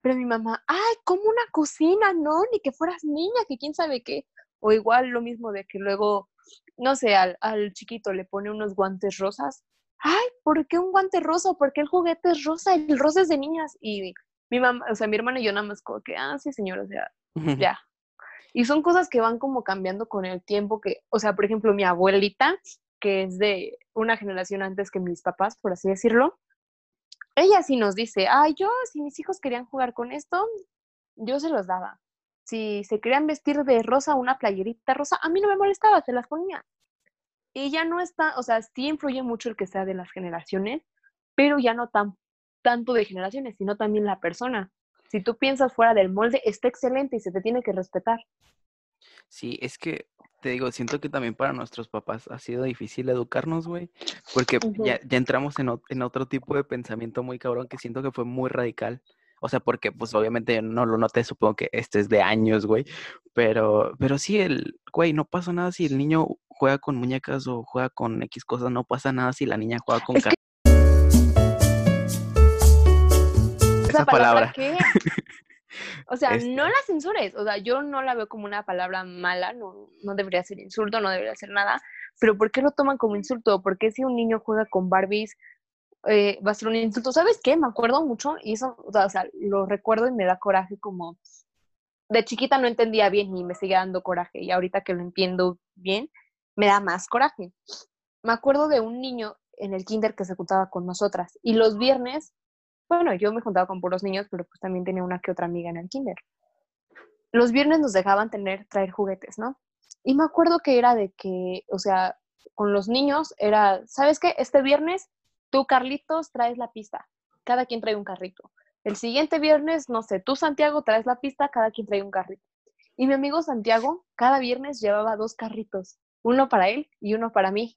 Pero 0.00 0.16
mi 0.16 0.24
mamá, 0.24 0.62
ay, 0.66 0.94
como 1.04 1.22
una 1.22 1.42
cocina, 1.52 2.12
no, 2.12 2.42
ni 2.52 2.60
que 2.60 2.72
fueras 2.72 3.04
niña, 3.04 3.44
que 3.48 3.58
quién 3.58 3.74
sabe 3.74 4.02
qué. 4.02 4.26
O 4.60 4.72
igual 4.72 5.08
lo 5.08 5.20
mismo 5.20 5.52
de 5.52 5.64
que 5.64 5.78
luego, 5.78 6.28
no 6.76 6.96
sé, 6.96 7.14
al, 7.14 7.36
al 7.40 7.72
chiquito 7.72 8.12
le 8.12 8.24
pone 8.24 8.50
unos 8.50 8.74
guantes 8.74 9.18
rosas. 9.18 9.64
Ay, 9.98 10.24
¿por 10.42 10.66
qué 10.66 10.78
un 10.78 10.90
guante 10.90 11.20
rosa? 11.20 11.54
¿Por 11.54 11.72
qué 11.72 11.80
el 11.82 11.88
juguete 11.88 12.30
es 12.32 12.44
rosa? 12.44 12.74
El 12.74 12.98
rosa 12.98 13.22
es 13.22 13.28
de 13.28 13.38
niñas. 13.38 13.76
Y 13.80 14.12
mi 14.50 14.60
mamá, 14.60 14.84
o 14.90 14.94
sea, 14.94 15.06
mi 15.06 15.16
hermana 15.16 15.40
y 15.40 15.44
yo 15.44 15.52
nada 15.52 15.66
más 15.66 15.82
como 15.82 16.00
que, 16.02 16.16
ah, 16.16 16.38
sí, 16.38 16.52
señor, 16.52 16.78
o 16.78 16.86
sea, 16.86 17.10
ya. 17.58 17.78
Y 18.52 18.66
son 18.66 18.82
cosas 18.82 19.08
que 19.08 19.20
van 19.20 19.38
como 19.38 19.64
cambiando 19.64 20.06
con 20.06 20.24
el 20.24 20.44
tiempo, 20.44 20.80
que, 20.80 20.98
o 21.08 21.18
sea, 21.18 21.34
por 21.34 21.44
ejemplo, 21.44 21.74
mi 21.74 21.84
abuelita, 21.84 22.56
que 23.00 23.24
es 23.24 23.38
de 23.38 23.78
una 23.94 24.16
generación 24.16 24.62
antes 24.62 24.90
que 24.90 25.00
mis 25.00 25.22
papás, 25.22 25.58
por 25.58 25.72
así 25.72 25.88
decirlo, 25.88 26.38
ella 27.34 27.62
sí 27.62 27.76
nos 27.76 27.94
dice, 27.94 28.28
ay, 28.28 28.54
yo, 28.56 28.68
si 28.92 29.02
mis 29.02 29.18
hijos 29.18 29.40
querían 29.40 29.64
jugar 29.64 29.92
con 29.92 30.12
esto, 30.12 30.46
yo 31.16 31.40
se 31.40 31.48
los 31.48 31.66
daba. 31.66 32.00
Si 32.44 32.84
se 32.84 33.00
querían 33.00 33.26
vestir 33.26 33.64
de 33.64 33.82
rosa, 33.82 34.14
una 34.14 34.38
playerita 34.38 34.94
rosa, 34.94 35.18
a 35.22 35.28
mí 35.28 35.40
no 35.40 35.48
me 35.48 35.56
molestaba, 35.56 36.02
se 36.02 36.12
las 36.12 36.28
ponía. 36.28 36.64
Y 37.54 37.70
ya 37.70 37.84
no 37.84 38.00
está, 38.00 38.36
o 38.36 38.42
sea, 38.42 38.60
sí 38.62 38.88
influye 38.88 39.22
mucho 39.22 39.48
el 39.48 39.56
que 39.56 39.66
sea 39.66 39.84
de 39.84 39.94
las 39.94 40.10
generaciones, 40.10 40.82
pero 41.34 41.58
ya 41.58 41.72
no 41.72 41.88
tan, 41.88 42.16
tanto 42.62 42.92
de 42.92 43.04
generaciones, 43.04 43.56
sino 43.56 43.76
también 43.76 44.04
la 44.04 44.20
persona. 44.20 44.70
Si 45.08 45.22
tú 45.22 45.36
piensas 45.36 45.72
fuera 45.72 45.94
del 45.94 46.12
molde, 46.12 46.42
está 46.44 46.68
excelente 46.68 47.16
y 47.16 47.20
se 47.20 47.30
te 47.30 47.40
tiene 47.40 47.62
que 47.62 47.72
respetar. 47.72 48.20
Sí, 49.28 49.58
es 49.62 49.78
que 49.78 50.08
te 50.40 50.50
digo, 50.50 50.70
siento 50.72 51.00
que 51.00 51.08
también 51.08 51.34
para 51.34 51.54
nuestros 51.54 51.88
papás 51.88 52.28
ha 52.28 52.38
sido 52.38 52.64
difícil 52.64 53.08
educarnos, 53.08 53.66
güey, 53.66 53.88
porque 54.34 54.58
ya, 54.78 55.00
ya 55.02 55.16
entramos 55.16 55.58
en, 55.58 55.70
en 55.88 56.02
otro 56.02 56.26
tipo 56.26 56.54
de 56.54 56.64
pensamiento 56.64 57.22
muy 57.22 57.38
cabrón 57.38 57.66
que 57.66 57.78
siento 57.78 58.02
que 58.02 58.12
fue 58.12 58.24
muy 58.24 58.50
radical. 58.50 59.00
O 59.44 59.48
sea, 59.50 59.60
porque 59.60 59.92
pues 59.92 60.14
obviamente 60.14 60.62
no 60.62 60.86
lo 60.86 60.96
noté, 60.96 61.22
supongo 61.22 61.54
que 61.54 61.68
este 61.72 62.00
es 62.00 62.08
de 62.08 62.22
años, 62.22 62.64
güey, 62.64 62.86
pero, 63.34 63.92
pero 63.98 64.16
sí, 64.16 64.38
el, 64.40 64.80
güey, 64.90 65.12
no 65.12 65.26
pasa 65.26 65.52
nada 65.52 65.70
si 65.70 65.84
el 65.84 65.98
niño 65.98 66.26
juega 66.48 66.78
con 66.78 66.96
muñecas 66.96 67.46
o 67.46 67.62
juega 67.62 67.90
con 67.90 68.22
X 68.22 68.42
cosas, 68.46 68.70
no 68.70 68.84
pasa 68.84 69.12
nada 69.12 69.34
si 69.34 69.44
la 69.44 69.58
niña 69.58 69.76
juega 69.84 70.02
con 70.02 70.16
Es 70.16 70.24
que- 70.24 70.34
¿Esa 73.90 74.06
palabra. 74.06 74.50
qué? 74.54 74.76
O 76.06 76.16
sea, 76.16 76.36
Este. 76.36 76.48
no 76.50 76.64
la 76.66 76.74
censures. 76.86 77.34
O 77.34 77.42
sea, 77.42 77.56
yo 77.58 77.82
no 77.82 78.00
la 78.00 78.14
veo 78.14 78.28
como 78.28 78.44
una 78.44 78.62
palabra 78.64 79.02
mala, 79.02 79.52
no, 79.54 79.88
no 80.04 80.14
debería 80.14 80.44
ser 80.44 80.60
insulto, 80.60 81.00
no 81.00 81.10
debería 81.10 81.34
ser 81.34 81.50
nada. 81.50 81.82
Pero 82.20 82.38
¿por 82.38 82.52
qué 82.52 82.62
lo 82.62 82.70
toman 82.70 82.96
como 82.96 83.16
insulto? 83.16 83.60
¿Por 83.60 83.76
qué 83.76 83.90
si 83.90 84.04
un 84.04 84.14
niño 84.14 84.38
juega 84.38 84.66
con 84.66 84.88
Barbies 84.88 85.36
eh, 86.06 86.38
va 86.46 86.52
a 86.52 86.54
ser 86.54 86.68
un 86.68 86.76
insulto? 86.76 87.12
¿Sabes 87.12 87.40
qué? 87.42 87.56
Me 87.56 87.66
acuerdo 87.66 88.04
mucho 88.04 88.36
y 88.42 88.54
eso, 88.54 88.76
o 88.78 89.08
sea, 89.08 89.26
lo 89.34 89.66
recuerdo 89.66 90.06
y 90.08 90.12
me 90.12 90.24
da 90.24 90.38
coraje 90.38 90.78
como... 90.78 91.18
De 92.08 92.24
chiquita 92.24 92.58
no 92.58 92.66
entendía 92.66 93.08
bien 93.08 93.36
y 93.36 93.44
me 93.44 93.54
sigue 93.54 93.74
dando 93.74 94.02
coraje. 94.02 94.42
Y 94.42 94.50
ahorita 94.50 94.82
que 94.82 94.94
lo 94.94 95.00
entiendo 95.00 95.58
bien, 95.74 96.10
me 96.54 96.66
da 96.66 96.80
más 96.80 97.08
coraje. 97.08 97.52
Me 98.22 98.32
acuerdo 98.32 98.68
de 98.68 98.80
un 98.80 99.00
niño 99.00 99.36
en 99.56 99.72
el 99.72 99.84
kinder 99.84 100.14
que 100.14 100.24
se 100.24 100.34
juntaba 100.34 100.68
con 100.68 100.86
nosotras. 100.86 101.38
Y 101.42 101.54
los 101.54 101.78
viernes 101.78 102.34
bueno, 102.88 103.14
yo 103.14 103.32
me 103.32 103.40
juntaba 103.40 103.66
con 103.66 103.80
puros 103.80 104.02
niños, 104.02 104.26
pero 104.30 104.44
pues 104.44 104.60
también 104.60 104.84
tenía 104.84 105.02
una 105.02 105.18
que 105.18 105.30
otra 105.30 105.46
amiga 105.46 105.70
en 105.70 105.78
el 105.78 105.88
kinder. 105.88 106.16
Los 107.32 107.50
viernes 107.52 107.80
nos 107.80 107.92
dejaban 107.92 108.30
tener, 108.30 108.66
traer 108.68 108.90
juguetes, 108.90 109.38
¿no? 109.38 109.58
Y 110.04 110.14
me 110.14 110.24
acuerdo 110.24 110.60
que 110.60 110.78
era 110.78 110.94
de 110.94 111.12
que, 111.12 111.64
o 111.68 111.78
sea, 111.78 112.16
con 112.54 112.72
los 112.72 112.88
niños 112.88 113.34
era, 113.38 113.82
¿sabes 113.86 114.20
qué? 114.20 114.34
Este 114.38 114.62
viernes 114.62 115.08
tú, 115.50 115.66
Carlitos, 115.66 116.30
traes 116.32 116.58
la 116.58 116.72
pista. 116.72 117.08
Cada 117.44 117.66
quien 117.66 117.80
trae 117.80 117.96
un 117.96 118.04
carrito. 118.04 118.50
El 118.84 118.96
siguiente 118.96 119.38
viernes, 119.38 119.88
no 119.88 120.02
sé, 120.02 120.20
tú, 120.20 120.36
Santiago, 120.36 120.82
traes 120.82 121.06
la 121.06 121.20
pista, 121.20 121.48
cada 121.48 121.70
quien 121.70 121.86
trae 121.86 122.02
un 122.02 122.10
carrito. 122.10 122.42
Y 122.96 123.06
mi 123.06 123.14
amigo 123.14 123.42
Santiago, 123.42 124.04
cada 124.14 124.38
viernes 124.38 124.80
llevaba 124.80 125.16
dos 125.16 125.34
carritos, 125.34 125.98
uno 126.22 126.48
para 126.48 126.68
él 126.68 126.88
y 127.00 127.14
uno 127.14 127.32
para 127.32 127.50
mí. 127.50 127.76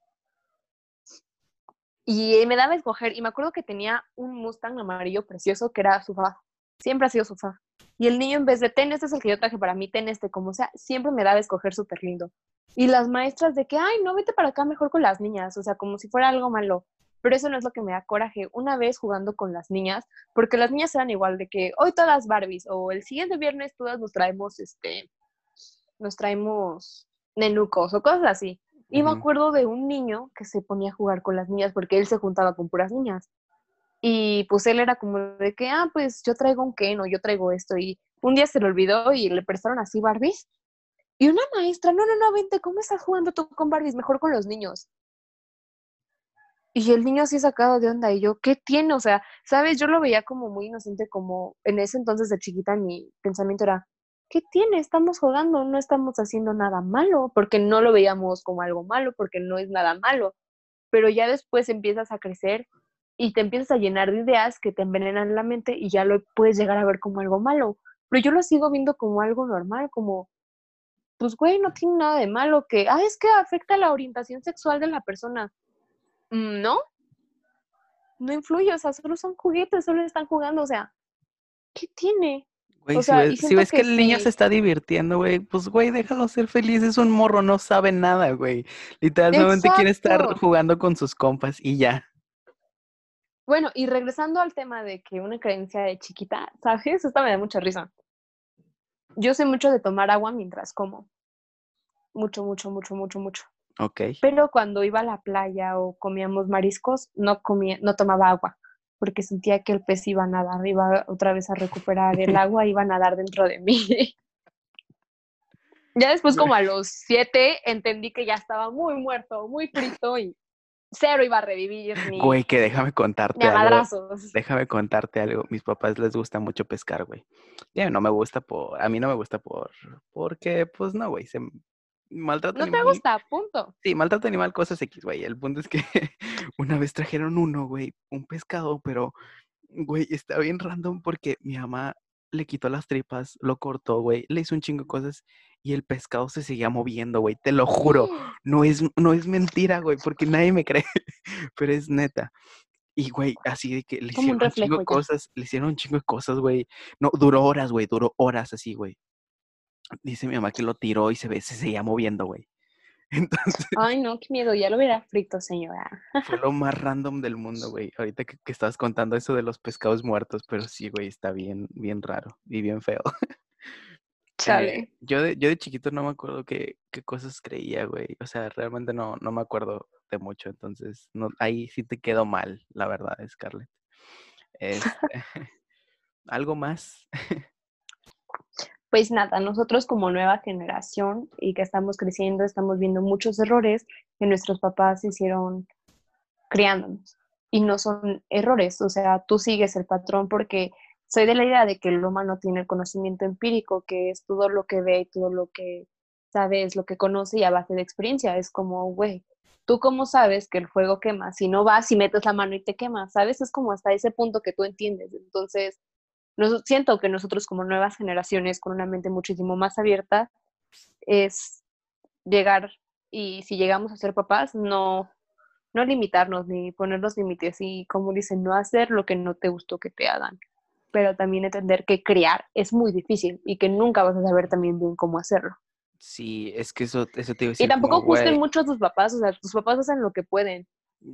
Y 2.05 2.45
me 2.45 2.55
daba 2.55 2.73
a 2.73 2.75
escoger, 2.75 3.17
y 3.17 3.21
me 3.21 3.29
acuerdo 3.29 3.51
que 3.51 3.63
tenía 3.63 4.05
un 4.15 4.35
Mustang 4.35 4.79
amarillo 4.79 5.25
precioso 5.25 5.71
que 5.71 5.81
era 5.81 6.01
su 6.03 6.13
fa. 6.13 6.39
Siempre 6.79 7.07
ha 7.07 7.09
sido 7.09 7.25
su 7.25 7.35
fa. 7.35 7.61
Y 7.97 8.07
el 8.07 8.19
niño, 8.19 8.37
en 8.37 8.45
vez 8.45 8.59
de 8.59 8.69
ten, 8.69 8.91
este 8.91 9.07
es 9.07 9.13
el 9.13 9.21
que 9.21 9.29
yo 9.29 9.39
traje 9.39 9.57
para 9.57 9.73
mí, 9.73 9.89
ten 9.89 10.07
este, 10.07 10.29
como 10.29 10.53
sea, 10.53 10.69
siempre 10.75 11.11
me 11.11 11.23
daba 11.23 11.37
a 11.37 11.39
escoger 11.39 11.73
súper 11.73 12.03
lindo. 12.03 12.31
Y 12.75 12.87
las 12.87 13.07
maestras 13.07 13.55
de 13.55 13.65
que, 13.65 13.77
ay, 13.77 14.03
no, 14.03 14.13
vete 14.13 14.33
para 14.33 14.49
acá 14.49 14.63
mejor 14.63 14.89
con 14.91 15.01
las 15.01 15.19
niñas, 15.19 15.57
o 15.57 15.63
sea, 15.63 15.75
como 15.75 15.97
si 15.97 16.07
fuera 16.09 16.29
algo 16.29 16.49
malo. 16.49 16.85
Pero 17.27 17.35
eso 17.35 17.49
no 17.49 17.57
es 17.57 17.65
lo 17.65 17.71
que 17.71 17.81
me 17.81 17.91
da 17.91 18.05
coraje. 18.05 18.47
Una 18.53 18.77
vez 18.77 18.97
jugando 18.97 19.35
con 19.35 19.51
las 19.51 19.69
niñas, 19.69 20.05
porque 20.33 20.55
las 20.55 20.71
niñas 20.71 20.95
eran 20.95 21.09
igual 21.09 21.37
de 21.37 21.49
que 21.49 21.73
hoy 21.77 21.91
todas 21.91 22.25
Barbies, 22.25 22.65
o 22.69 22.89
el 22.89 23.03
siguiente 23.03 23.35
viernes 23.35 23.75
todas 23.75 23.99
nos 23.99 24.13
traemos, 24.13 24.61
este, 24.61 25.11
nos 25.99 26.15
traemos 26.15 27.05
nenucos 27.35 27.93
o 27.93 28.01
cosas 28.01 28.23
así. 28.23 28.61
Y 28.89 29.03
me 29.03 29.09
Ujú. 29.09 29.19
acuerdo 29.19 29.51
de 29.51 29.65
un 29.65 29.89
niño 29.89 30.31
que 30.37 30.45
se 30.45 30.61
ponía 30.61 30.91
a 30.91 30.95
jugar 30.95 31.21
con 31.21 31.35
las 31.35 31.49
niñas 31.49 31.73
porque 31.73 31.97
él 31.97 32.07
se 32.07 32.15
juntaba 32.15 32.55
con 32.55 32.69
puras 32.69 32.93
niñas. 32.93 33.29
Y 33.99 34.45
pues 34.45 34.65
él 34.65 34.79
era 34.79 34.95
como 34.95 35.19
de 35.19 35.53
que, 35.53 35.69
ah, 35.69 35.89
pues 35.91 36.21
yo 36.25 36.33
traigo 36.33 36.63
un 36.63 36.73
Ken 36.73 37.01
o 37.01 37.07
yo 37.07 37.19
traigo 37.19 37.51
esto. 37.51 37.77
Y 37.77 37.99
un 38.21 38.35
día 38.35 38.47
se 38.47 38.61
le 38.61 38.67
olvidó 38.67 39.11
y 39.11 39.27
le 39.27 39.43
prestaron 39.43 39.79
así 39.79 39.99
Barbies. 39.99 40.47
Y 41.17 41.27
una 41.27 41.41
maestra, 41.53 41.91
no, 41.91 42.05
no, 42.05 42.15
no, 42.15 42.31
vente, 42.31 42.61
¿cómo 42.61 42.79
estás 42.79 43.01
jugando 43.01 43.33
tú 43.33 43.49
con 43.49 43.69
Barbies? 43.69 43.95
Mejor 43.95 44.17
con 44.21 44.31
los 44.31 44.47
niños. 44.47 44.87
Y 46.79 46.91
el 46.91 47.03
niño 47.03 47.23
así 47.23 47.39
sacado 47.39 47.79
de 47.79 47.89
onda. 47.89 48.11
Y 48.11 48.21
yo, 48.21 48.35
¿qué 48.39 48.55
tiene? 48.55 48.93
O 48.93 48.99
sea, 48.99 49.23
¿sabes? 49.43 49.79
Yo 49.79 49.87
lo 49.87 49.99
veía 49.99 50.21
como 50.21 50.51
muy 50.51 50.67
inocente, 50.67 51.09
como 51.09 51.55
en 51.63 51.79
ese 51.79 51.97
entonces 51.97 52.29
de 52.29 52.37
chiquita 52.37 52.75
mi 52.75 53.09
pensamiento 53.23 53.63
era, 53.63 53.87
¿qué 54.29 54.43
tiene? 54.51 54.77
Estamos 54.77 55.17
jugando, 55.17 55.63
no 55.63 55.79
estamos 55.79 56.17
haciendo 56.17 56.53
nada 56.53 56.81
malo, 56.81 57.31
porque 57.33 57.57
no 57.57 57.81
lo 57.81 57.91
veíamos 57.93 58.43
como 58.43 58.61
algo 58.61 58.83
malo, 58.83 59.11
porque 59.17 59.39
no 59.39 59.57
es 59.57 59.69
nada 59.71 59.97
malo. 59.99 60.35
Pero 60.91 61.09
ya 61.09 61.27
después 61.27 61.67
empiezas 61.69 62.11
a 62.11 62.19
crecer 62.19 62.67
y 63.17 63.33
te 63.33 63.41
empiezas 63.41 63.71
a 63.71 63.77
llenar 63.77 64.11
de 64.11 64.19
ideas 64.19 64.59
que 64.59 64.71
te 64.71 64.83
envenenan 64.83 65.33
la 65.33 65.41
mente 65.41 65.75
y 65.75 65.89
ya 65.89 66.05
lo 66.05 66.21
puedes 66.35 66.57
llegar 66.59 66.77
a 66.77 66.85
ver 66.85 66.99
como 66.99 67.21
algo 67.21 67.39
malo. 67.39 67.79
Pero 68.09 68.21
yo 68.21 68.31
lo 68.31 68.43
sigo 68.43 68.69
viendo 68.69 68.95
como 68.97 69.21
algo 69.21 69.47
normal, 69.47 69.89
como, 69.89 70.29
pues, 71.17 71.35
güey, 71.35 71.57
no 71.59 71.73
tiene 71.73 71.97
nada 71.97 72.19
de 72.19 72.27
malo 72.27 72.67
que, 72.69 72.87
ah, 72.87 73.01
es 73.03 73.17
que 73.17 73.29
afecta 73.29 73.77
la 73.77 73.91
orientación 73.91 74.43
sexual 74.43 74.79
de 74.79 74.87
la 74.87 75.01
persona. 75.01 75.51
Mm, 76.29 76.61
no, 76.61 76.79
no 78.19 78.33
influye, 78.33 78.73
o 78.73 78.77
sea, 78.77 78.93
solo 78.93 79.15
son 79.15 79.35
juguetes, 79.35 79.85
solo 79.85 80.03
están 80.03 80.25
jugando, 80.25 80.63
o 80.63 80.67
sea, 80.67 80.93
¿qué 81.73 81.87
tiene? 81.95 82.47
Güey, 82.83 82.97
O 82.97 83.01
si 83.01 83.05
sea, 83.05 83.17
ves, 83.17 83.39
si 83.39 83.55
ves 83.55 83.71
que 83.71 83.77
que 83.77 83.83
el 83.83 83.97
niño 83.97 84.19
se 84.19 84.29
está 84.29 84.49
divirtiendo, 84.49 85.17
güey, 85.17 85.39
pues, 85.39 85.67
güey, 85.67 85.91
déjalo 85.91 86.27
ser 86.27 86.47
feliz, 86.47 86.83
es 86.83 86.97
un 86.97 87.11
morro, 87.11 87.41
no 87.41 87.59
sabe 87.59 87.91
nada, 87.91 88.31
güey. 88.31 88.65
Literalmente 89.01 89.69
quiere 89.75 89.89
estar 89.89 90.37
jugando 90.37 90.79
con 90.79 90.95
sus 90.95 91.13
compas 91.13 91.57
y 91.61 91.77
ya. 91.77 92.05
Bueno, 93.45 93.71
y 93.73 93.87
regresando 93.87 94.41
al 94.41 94.53
tema 94.53 94.83
de 94.83 95.01
que 95.01 95.21
una 95.21 95.39
creencia 95.39 95.81
de 95.81 95.99
chiquita, 95.99 96.51
¿sabes? 96.61 97.05
Esta 97.05 97.23
me 97.23 97.31
da 97.31 97.37
mucha 97.37 97.59
risa. 97.59 97.91
Yo 99.15 99.33
sé 99.33 99.45
mucho 99.45 99.71
de 99.71 99.79
tomar 99.79 100.11
agua 100.11 100.31
mientras 100.31 100.73
como. 100.73 101.09
Mucho, 102.13 102.43
mucho, 102.43 102.71
mucho, 102.71 102.95
mucho, 102.95 103.19
mucho. 103.19 103.43
Ok. 103.79 104.01
Pero 104.21 104.49
cuando 104.49 104.83
iba 104.83 105.01
a 105.01 105.03
la 105.03 105.21
playa 105.21 105.79
o 105.79 105.97
comíamos 105.97 106.47
mariscos, 106.47 107.09
no 107.15 107.41
comía, 107.41 107.77
no 107.81 107.95
tomaba 107.95 108.29
agua, 108.29 108.57
porque 108.99 109.23
sentía 109.23 109.63
que 109.63 109.73
el 109.73 109.83
pez 109.83 110.07
iba 110.07 110.23
a 110.23 110.27
nadar, 110.27 110.65
iba 110.65 111.05
otra 111.07 111.33
vez 111.33 111.49
a 111.49 111.55
recuperar 111.55 112.19
el 112.19 112.35
agua, 112.37 112.65
iba 112.65 112.81
a 112.81 112.85
nadar 112.85 113.15
dentro 113.15 113.45
de 113.45 113.59
mí. 113.59 113.85
ya 115.95 116.09
después, 116.09 116.35
como 116.35 116.53
a 116.53 116.61
los 116.61 116.87
siete, 116.87 117.59
entendí 117.69 118.11
que 118.11 118.25
ya 118.25 118.35
estaba 118.35 118.71
muy 118.71 118.95
muerto, 118.95 119.47
muy 119.47 119.67
frito 119.67 120.17
y 120.17 120.35
cero 120.91 121.23
iba 121.23 121.37
a 121.37 121.41
revivir 121.41 121.97
ni, 122.09 122.19
Güey, 122.19 122.43
que 122.43 122.59
déjame 122.59 122.87
ni 122.87 122.93
contarte 122.93 123.45
a 123.45 123.59
algo. 123.59 124.15
Déjame 124.33 124.67
contarte 124.67 125.19
algo. 125.19 125.43
Mis 125.49 125.63
papás 125.63 125.97
les 125.99 126.15
gusta 126.15 126.39
mucho 126.39 126.65
pescar, 126.65 127.03
güey. 127.05 127.25
Ya 127.73 127.89
no 127.89 128.01
me 128.01 128.09
gusta 128.09 128.41
por, 128.41 128.81
a 128.81 128.89
mí 128.89 128.99
no 128.99 129.07
me 129.07 129.15
gusta 129.15 129.39
por, 129.39 129.71
porque, 130.11 130.65
pues 130.65 130.93
no, 130.93 131.09
güey, 131.09 131.25
se 131.25 131.39
maltrata 132.09 132.59
No 132.59 132.65
te 132.65 132.77
animal. 132.77 132.93
gusta, 132.93 133.19
punto. 133.29 133.75
Sí, 133.83 133.95
maltrato 133.95 134.27
animal, 134.27 134.53
cosas 134.53 134.81
X, 134.81 135.03
güey. 135.03 135.23
El 135.23 135.37
punto 135.37 135.59
es 135.59 135.67
que 135.67 135.77
una 136.57 136.77
vez 136.77 136.93
trajeron 136.93 137.37
uno, 137.37 137.67
güey, 137.67 137.93
un 138.09 138.25
pescado, 138.25 138.79
pero, 138.79 139.13
güey, 139.69 140.07
está 140.09 140.39
bien 140.39 140.59
random 140.59 141.01
porque 141.01 141.37
mi 141.41 141.57
mamá 141.57 141.95
le 142.31 142.45
quitó 142.45 142.69
las 142.69 142.87
tripas, 142.87 143.37
lo 143.41 143.57
cortó, 143.57 144.01
güey, 144.01 144.25
le 144.29 144.41
hizo 144.41 144.55
un 144.55 144.61
chingo 144.61 144.83
de 144.83 144.87
cosas 144.87 145.23
y 145.63 145.73
el 145.73 145.83
pescado 145.83 146.29
se 146.29 146.43
seguía 146.43 146.69
moviendo, 146.69 147.21
güey. 147.21 147.35
Te 147.41 147.51
lo 147.51 147.65
juro, 147.65 148.09
no 148.43 148.63
es, 148.63 148.83
no 148.95 149.13
es 149.13 149.27
mentira, 149.27 149.79
güey, 149.79 149.97
porque 150.03 150.25
nadie 150.25 150.51
me 150.51 150.65
cree, 150.65 150.85
pero 151.55 151.71
es 151.71 151.89
neta. 151.89 152.31
Y, 152.95 153.09
güey, 153.11 153.35
así 153.45 153.75
de 153.75 153.83
que 153.83 154.01
le 154.01 154.11
Como 154.11 154.31
un 154.31 154.37
hicieron 154.37 154.47
un 154.47 154.51
chingo 154.51 154.77
de 154.79 154.85
cosas, 154.85 155.29
le 155.35 155.43
hicieron 155.43 155.69
un 155.69 155.75
chingo 155.75 155.97
de 155.97 156.03
cosas, 156.03 156.39
güey. 156.39 156.67
No, 156.99 157.11
duró 157.13 157.43
horas, 157.43 157.71
güey, 157.71 157.85
duró 157.85 158.13
horas 158.17 158.53
así, 158.53 158.73
güey. 158.73 158.97
Dice 160.03 160.27
mi 160.27 160.35
mamá 160.35 160.51
que 160.51 160.63
lo 160.63 160.73
tiró 160.73 161.11
y 161.11 161.15
se 161.15 161.27
ve, 161.27 161.41
se 161.41 161.55
seguía 161.55 161.83
moviendo, 161.83 162.25
güey. 162.25 162.47
Entonces, 163.11 163.67
Ay, 163.77 164.01
no, 164.01 164.19
qué 164.19 164.27
miedo, 164.29 164.53
ya 164.53 164.69
lo 164.69 164.77
hubiera 164.77 165.01
frito, 165.01 165.39
señora. 165.39 165.89
fue 166.25 166.37
lo 166.37 166.51
más 166.51 166.73
random 166.73 167.21
del 167.21 167.37
mundo, 167.37 167.69
güey. 167.69 167.91
Ahorita 167.97 168.25
que, 168.25 168.37
que 168.43 168.51
estabas 168.51 168.77
contando 168.77 169.15
eso 169.15 169.33
de 169.33 169.43
los 169.43 169.59
pescados 169.59 170.03
muertos, 170.03 170.43
pero 170.47 170.63
sí, 170.63 170.89
güey, 170.89 171.07
está 171.07 171.31
bien, 171.31 171.67
bien 171.71 172.01
raro 172.01 172.37
y 172.45 172.61
bien 172.61 172.81
feo. 172.81 173.01
Eh, 174.39 174.43
Chale. 174.43 174.93
yo, 174.99 175.23
de, 175.23 175.35
yo 175.35 175.49
de 175.49 175.57
chiquito 175.57 175.89
no 175.89 176.03
me 176.03 176.09
acuerdo 176.09 176.45
qué, 176.45 176.77
qué 176.91 177.01
cosas 177.01 177.41
creía, 177.41 177.85
güey. 177.85 178.15
O 178.19 178.27
sea, 178.27 178.49
realmente 178.49 178.93
no, 178.93 179.15
no 179.19 179.31
me 179.31 179.41
acuerdo 179.41 179.89
de 180.11 180.19
mucho, 180.19 180.49
entonces 180.49 181.09
no, 181.11 181.29
ahí 181.39 181.67
sí 181.69 181.83
te 181.83 181.97
quedó 181.97 182.23
mal, 182.23 182.63
la 182.69 182.87
verdad, 182.87 183.17
Scarlett. 183.27 183.67
Este, 184.53 184.89
¿Algo 186.27 186.55
más? 186.55 187.07
Pues 188.89 189.11
nada, 189.11 189.39
nosotros 189.39 189.85
como 189.85 190.11
nueva 190.11 190.39
generación 190.39 191.29
y 191.39 191.53
que 191.53 191.61
estamos 191.61 191.97
creciendo, 191.97 192.43
estamos 192.43 192.79
viendo 192.79 193.01
muchos 193.01 193.37
errores 193.39 193.85
que 194.17 194.25
nuestros 194.25 194.59
papás 194.59 195.03
hicieron 195.03 195.67
criándonos. 196.49 197.17
Y 197.51 197.61
no 197.61 197.77
son 197.77 198.23
errores, 198.29 198.81
o 198.81 198.89
sea, 198.89 199.23
tú 199.27 199.39
sigues 199.39 199.75
el 199.75 199.85
patrón 199.85 200.27
porque 200.27 200.71
soy 201.07 201.25
de 201.25 201.35
la 201.35 201.45
idea 201.45 201.65
de 201.65 201.79
que 201.79 201.89
el 201.89 202.03
humano 202.03 202.37
tiene 202.39 202.61
el 202.61 202.67
conocimiento 202.67 203.25
empírico, 203.25 203.83
que 203.87 204.09
es 204.09 204.25
todo 204.25 204.49
lo 204.49 204.65
que 204.65 204.81
ve 204.81 205.09
todo 205.11 205.29
lo 205.31 205.47
que 205.47 205.87
sabe, 206.31 206.63
es 206.63 206.75
lo 206.75 206.85
que 206.85 206.97
conoce 206.97 207.39
y 207.39 207.43
a 207.43 207.49
base 207.51 207.73
de 207.73 207.81
experiencia. 207.81 208.37
Es 208.37 208.51
como, 208.51 208.93
güey, 208.93 209.23
¿tú 209.65 209.79
cómo 209.79 210.05
sabes 210.05 210.49
que 210.49 210.57
el 210.57 210.67
fuego 210.67 210.99
quema? 210.99 211.33
Si 211.33 211.47
no 211.47 211.63
vas 211.63 211.91
y 211.91 211.95
metes 211.95 212.25
la 212.25 212.33
mano 212.33 212.55
y 212.55 212.63
te 212.63 212.75
quema, 212.75 213.09
¿sabes? 213.09 213.41
Es 213.41 213.51
como 213.51 213.71
hasta 213.71 213.93
ese 213.93 214.11
punto 214.11 214.41
que 214.41 214.53
tú 214.53 214.63
entiendes. 214.63 215.13
Entonces, 215.13 215.79
nos, 216.37 216.61
siento 216.65 216.99
que 216.99 217.09
nosotros 217.09 217.45
como 217.45 217.63
nuevas 217.63 217.97
generaciones, 217.97 218.59
con 218.59 218.73
una 218.73 218.85
mente 218.85 219.09
muchísimo 219.09 219.55
más 219.55 219.77
abierta, 219.77 220.31
es 221.01 221.63
llegar 222.23 222.71
y 223.11 223.43
si 223.43 223.57
llegamos 223.57 223.91
a 223.91 223.97
ser 223.97 224.13
papás, 224.13 224.53
no, 224.53 225.09
no 225.73 225.85
limitarnos 225.85 226.47
ni 226.47 226.71
poner 226.71 226.99
los 226.99 227.17
límites 227.17 227.57
y 227.59 227.85
como 227.85 228.13
dicen, 228.13 228.43
no 228.43 228.53
hacer 228.53 228.91
lo 228.91 229.05
que 229.05 229.15
no 229.15 229.35
te 229.35 229.49
gustó 229.49 229.77
que 229.77 229.89
te 229.89 230.07
hagan, 230.07 230.39
pero 230.91 231.15
también 231.15 231.45
entender 231.45 231.85
que 231.85 232.03
criar 232.03 232.45
es 232.53 232.73
muy 232.73 232.91
difícil 232.91 233.41
y 233.45 233.57
que 233.57 233.69
nunca 233.69 234.03
vas 234.03 234.15
a 234.15 234.23
saber 234.23 234.49
también 234.49 234.79
bien 234.79 234.95
cómo 234.95 235.19
hacerlo. 235.19 235.55
Sí, 235.99 236.53
es 236.55 236.73
que 236.73 236.83
eso, 236.83 237.07
eso 237.15 237.33
te 237.33 237.45
iba 237.45 237.51
a 237.51 237.57
Y 237.59 237.65
decir. 237.65 237.69
tampoco 237.69 238.01
como, 238.01 238.11
juzguen 238.11 238.37
mucho 238.37 238.59
a 238.59 238.65
tus 238.65 238.77
papás, 238.77 239.13
o 239.15 239.19
sea, 239.19 239.31
tus 239.33 239.51
papás 239.51 239.79
hacen 239.79 240.01
lo 240.01 240.11
que 240.11 240.23
pueden. 240.23 240.67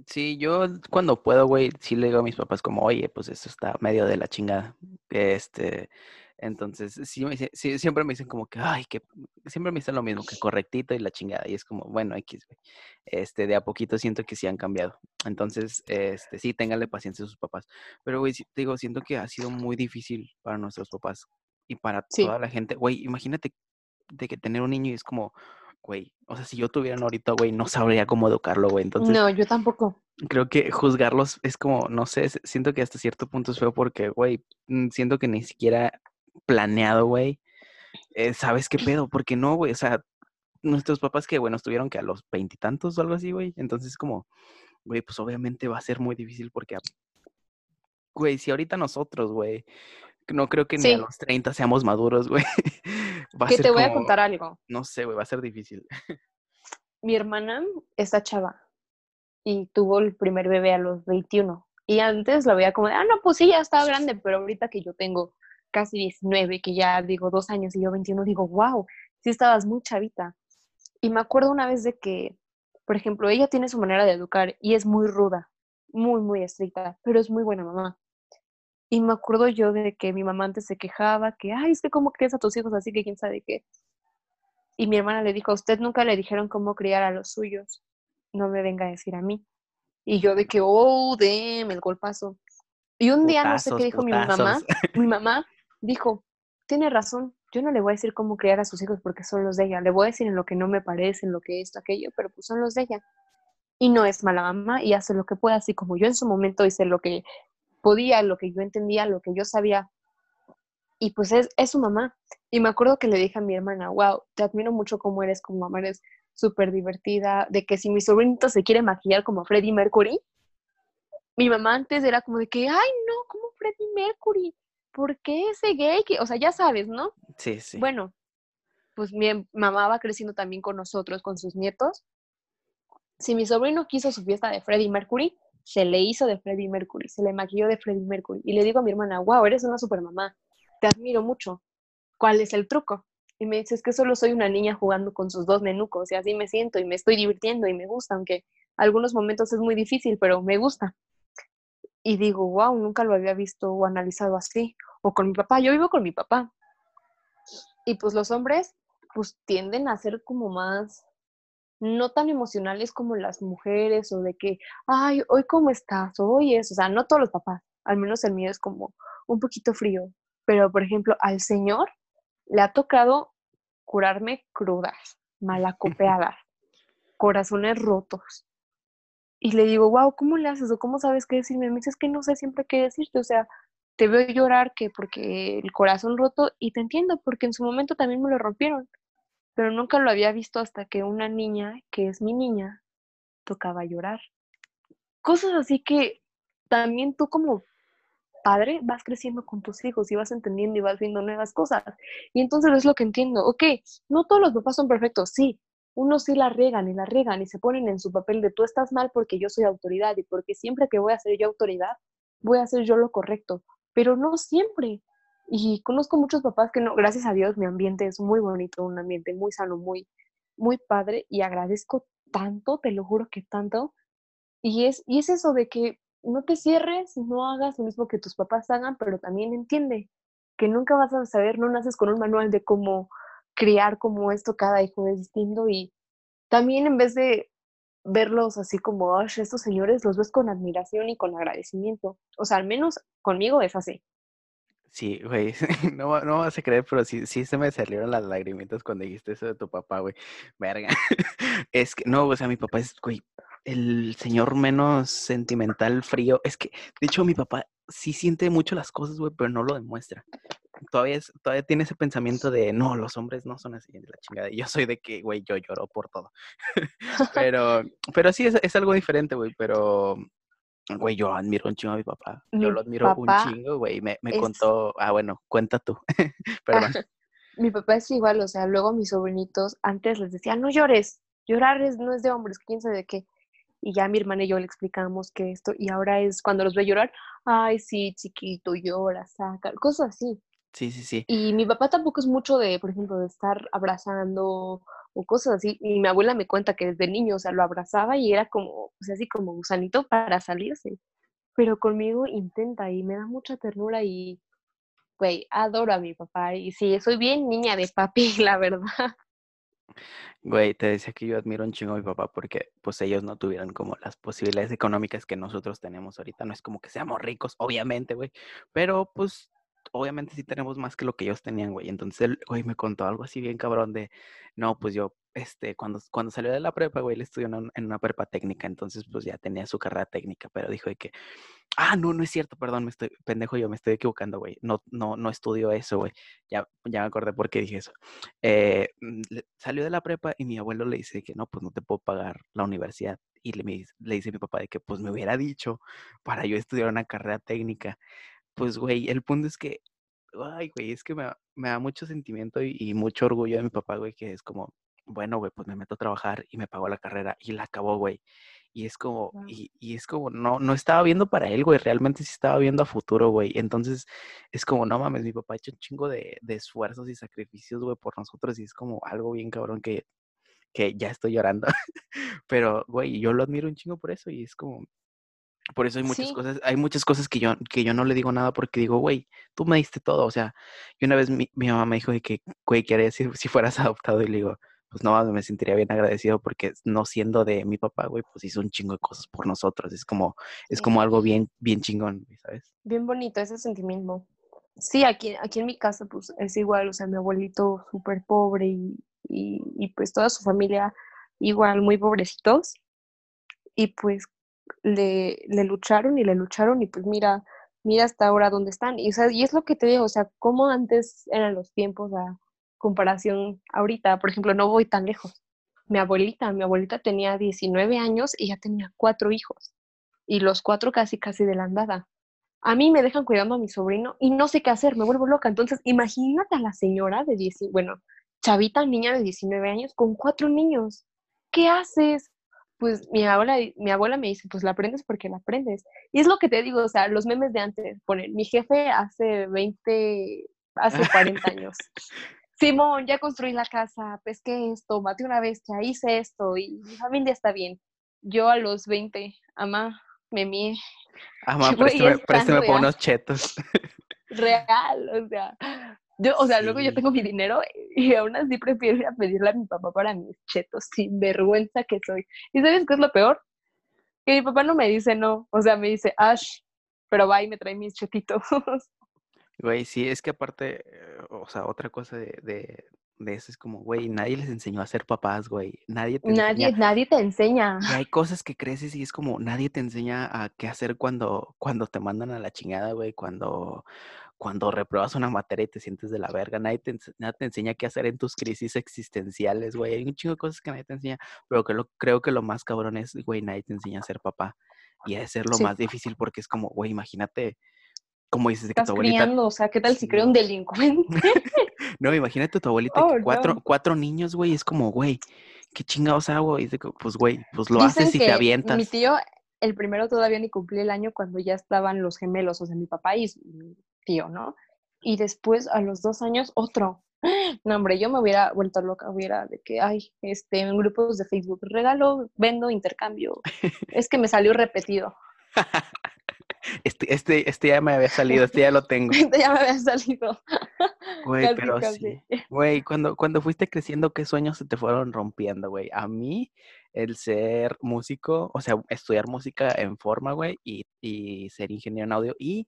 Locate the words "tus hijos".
82.38-82.72, 199.62-200.12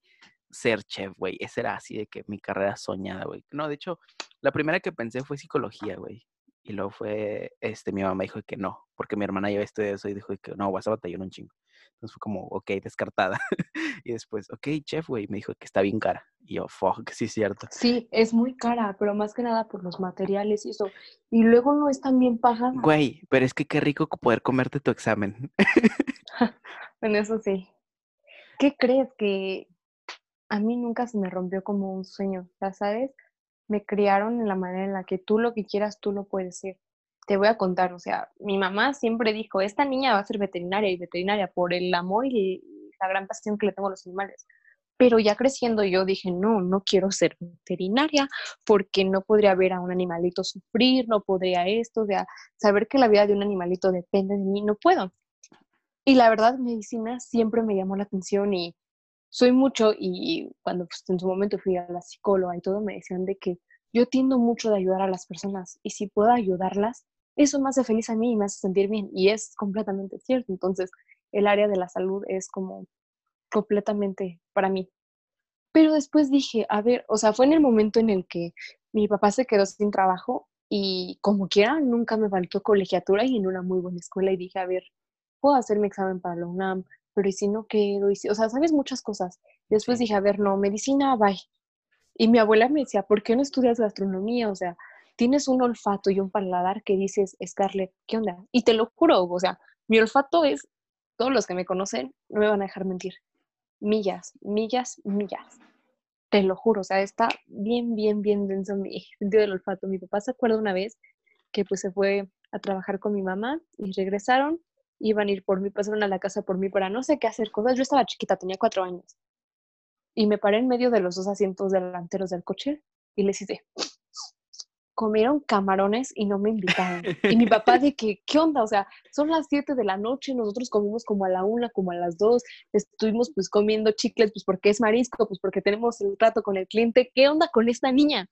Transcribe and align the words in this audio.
ser 0.55 0.83
chef, 0.83 1.13
güey. 1.17 1.37
Esa 1.39 1.61
era 1.61 1.75
así 1.75 1.97
de 1.97 2.07
que 2.07 2.23
mi 2.27 2.39
carrera 2.39 2.75
soñada, 2.75 3.25
güey. 3.25 3.43
No, 3.51 3.67
de 3.67 3.75
hecho, 3.75 3.99
la 4.41 4.51
primera 4.51 4.79
que 4.79 4.91
pensé 4.91 5.23
fue 5.23 5.37
psicología, 5.37 5.95
güey. 5.97 6.25
Y 6.63 6.73
luego 6.73 6.89
fue, 6.89 7.51
este, 7.61 7.91
mi 7.91 8.01
mamá 8.01 8.23
dijo 8.23 8.41
que 8.41 8.57
no, 8.57 8.85
porque 8.95 9.15
mi 9.15 9.23
hermana 9.23 9.51
ya 9.51 9.61
estudiado 9.61 9.95
eso 9.95 10.09
y 10.09 10.15
dijo 10.15 10.33
que 10.41 10.55
no, 10.55 10.71
vas 10.71 10.87
a 10.87 10.91
batallar 10.91 11.21
un 11.21 11.29
chingo. 11.29 11.53
Entonces 11.93 12.13
fue 12.13 12.19
como, 12.19 12.47
ok, 12.47 12.71
descartada. 12.83 13.39
y 14.03 14.13
después, 14.13 14.49
ok, 14.51 14.67
chef, 14.83 15.07
güey, 15.07 15.27
me 15.27 15.37
dijo 15.37 15.53
que 15.53 15.65
está 15.65 15.81
bien 15.81 15.99
cara. 15.99 16.25
Y 16.39 16.55
yo, 16.55 16.67
fuck, 16.67 17.09
sí 17.11 17.25
es 17.25 17.33
cierto. 17.33 17.67
Sí, 17.69 18.07
es 18.11 18.33
muy 18.33 18.55
cara, 18.55 18.95
pero 18.97 19.13
más 19.13 19.33
que 19.33 19.43
nada 19.43 19.67
por 19.67 19.83
los 19.83 19.99
materiales 19.99 20.65
y 20.65 20.71
eso. 20.71 20.89
Y 21.29 21.43
luego 21.43 21.73
no 21.73 21.89
es 21.89 22.01
tan 22.01 22.17
bien 22.17 22.39
pagada. 22.39 22.73
Güey, 22.75 23.21
pero 23.29 23.45
es 23.45 23.53
que 23.53 23.65
qué 23.65 23.79
rico 23.79 24.07
poder 24.07 24.41
comerte 24.41 24.79
tu 24.79 24.91
examen. 24.91 25.51
En 27.01 27.15
eso 27.15 27.37
sí. 27.37 27.69
¿Qué 28.57 28.75
crees 28.75 29.09
que 29.17 29.67
a 30.49 30.59
mí 30.59 30.77
nunca 30.77 31.07
se 31.07 31.17
me 31.17 31.29
rompió 31.29 31.63
como 31.63 31.93
un 31.93 32.05
sueño? 32.05 32.47
Ya 32.61 32.73
sabes, 32.73 33.11
me 33.67 33.85
criaron 33.85 34.41
en 34.41 34.47
la 34.47 34.55
manera 34.55 34.85
en 34.85 34.93
la 34.93 35.03
que 35.03 35.17
tú 35.17 35.39
lo 35.39 35.53
que 35.53 35.65
quieras, 35.65 35.99
tú 35.99 36.11
lo 36.11 36.25
puedes 36.25 36.59
ser. 36.59 36.77
Te 37.27 37.37
voy 37.37 37.47
a 37.47 37.57
contar, 37.57 37.93
o 37.93 37.99
sea, 37.99 38.29
mi 38.39 38.57
mamá 38.57 38.93
siempre 38.93 39.33
dijo, 39.33 39.61
esta 39.61 39.85
niña 39.85 40.13
va 40.13 40.19
a 40.19 40.25
ser 40.25 40.37
veterinaria 40.37 40.91
y 40.91 40.97
veterinaria 40.97 41.47
por 41.47 41.73
el 41.73 41.93
amor 41.93 42.25
y 42.27 42.63
la 42.99 43.07
gran 43.07 43.27
pasión 43.27 43.57
que 43.57 43.67
le 43.67 43.73
tengo 43.73 43.87
a 43.87 43.91
los 43.91 44.05
animales. 44.05 44.45
Pero 44.97 45.19
ya 45.19 45.35
creciendo 45.35 45.83
yo 45.83 46.05
dije, 46.05 46.31
no, 46.31 46.61
no 46.61 46.81
quiero 46.81 47.11
ser 47.11 47.35
veterinaria 47.39 48.29
porque 48.63 49.03
no 49.05 49.21
podría 49.21 49.55
ver 49.55 49.73
a 49.73 49.81
un 49.81 49.91
animalito 49.91 50.43
sufrir, 50.43 51.07
no 51.09 51.21
podría 51.21 51.67
esto, 51.67 52.03
o 52.03 52.05
sea, 52.05 52.27
saber 52.57 52.87
que 52.87 52.99
la 52.99 53.07
vida 53.07 53.27
de 53.27 53.33
un 53.33 53.41
animalito 53.43 53.91
depende 53.91 54.35
de 54.35 54.43
mí, 54.43 54.61
no 54.61 54.75
puedo. 54.75 55.11
Y 56.05 56.15
la 56.15 56.29
verdad, 56.29 56.57
medicina 56.59 57.19
siempre 57.19 57.63
me 57.63 57.75
llamó 57.75 57.95
la 57.95 58.03
atención 58.03 58.53
y 58.53 58.75
soy 59.35 59.51
mucho, 59.51 59.91
y 59.99 60.49
cuando 60.61 60.85
pues, 60.85 61.03
en 61.09 61.19
su 61.19 61.27
momento 61.27 61.57
fui 61.59 61.75
a 61.75 61.85
la 61.89 62.01
psicóloga 62.01 62.55
y 62.55 62.61
todo, 62.61 62.79
me 62.79 62.93
decían 62.93 63.25
de 63.25 63.35
que 63.35 63.59
yo 63.91 64.05
tiendo 64.05 64.39
mucho 64.39 64.69
de 64.69 64.77
ayudar 64.77 65.01
a 65.01 65.09
las 65.09 65.25
personas 65.25 65.77
y 65.83 65.89
si 65.89 66.07
puedo 66.07 66.31
ayudarlas, 66.31 67.05
eso 67.35 67.59
me 67.59 67.67
hace 67.67 67.83
feliz 67.83 68.09
a 68.09 68.15
mí 68.15 68.31
y 68.31 68.37
me 68.37 68.45
hace 68.45 68.59
sentir 68.59 68.87
bien. 68.87 69.09
Y 69.13 69.27
es 69.27 69.53
completamente 69.57 70.19
cierto. 70.19 70.53
Entonces, 70.53 70.89
el 71.33 71.47
área 71.47 71.67
de 71.67 71.75
la 71.75 71.89
salud 71.89 72.23
es 72.29 72.47
como 72.47 72.87
completamente 73.51 74.39
para 74.53 74.69
mí. 74.69 74.89
Pero 75.73 75.91
después 75.91 76.31
dije, 76.31 76.65
a 76.69 76.81
ver, 76.81 77.03
o 77.09 77.17
sea, 77.17 77.33
fue 77.33 77.45
en 77.45 77.51
el 77.51 77.59
momento 77.59 77.99
en 77.99 78.09
el 78.09 78.25
que 78.27 78.53
mi 78.93 79.09
papá 79.09 79.31
se 79.31 79.45
quedó 79.45 79.65
sin 79.65 79.91
trabajo 79.91 80.47
y 80.69 81.19
como 81.19 81.49
quiera, 81.49 81.81
nunca 81.81 82.15
me 82.15 82.29
faltó 82.29 82.63
colegiatura 82.63 83.25
y 83.25 83.35
en 83.35 83.47
una 83.47 83.61
muy 83.61 83.81
buena 83.81 83.97
escuela 83.97 84.31
y 84.31 84.37
dije, 84.37 84.59
a 84.59 84.65
ver, 84.65 84.83
puedo 85.41 85.55
hacer 85.55 85.77
mi 85.77 85.87
examen 85.87 86.21
para 86.21 86.37
la 86.37 86.47
UNAM, 86.47 86.85
pero 87.15 87.27
¿y 87.27 87.31
si 87.31 87.47
no 87.47 87.65
quedo? 87.65 88.11
Y 88.11 88.15
si, 88.15 88.29
o 88.29 88.35
sea, 88.35 88.49
sabes 88.49 88.71
muchas 88.71 89.01
cosas. 89.01 89.39
Después 89.69 89.97
dije, 89.97 90.13
a 90.13 90.19
ver, 90.19 90.39
no, 90.39 90.57
medicina, 90.57 91.15
bye. 91.15 91.39
Y 92.13 92.27
mi 92.27 92.37
abuela 92.37 92.69
me 92.69 92.81
decía, 92.81 93.03
¿por 93.03 93.23
qué 93.23 93.35
no 93.35 93.41
estudias 93.41 93.79
gastronomía? 93.79 94.49
O 94.49 94.55
sea, 94.55 94.77
tienes 95.15 95.47
un 95.47 95.61
olfato 95.61 96.09
y 96.09 96.19
un 96.19 96.29
paladar 96.29 96.83
que 96.83 96.97
dices, 96.97 97.35
Scarlett, 97.43 97.91
¿qué 98.07 98.17
onda? 98.17 98.37
Y 98.51 98.63
te 98.63 98.73
lo 98.73 98.91
juro, 98.95 99.23
o 99.23 99.39
sea, 99.39 99.59
mi 99.87 99.99
olfato 99.99 100.43
es, 100.43 100.67
todos 101.17 101.31
los 101.31 101.47
que 101.47 101.55
me 101.55 101.65
conocen 101.65 102.13
no 102.29 102.41
me 102.41 102.49
van 102.49 102.61
a 102.61 102.65
dejar 102.65 102.85
mentir, 102.85 103.13
millas, 103.79 104.33
millas, 104.41 105.01
millas. 105.03 105.59
Te 106.29 106.43
lo 106.43 106.55
juro, 106.55 106.81
o 106.81 106.83
sea, 106.83 107.01
está 107.01 107.29
bien, 107.47 107.95
bien, 107.95 108.21
bien 108.21 108.47
denso 108.47 108.75
mi 108.75 109.05
sentido 109.19 109.41
del 109.41 109.53
olfato. 109.53 109.87
Mi 109.87 109.99
papá 109.99 110.21
se 110.21 110.31
acuerda 110.31 110.57
una 110.57 110.73
vez 110.73 110.97
que 111.51 111.63
pues 111.63 111.81
se 111.81 111.91
fue 111.91 112.27
a 112.51 112.59
trabajar 112.59 112.99
con 112.99 113.13
mi 113.13 113.21
mamá 113.21 113.61
y 113.77 113.91
regresaron, 113.93 114.59
iban 114.99 115.27
a 115.27 115.31
ir 115.31 115.43
por 115.43 115.61
mí, 115.61 115.69
pasaron 115.69 116.03
a 116.03 116.07
la 116.07 116.19
casa 116.19 116.41
por 116.41 116.57
mí 116.57 116.69
para 116.69 116.89
no 116.89 117.03
sé 117.03 117.19
qué 117.19 117.27
hacer 117.27 117.51
cosas. 117.51 117.75
Yo 117.75 117.83
estaba 117.83 118.05
chiquita, 118.05 118.37
tenía 118.37 118.57
cuatro 118.57 118.83
años. 118.83 119.17
Y 120.13 120.27
me 120.27 120.37
paré 120.37 120.59
en 120.59 120.67
medio 120.67 120.91
de 120.91 121.01
los 121.01 121.15
dos 121.15 121.27
asientos 121.27 121.71
delanteros 121.71 122.29
del 122.29 122.43
coche 122.43 122.81
y 123.15 123.23
les 123.23 123.41
hice, 123.41 123.65
comieron 124.95 125.41
camarones 125.41 126.11
y 126.15 126.25
no 126.25 126.39
me 126.39 126.49
invitaron. 126.49 127.03
Y 127.23 127.35
mi 127.35 127.45
papá 127.45 127.77
de 127.77 127.93
que, 127.95 128.23
¿qué 128.25 128.39
onda? 128.39 128.63
O 128.63 128.67
sea, 128.67 128.87
son 129.11 129.29
las 129.29 129.45
7 129.49 129.75
de 129.75 129.83
la 129.83 129.97
noche, 129.97 130.33
nosotros 130.33 130.69
comimos 130.69 131.03
como 131.03 131.25
a 131.25 131.29
la 131.29 131.43
una, 131.43 131.69
como 131.69 131.91
a 131.91 131.95
las 131.95 132.17
2, 132.17 132.41
estuvimos 132.71 133.31
pues 133.35 133.49
comiendo 133.49 133.91
chicles, 133.91 134.31
pues 134.33 134.45
porque 134.45 134.69
es 134.69 134.79
marisco, 134.79 135.27
pues 135.27 135.39
porque 135.39 135.61
tenemos 135.61 135.99
el 136.01 136.17
trato 136.17 136.41
con 136.41 136.55
el 136.55 136.67
cliente, 136.67 137.11
¿qué 137.13 137.27
onda 137.27 137.49
con 137.49 137.67
esta 137.67 137.91
niña? 137.91 138.29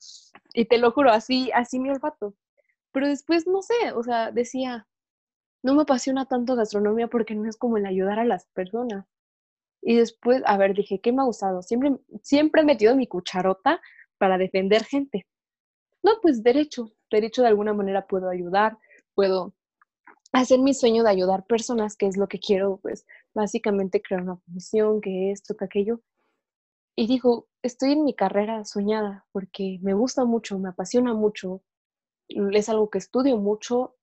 Y 0.54 0.66
te 0.66 0.78
lo 0.78 0.92
juro, 0.92 1.12
así, 1.12 1.52
así 1.54 1.80
mi 1.80 1.90
olfato. 1.90 2.34
Pero 2.94 3.08
después, 3.08 3.46
no 3.46 3.62
sé, 3.62 3.92
o 3.94 4.04
sea, 4.04 4.32
decía, 4.32 4.88
no 5.64 5.74
me 5.74 5.84
apasiona 5.84 6.26
tanto 6.26 6.56
gastronomía 6.56 7.08
porque 7.08 7.36
no 7.36 7.50
es 7.50 7.58
como 7.58 7.78
el 7.78 7.86
ayudar 7.86 8.20
a 8.20 8.26
las 8.26 8.46
personas. 8.48 9.06
Y 9.82 9.96
después, 9.96 10.44
a 10.46 10.58
ver, 10.58 10.74
dije, 10.74 11.00
¿qué 11.02 11.12
me 11.12 11.22
ha 11.22 11.26
gustado? 11.26 11.62
Siempre, 11.62 11.98
siempre 12.22 12.62
he 12.62 12.66
metido 12.66 12.96
mi 12.96 13.08
cucharota 13.08 13.82
para 14.18 14.38
defender 14.38 14.84
gente. 14.84 15.26
No, 16.04 16.14
pues 16.22 16.44
derecho, 16.44 16.92
derecho 17.10 17.42
de 17.42 17.48
alguna 17.50 17.74
manera 17.74 18.08
puedo 18.08 18.30
ayudar, 18.30 18.78
puedo 19.16 19.54
hacer 20.34 20.60
mi 20.60 20.74
sueño 20.74 21.04
de 21.04 21.10
ayudar 21.10 21.46
personas, 21.46 21.96
que 21.96 22.08
es 22.08 22.18
lo 22.18 22.28
que 22.28 22.40
quiero, 22.40 22.78
pues 22.82 23.06
básicamente 23.34 24.02
crear 24.02 24.24
una 24.24 24.38
función, 24.38 25.00
que 25.02 25.32
esto, 25.32 25.56
que 25.56 25.66
aquello. 25.66 26.02
y 26.96 27.08
digo, 27.08 27.48
estoy 27.64 27.94
en 27.94 28.04
mi 28.04 28.14
carrera 28.14 28.66
soñada 28.66 29.26
porque 29.32 29.80
me 29.82 29.94
gusta 29.94 30.26
mucho, 30.26 30.60
me 30.60 30.70
apasiona 30.70 31.14
mucho, 31.14 31.64
es 32.28 32.70
algo 32.70 32.90
que 32.90 33.00
estudio 33.00 33.38
mucho 33.38 33.96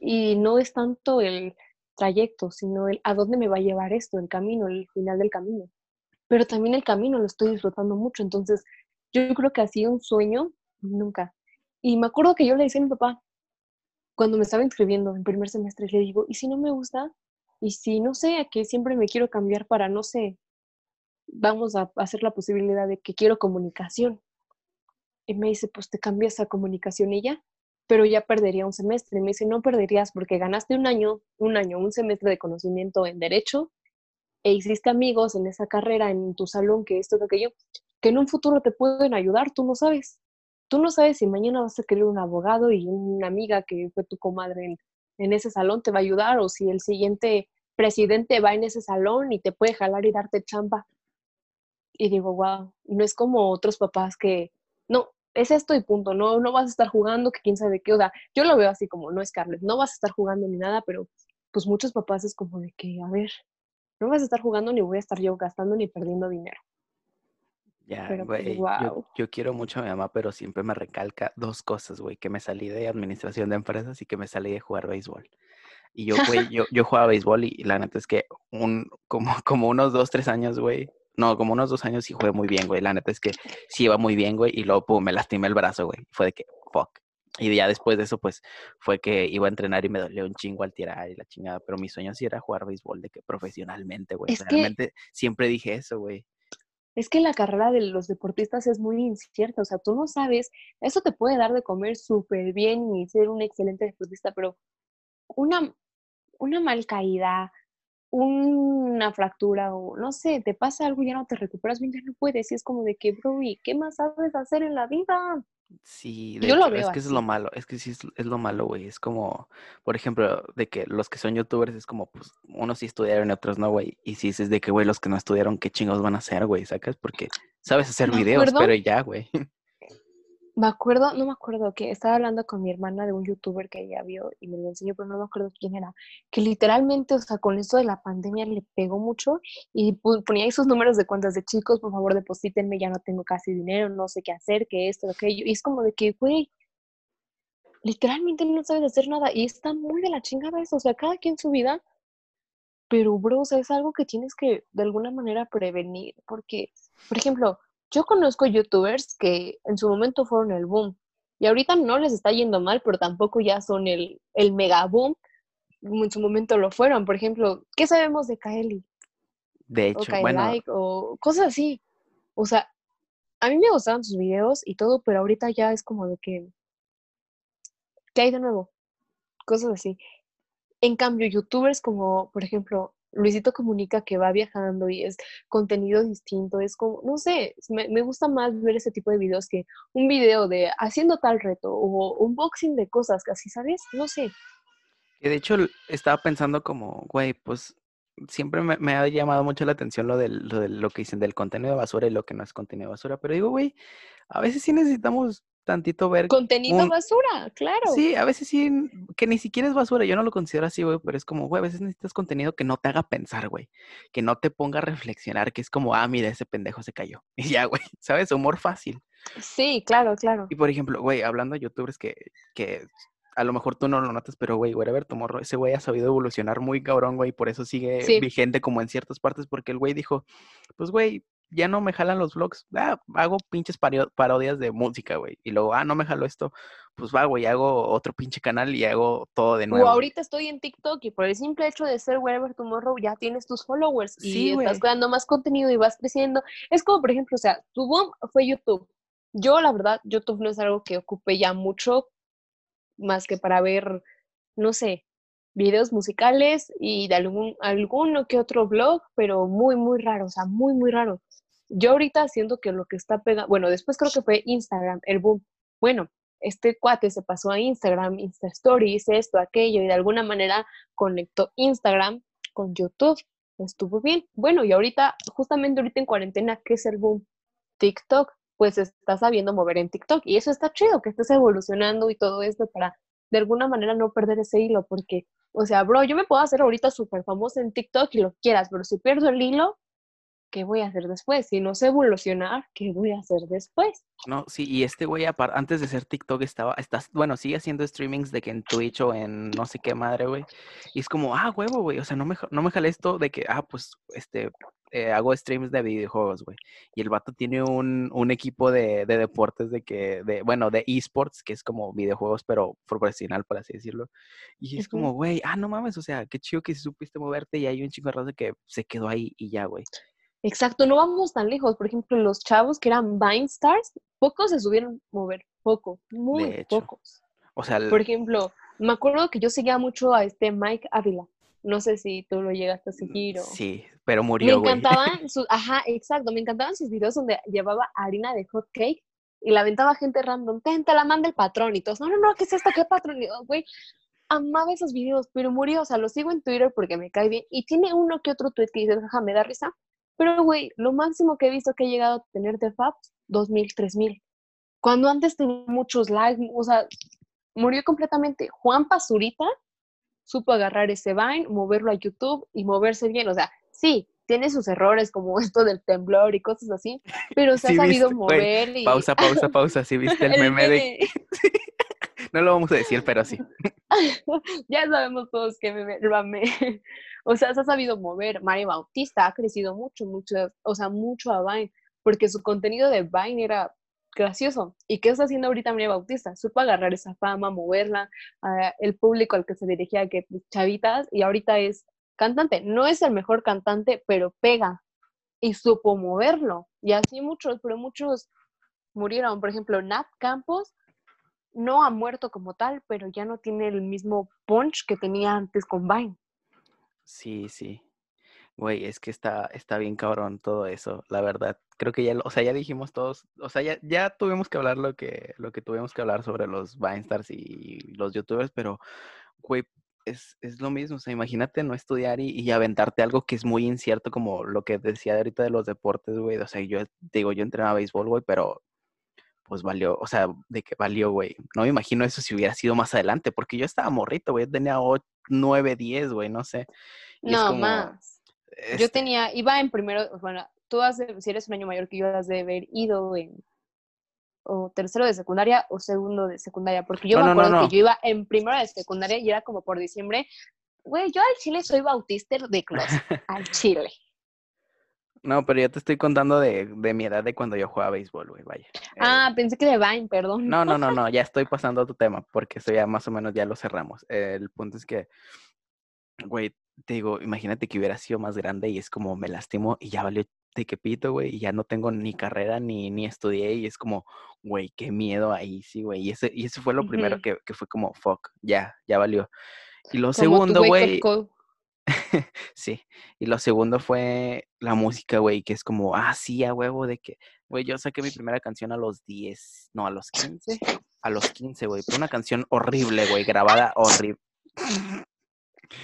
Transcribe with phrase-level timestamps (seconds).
[0.00, 1.54] y no es tanto el
[1.96, 5.30] trayecto, sino el a dónde me va a llevar esto, el camino, el final del
[5.30, 5.70] camino.
[6.26, 8.64] Pero también el camino lo estoy disfrutando mucho, entonces
[9.12, 11.34] yo creo que así un sueño, nunca.
[11.82, 13.22] Y me acuerdo que yo le decía a mi papá,
[14.14, 17.12] cuando me estaba inscribiendo en primer semestre, le digo, ¿y si no me gusta?
[17.60, 20.38] Y si no sé, que siempre me quiero cambiar para, no sé,
[21.26, 24.20] vamos a hacer la posibilidad de que quiero comunicación.
[25.26, 27.42] Y me dice, pues te cambias a comunicación y ya,
[27.90, 29.18] pero ya perdería un semestre.
[29.18, 33.04] Y me dice, no perderías porque ganaste un año, un año, un semestre de conocimiento
[33.04, 33.72] en derecho
[34.44, 37.50] e hiciste amigos en esa carrera, en tu salón, que esto, que aquello,
[38.00, 40.20] que en un futuro te pueden ayudar, tú no sabes.
[40.68, 44.04] Tú no sabes si mañana vas a querer un abogado y una amiga que fue
[44.04, 44.76] tu comadre en,
[45.18, 48.82] en ese salón te va a ayudar o si el siguiente presidente va en ese
[48.82, 50.86] salón y te puede jalar y darte chamba
[51.92, 54.52] y digo, wow, no es como otros papás que,
[54.88, 57.92] no, es esto y punto, no, no vas a estar jugando, que quién sabe qué,
[57.92, 60.48] o sea, yo lo veo así como, no es Scarlett, no vas a estar jugando
[60.48, 61.08] ni nada, pero
[61.50, 63.30] pues muchos papás es como de que, a ver,
[64.00, 66.58] no vas a estar jugando ni voy a estar yo gastando ni perdiendo dinero.
[67.86, 69.06] Ya, pues, güey, yo, guau.
[69.16, 72.38] yo quiero mucho a mi mamá, pero siempre me recalca dos cosas, güey, que me
[72.38, 75.28] salí de administración de empresas y que me salí de jugar béisbol.
[75.92, 79.68] Y yo, güey, yo, yo jugaba béisbol y, la neta es que un, como, como
[79.68, 80.88] unos dos, tres años, güey,
[81.20, 82.80] no, como unos dos años sí jugué muy bien, güey.
[82.80, 83.30] La neta es que
[83.68, 84.50] sí iba muy bien, güey.
[84.54, 86.00] Y luego, pum, me lastimé el brazo, güey.
[86.10, 86.90] Fue de que, fuck.
[87.38, 88.42] Y ya después de eso, pues,
[88.80, 91.60] fue que iba a entrenar y me dolió un chingo al tirar y la chingada.
[91.60, 94.34] Pero mi sueño sí era jugar béisbol de que profesionalmente, güey.
[94.34, 96.24] Que- Realmente siempre dije eso, güey.
[96.96, 100.50] Es que la carrera de los deportistas es muy incierta, o sea, tú no sabes,
[100.80, 104.58] eso te puede dar de comer súper bien y ser un excelente deportista, pero
[105.28, 105.72] una,
[106.40, 107.52] una mal caída,
[108.10, 112.00] una fractura o no sé, te pasa algo y ya no te recuperas bien, ya
[112.04, 114.86] no puedes, y es como de que, bro, ¿y qué más sabes hacer en la
[114.86, 115.44] vida?
[115.84, 117.90] Sí, de Yo lo hecho, veo es que eso es lo malo, es que sí
[117.90, 118.86] es, es lo malo, güey.
[118.86, 119.48] Es como,
[119.84, 123.32] por ejemplo, de que los que son youtubers es como, pues, unos sí estudiaron y
[123.32, 123.96] otros no, güey.
[124.02, 126.46] Y si dices de que, güey, los que no estudiaron, ¿qué chingados van a hacer,
[126.46, 126.66] güey?
[126.66, 126.96] ¿Sacas?
[126.96, 127.28] Porque
[127.60, 129.30] sabes hacer videos, pero ya, güey.
[130.60, 133.80] Me acuerdo, no me acuerdo, que estaba hablando con mi hermana de un youtuber que
[133.80, 135.94] ella vio y me lo enseñó, pero no me acuerdo quién era,
[136.30, 139.40] que literalmente, o sea, con esto de la pandemia le pegó mucho
[139.72, 143.24] y ponía ahí sus números de cuentas de chicos, por favor deposítenme, ya no tengo
[143.24, 146.12] casi dinero, no sé qué hacer, que esto, que aquello, y es como de que,
[146.20, 146.50] güey,
[147.82, 151.16] literalmente no sabes hacer nada y está muy de la chingada eso, o sea, cada
[151.16, 151.82] quien su vida,
[152.86, 156.70] pero bro, o sea, es algo que tienes que de alguna manera prevenir, porque,
[157.08, 157.58] por ejemplo,
[157.90, 160.96] yo conozco youtubers que en su momento fueron el boom
[161.38, 165.16] y ahorita no les está yendo mal, pero tampoco ya son el, el mega boom,
[165.82, 168.84] como en su momento lo fueron, por ejemplo, ¿qué sabemos de Kaeli?
[169.68, 171.80] De O hecho, bueno, Kaelike o cosas así,
[172.34, 172.68] o sea,
[173.40, 176.48] a mí me gustaban sus videos y todo, pero ahorita ya es como de que,
[178.14, 178.70] ¿qué hay de nuevo?
[179.46, 179.98] Cosas así.
[180.80, 185.16] En cambio, youtubers como, por ejemplo, Luisito Comunica que va viajando y es
[185.48, 189.66] contenido distinto, es como, no sé, me, gusta más ver ese tipo de videos que
[189.92, 193.82] un video de haciendo tal reto o unboxing de cosas, casi, ¿sabes?
[193.92, 194.30] No sé.
[195.20, 195.56] de hecho
[195.88, 197.74] estaba pensando como, güey, pues
[198.28, 201.72] siempre me, ha llamado mucho la atención lo, del, lo, lo que dicen del contenido
[201.72, 203.16] de basura y lo que no es contenido de basura.
[203.16, 203.74] Pero digo, güey,
[204.28, 207.92] a veces sí necesitamos tantito ver Contenido un- basura, claro.
[207.94, 208.70] Sí, a veces sí,
[209.16, 211.60] que ni siquiera es basura, yo no lo considero así, güey, pero es como, güey,
[211.60, 213.68] a veces necesitas contenido que no te haga pensar, güey,
[214.12, 217.22] que no te ponga a reflexionar, que es como, ah, mira, ese pendejo se cayó.
[217.36, 218.32] Y ya, güey, ¿sabes?
[218.32, 219.00] Humor fácil.
[219.40, 220.46] Sí, claro, claro.
[220.50, 222.14] Y por ejemplo, güey, hablando de youtubers que,
[222.54, 222.86] que
[223.36, 226.06] a lo mejor tú no lo notas, pero güey, Wherever Tomorrow, ese güey ha sabido
[226.06, 228.18] evolucionar muy cabrón, güey, por eso sigue Sí.
[228.18, 230.24] vigente como en ciertas partes, porque el güey dijo,
[230.76, 235.38] pues, güey, ya no me jalan los vlogs, ah, hago pinches parodias de música, güey,
[235.42, 236.52] y luego, ah, no me jaló esto,
[236.94, 239.86] pues va, güey, hago otro pinche canal y hago todo de nuevo.
[239.86, 243.16] O ahorita estoy en TikTok y por el simple hecho de ser Wherever Tomorrow ya
[243.16, 246.42] tienes tus followers y Sí, estás creando más contenido y vas creciendo.
[246.68, 248.86] Es como, por ejemplo, o sea, tu boom fue YouTube.
[249.32, 252.08] Yo, la verdad, YouTube no es algo que ocupe ya mucho
[252.98, 254.02] más que para ver,
[254.56, 255.06] no sé,
[255.54, 260.44] videos musicales y de algún, alguno que otro blog, pero muy, muy raro, o sea,
[260.44, 261.20] muy, muy raro.
[261.70, 265.20] Yo ahorita siento que lo que está pegando, bueno, después creo que fue Instagram, el
[265.20, 265.44] boom.
[265.80, 266.08] Bueno,
[266.40, 271.52] este cuate se pasó a Instagram, Insta Stories, esto, aquello, y de alguna manera conectó
[271.56, 273.20] Instagram con YouTube.
[273.58, 274.26] Estuvo bien.
[274.34, 277.26] Bueno, y ahorita, justamente ahorita en cuarentena, ¿qué es el boom?
[277.78, 280.22] TikTok, pues está sabiendo mover en TikTok.
[280.24, 282.98] Y eso está chido, que estés evolucionando y todo esto para
[283.30, 286.62] de alguna manera no perder ese hilo, porque, o sea, bro, yo me puedo hacer
[286.62, 289.78] ahorita súper famosa en TikTok y lo quieras, pero si pierdo el hilo,
[290.50, 291.48] ¿qué voy a hacer después?
[291.48, 294.04] Si no sé evolucionar, ¿qué voy a hacer después?
[294.26, 298.30] No, sí, y este güey, antes de ser TikTok, estaba, estás, bueno, sigue haciendo streamings
[298.30, 300.44] de que en Twitch o en no sé qué madre, güey.
[300.94, 301.98] Y es como, ah, huevo, güey.
[301.98, 304.50] O sea, no me, no me jale esto de que, ah, pues, este,
[304.92, 306.56] eh, hago streams de videojuegos, güey.
[306.94, 310.84] Y el vato tiene un, un equipo de, de deportes de que, de, bueno, de
[310.86, 314.08] esports, que es como videojuegos, pero profesional, por así decirlo.
[314.58, 317.58] Y es como, güey, ah, no mames, o sea, qué chido que sí supiste moverte
[317.58, 319.84] y hay un chico de raza que se quedó ahí y ya, güey.
[320.42, 321.76] Exacto, no vamos tan lejos.
[321.76, 326.64] Por ejemplo, los chavos que eran Vine Stars, pocos se subieron a mover, poco, muy
[326.68, 327.22] pocos.
[327.54, 331.26] O sea, el- Por ejemplo, me acuerdo que yo seguía mucho a este Mike Ávila.
[331.62, 333.42] No sé si tú lo llegaste a seguir o...
[333.42, 334.72] sí, pero Me murió, güey.
[334.72, 339.04] encantaban sus, ajá, exacto, me encantaban sus videos donde llevaba harina de hot cake
[339.42, 342.16] y la aventaba gente random, ten, te la manda el patrón y todos, no, no,
[342.16, 342.70] no, ¿qué es esto?
[342.74, 343.18] ¿Qué patrón?
[343.46, 343.66] Güey,
[344.30, 347.44] amaba esos videos, pero murió, o sea, lo sigo en Twitter porque me cae bien
[347.50, 349.70] y tiene uno que otro tweet que dices, jaja, me da risa,
[350.20, 353.74] pero güey, lo máximo que he visto que he llegado a tener de Fabs, 2000,
[353.74, 354.22] 3000.
[354.78, 356.86] Cuando antes tenía muchos likes, o sea,
[357.54, 358.50] murió completamente.
[358.52, 359.46] Juan Pazurita
[360.24, 363.28] supo agarrar ese Vine, moverlo a YouTube y moverse bien.
[363.28, 367.00] O sea, sí, tiene sus errores como esto del temblor y cosas así,
[367.34, 368.84] pero se Sí, ha sabido viste, mover y...
[368.84, 369.84] Pausa, pausa, pausa.
[369.86, 370.98] ¿Sí viste el, el meme de.?
[372.32, 373.38] No lo vamos a decir, pero sí.
[374.68, 376.42] ya sabemos todos que me lo amé.
[377.22, 378.42] O sea, se ha sabido mover.
[378.42, 381.70] Mario Bautista ha crecido mucho, mucho, o sea, mucho a Vine,
[382.02, 383.74] porque su contenido de Vine era
[384.16, 384.74] gracioso.
[384.88, 386.34] ¿Y qué está haciendo ahorita Mario Bautista?
[386.34, 388.08] Supo agarrar esa fama, moverla,
[388.78, 391.84] el público al que se dirigía, que chavitas, y ahorita es
[392.16, 392.62] cantante.
[392.62, 394.82] No es el mejor cantante, pero pega.
[395.42, 396.68] Y supo moverlo.
[396.80, 398.30] Y así muchos, pero muchos
[398.94, 399.40] murieron.
[399.40, 400.74] Por ejemplo, Nat Campos
[401.52, 405.64] no ha muerto como tal, pero ya no tiene el mismo punch que tenía antes
[405.64, 406.16] con Vine.
[407.04, 407.82] Sí, sí.
[408.56, 411.58] Güey, es que está, está bien cabrón todo eso, la verdad.
[411.78, 414.76] Creo que ya, o sea, ya dijimos todos, o sea, ya, ya tuvimos que hablar
[414.76, 418.78] lo que, lo que tuvimos que hablar sobre los Vinestars y los youtubers, pero,
[419.38, 419.64] güey,
[420.04, 420.96] es, es lo mismo.
[420.96, 424.62] O sea, imagínate no estudiar y, y aventarte algo que es muy incierto, como lo
[424.62, 426.36] que decía ahorita de los deportes, güey.
[426.36, 428.62] O sea, yo digo, yo entrenaba béisbol, güey, pero
[429.50, 431.34] pues valió, o sea, de que valió, güey.
[431.56, 434.46] No me imagino eso si hubiera sido más adelante, porque yo estaba morrito, güey.
[434.46, 434.76] Tenía
[435.28, 436.68] 9, 10, güey, no sé.
[437.20, 438.22] Y No, como, más.
[438.78, 441.88] Yo este, tenía, iba en primero, bueno, tú has de- si eres un año mayor
[441.88, 443.42] que yo, has de haber ido en
[444.44, 447.68] o tercero de secundaria o segundo de secundaria, porque yo No, me no, acuerdo no.
[447.68, 450.26] que yo iba en primero de secundaria y era como por diciembre,
[450.84, 453.90] güey, yo al chile soy bautister de closet, al chile.
[455.22, 458.28] No, pero yo te estoy contando de, de mi edad de cuando yo jugaba béisbol,
[458.28, 458.66] güey, vaya.
[458.96, 460.48] Eh, Ah, pensé que de Vine, perdón.
[460.48, 463.10] No, no, no, no, ya estoy pasando a tu tema, porque eso ya más o
[463.10, 464.04] menos ya lo cerramos.
[464.08, 465.08] Eh, el punto es que,
[466.24, 466.54] güey,
[466.86, 470.02] te digo, imagínate que hubiera sido más grande y es como me lastimo y ya
[470.02, 473.66] valió de que pito, güey, y ya no tengo ni carrera ni, ni estudié y
[473.66, 474.04] es como,
[474.42, 476.00] güey, qué miedo ahí, sí, güey.
[476.00, 477.22] Y ese, y ese fue lo primero Ujú.
[477.22, 479.30] que, que fue como, fuck, ya, ya valió.
[479.92, 481.00] Y lo Como segundo, güey.
[482.54, 482.82] Sí,
[483.18, 486.98] y lo segundo fue la música, güey, que es como, ah, sí, a huevo, de
[486.98, 487.16] que,
[487.48, 490.58] güey, yo saqué mi primera canción a los 10, no, a los 15,
[491.02, 494.20] a los 15, güey, fue una canción horrible, güey, grabada horrible,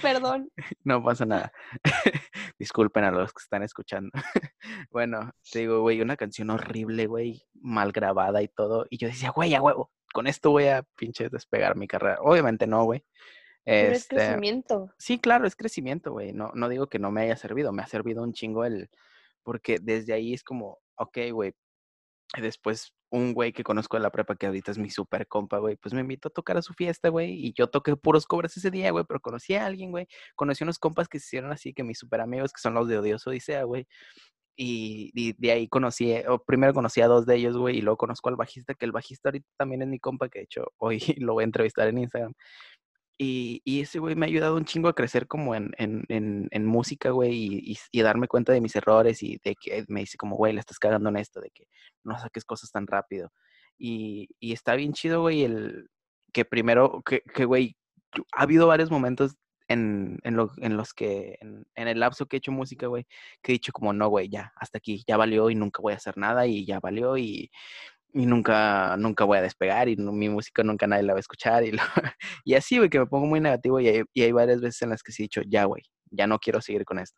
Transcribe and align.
Perdón. 0.01 0.51
no 0.83 1.01
pasa 1.03 1.25
nada, 1.25 1.51
disculpen 2.59 3.05
a 3.05 3.11
los 3.11 3.31
que 3.31 3.41
están 3.41 3.63
escuchando, 3.63 4.11
bueno, 4.91 5.31
te 5.51 5.59
digo, 5.59 5.81
güey, 5.81 6.01
una 6.01 6.17
canción 6.17 6.49
horrible, 6.49 7.07
güey, 7.07 7.41
mal 7.53 7.91
grabada 7.91 8.41
y 8.41 8.49
todo, 8.49 8.85
y 8.89 8.97
yo 8.97 9.07
decía, 9.07 9.31
güey, 9.31 9.55
a 9.55 9.61
huevo, 9.61 9.91
con 10.13 10.27
esto 10.27 10.51
voy 10.51 10.67
a 10.67 10.83
pinche 10.97 11.29
despegar 11.29 11.75
mi 11.75 11.87
carrera, 11.87 12.17
obviamente 12.21 12.67
no, 12.67 12.83
güey, 12.83 13.05
Pero 13.67 13.91
es 13.91 13.97
este, 13.99 14.15
crecimiento. 14.15 14.93
Sí, 14.97 15.19
claro, 15.19 15.45
es 15.45 15.55
crecimiento, 15.55 16.13
güey. 16.13 16.31
No, 16.31 16.51
no 16.53 16.69
digo 16.69 16.87
que 16.87 16.99
no 16.99 17.11
me 17.11 17.23
haya 17.23 17.35
servido, 17.35 17.73
me 17.73 17.83
ha 17.83 17.87
servido 17.87 18.23
un 18.23 18.31
chingo 18.31 18.63
el, 18.63 18.89
porque 19.43 19.77
desde 19.81 20.13
ahí 20.13 20.33
es 20.33 20.43
como, 20.43 20.79
ok, 20.95 21.17
güey. 21.33 21.53
Después 22.41 22.93
un 23.09 23.33
güey 23.33 23.53
que 23.53 23.63
conozco 23.63 23.97
de 23.97 24.03
la 24.03 24.09
prepa, 24.09 24.35
que 24.35 24.47
ahorita 24.47 24.71
es 24.71 24.77
mi 24.77 24.89
super 24.89 25.27
compa, 25.27 25.59
güey, 25.59 25.77
pues 25.77 25.93
me 25.93 26.01
invitó 26.01 26.29
a 26.29 26.31
tocar 26.31 26.57
a 26.57 26.61
su 26.61 26.73
fiesta, 26.73 27.09
güey, 27.09 27.33
y 27.33 27.53
yo 27.53 27.67
toqué 27.67 27.95
puros 27.95 28.25
cobras 28.25 28.55
ese 28.57 28.71
día, 28.71 28.91
güey, 28.91 29.05
pero 29.07 29.19
conocí 29.21 29.55
a 29.55 29.65
alguien, 29.65 29.91
güey. 29.91 30.07
Conocí 30.35 30.63
unos 30.63 30.79
compas 30.79 31.07
que 31.09 31.19
se 31.19 31.25
hicieron 31.27 31.51
así, 31.51 31.73
que 31.73 31.83
mis 31.83 31.99
super 31.99 32.21
amigos, 32.21 32.51
que 32.53 32.61
son 32.61 32.73
los 32.73 32.87
de 32.87 32.97
Odioso 32.99 33.29
Odisea, 33.31 33.63
güey. 33.63 33.85
Y, 34.57 35.11
y 35.13 35.33
de 35.37 35.51
ahí 35.51 35.67
conocí, 35.67 36.11
eh, 36.11 36.25
o 36.27 36.43
primero 36.43 36.73
conocí 36.73 37.01
a 37.01 37.07
dos 37.07 37.25
de 37.25 37.35
ellos, 37.35 37.57
güey, 37.57 37.77
y 37.77 37.81
luego 37.81 37.97
conozco 37.97 38.29
al 38.29 38.37
bajista, 38.37 38.73
que 38.75 38.85
el 38.85 38.91
bajista 38.91 39.29
ahorita 39.29 39.47
también 39.57 39.83
es 39.83 39.87
mi 39.87 39.99
compa, 39.99 40.29
que 40.29 40.39
de 40.39 40.45
hecho 40.45 40.65
hoy 40.77 40.99
lo 41.19 41.33
voy 41.33 41.43
a 41.43 41.45
entrevistar 41.45 41.87
en 41.89 41.99
Instagram. 41.99 42.33
Y, 43.19 43.61
ese 43.81 43.99
güey 43.99 44.15
me 44.15 44.25
ha 44.25 44.29
ayudado 44.29 44.55
un 44.57 44.65
chingo 44.65 44.89
a 44.89 44.93
crecer 44.93 45.27
como 45.27 45.55
en, 45.55 45.71
en, 45.77 46.05
en, 46.51 46.65
música, 46.65 47.09
güey, 47.09 47.33
y, 47.33 47.71
y, 47.73 47.77
y 47.91 48.01
darme 48.01 48.27
cuenta 48.27 48.53
de 48.53 48.61
mis 48.61 48.75
errores 48.75 49.23
y 49.23 49.39
de 49.43 49.55
que 49.55 49.85
me 49.87 50.01
dice 50.01 50.17
como, 50.17 50.35
güey, 50.35 50.53
le 50.53 50.59
estás 50.59 50.77
cagando 50.77 51.09
en 51.09 51.17
esto, 51.17 51.41
de 51.41 51.49
que 51.49 51.67
no 52.03 52.17
saques 52.19 52.45
cosas 52.45 52.71
tan 52.71 52.85
rápido. 52.85 53.31
Y, 53.77 54.29
está 54.41 54.75
bien 54.75 54.93
chido, 54.93 55.21
güey, 55.21 55.43
el 55.43 55.89
que 56.33 56.45
primero, 56.45 57.01
que, 57.03 57.21
que 57.33 57.45
güey, 57.45 57.75
ha 58.33 58.43
habido 58.43 58.67
varios 58.67 58.91
momentos 58.91 59.35
en, 59.67 60.19
en, 60.23 60.35
lo- 60.35 60.51
en 60.57 60.77
los 60.77 60.93
que, 60.93 61.37
en, 61.41 61.65
en 61.75 61.87
el 61.87 61.99
lapso 61.99 62.27
que 62.27 62.37
he 62.37 62.39
hecho 62.39 62.51
música, 62.51 62.87
güey, 62.87 63.05
que 63.41 63.51
he 63.51 63.53
dicho 63.53 63.71
como, 63.73 63.93
no, 63.93 64.09
güey, 64.09 64.29
ya, 64.29 64.53
hasta 64.57 64.77
aquí, 64.77 65.03
ya 65.07 65.17
valió 65.17 65.49
y 65.49 65.55
nunca 65.55 65.81
voy 65.81 65.93
a 65.93 65.97
hacer 65.97 66.17
nada 66.17 66.45
y 66.47 66.65
ya 66.65 66.79
valió 66.79 67.17
y, 67.17 67.49
y 68.13 68.25
nunca, 68.25 68.95
nunca 68.97 69.25
voy 69.25 69.37
a 69.37 69.41
despegar 69.41 69.89
y 69.89 69.97
mi 69.97 70.29
música 70.29 70.63
nunca 70.63 70.87
nadie 70.87 71.03
la 71.03 71.13
va 71.13 71.19
a 71.19 71.21
escuchar 71.21 71.63
y, 71.63 71.71
lo- 71.71 71.81
y 72.45 72.55
así, 72.55 72.77
güey, 72.77 72.89
que 72.89 72.99
me 72.99 73.07
pongo 73.07 73.27
muy 73.27 73.39
negativo 73.41 73.79
y 73.79 73.87
hay, 73.89 74.03
y 74.13 74.21
hay 74.23 74.31
varias 74.31 74.61
veces 74.61 74.81
en 74.83 74.89
las 74.91 75.03
que 75.03 75.11
sí 75.11 75.23
he 75.23 75.25
dicho, 75.25 75.41
ya, 75.47 75.65
güey, 75.65 75.83
ya 76.11 76.27
no 76.27 76.39
quiero 76.39 76.61
seguir 76.61 76.85
con 76.85 76.99
esto. 76.99 77.17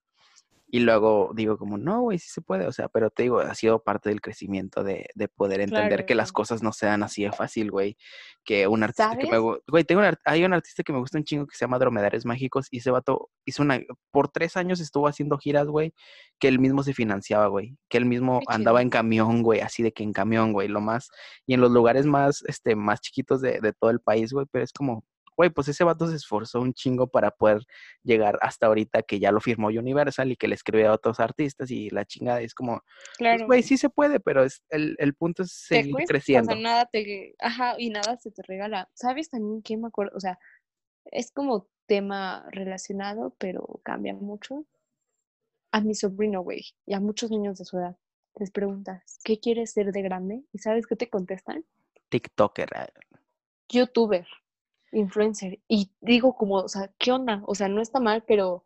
Y 0.71 0.81
luego 0.81 1.31
digo 1.33 1.57
como, 1.57 1.79
no, 1.79 2.01
güey, 2.01 2.19
sí 2.19 2.29
se 2.29 2.41
puede, 2.41 2.67
o 2.67 2.71
sea, 2.71 2.89
pero 2.89 3.09
te 3.09 3.23
digo, 3.23 3.39
ha 3.39 3.55
sido 3.55 3.81
parte 3.81 4.09
del 4.09 4.21
crecimiento 4.21 4.83
de, 4.83 5.07
de 5.15 5.27
poder 5.27 5.61
entender 5.61 6.05
que 6.05 6.13
las 6.13 6.31
cosas 6.31 6.61
no 6.61 6.73
se 6.73 6.85
dan 6.85 7.01
así 7.01 7.23
de 7.23 7.31
fácil, 7.31 7.71
güey. 7.71 7.97
Que 8.43 8.67
un 8.67 8.83
artista 8.83 9.17
que 9.17 9.27
me... 9.27 9.39
Güey, 9.39 9.83
tengo 9.83 10.01
un 10.01 10.15
hay 10.25 10.45
un 10.45 10.53
artista 10.53 10.83
que 10.83 10.93
me 10.93 10.99
gusta 10.99 11.17
un 11.17 11.23
chingo 11.23 11.47
que 11.47 11.55
se 11.55 11.65
llama 11.65 11.79
Dromedarios 11.79 12.23
Mágicos 12.23 12.67
y 12.69 12.77
ese 12.77 12.91
vato 12.91 13.31
hizo 13.45 13.63
una... 13.63 13.79
Por 14.11 14.29
tres 14.29 14.57
años 14.57 14.79
estuvo 14.79 15.07
haciendo 15.07 15.39
giras, 15.39 15.65
güey, 15.67 15.91
que 16.39 16.47
él 16.47 16.59
mismo 16.59 16.83
se 16.83 16.93
financiaba, 16.93 17.47
güey. 17.47 17.75
Que 17.89 17.97
él 17.97 18.05
mismo 18.05 18.39
andaba 18.45 18.83
en 18.83 18.91
camión, 18.91 19.41
güey, 19.41 19.61
así 19.61 19.81
de 19.81 19.91
que 19.91 20.03
en 20.03 20.13
camión, 20.13 20.53
güey, 20.53 20.67
lo 20.67 20.81
más... 20.81 21.09
Y 21.47 21.55
en 21.55 21.61
los 21.61 21.71
lugares 21.71 22.05
más, 22.05 22.43
este, 22.47 22.75
más 22.75 23.01
chiquitos 23.01 23.41
de, 23.41 23.59
de 23.59 23.73
todo 23.73 23.89
el 23.89 24.01
país, 24.01 24.31
güey, 24.33 24.45
pero 24.51 24.63
es 24.63 24.71
como... 24.71 25.03
Güey, 25.39 25.51
pues 25.51 25.69
ese 25.69 25.85
vato 25.85 26.05
se 26.05 26.17
esforzó 26.17 26.59
un 26.59 26.73
chingo 26.73 27.07
para 27.07 27.31
poder 27.31 27.61
llegar 28.03 28.37
hasta 28.41 28.67
ahorita 28.67 29.03
que 29.03 29.21
ya 29.21 29.31
lo 29.31 29.39
firmó 29.39 29.67
Universal 29.67 30.29
y 30.33 30.35
que 30.35 30.49
le 30.49 30.55
escribe 30.55 30.85
a 30.85 30.91
otros 30.91 31.21
artistas 31.21 31.71
y 31.71 31.89
la 31.91 32.03
chingada 32.03 32.41
es 32.41 32.53
como, 32.53 32.81
pues, 32.81 33.17
Claro. 33.17 33.45
güey, 33.45 33.63
sí 33.63 33.77
se 33.77 33.89
puede, 33.89 34.19
pero 34.19 34.43
es, 34.43 34.61
el, 34.67 34.97
el 34.99 35.13
punto 35.13 35.43
es 35.43 35.53
seguir 35.53 35.93
cuesta, 35.93 36.11
creciendo. 36.11 36.51
o 36.51 36.55
sea, 36.55 36.61
nada 36.61 36.85
te, 36.91 37.35
ajá, 37.39 37.75
y 37.77 37.89
nada 37.89 38.17
se 38.17 38.31
te 38.31 38.41
regala. 38.41 38.89
¿Sabes 38.93 39.29
también 39.29 39.61
qué 39.61 39.77
me 39.77 39.87
acuerdo? 39.87 40.11
O 40.17 40.19
sea, 40.19 40.37
es 41.05 41.31
como 41.31 41.69
tema 41.85 42.45
relacionado, 42.51 43.33
pero 43.39 43.79
cambia 43.85 44.13
mucho. 44.13 44.65
A 45.71 45.79
mi 45.79 45.95
sobrino, 45.95 46.41
güey, 46.41 46.65
y 46.85 46.95
a 46.95 46.99
muchos 46.99 47.31
niños 47.31 47.59
de 47.59 47.63
su 47.63 47.77
edad, 47.77 47.95
les 48.35 48.51
preguntas, 48.51 49.19
¿qué 49.23 49.39
quieres 49.39 49.71
ser 49.71 49.93
de 49.93 50.01
grande? 50.01 50.43
¿Y 50.51 50.57
sabes 50.57 50.85
qué 50.85 50.97
te 50.97 51.09
contestan? 51.09 51.63
TikToker. 52.09 52.67
ah, 52.75 52.89
youtuber, 53.69 54.27
influencer. 54.91 55.59
Y 55.67 55.91
digo 56.01 56.35
como, 56.35 56.55
o 56.55 56.67
sea, 56.67 56.91
¿qué 56.97 57.11
onda? 57.11 57.43
O 57.45 57.55
sea, 57.55 57.67
no 57.67 57.81
está 57.81 57.99
mal, 57.99 58.23
pero 58.27 58.63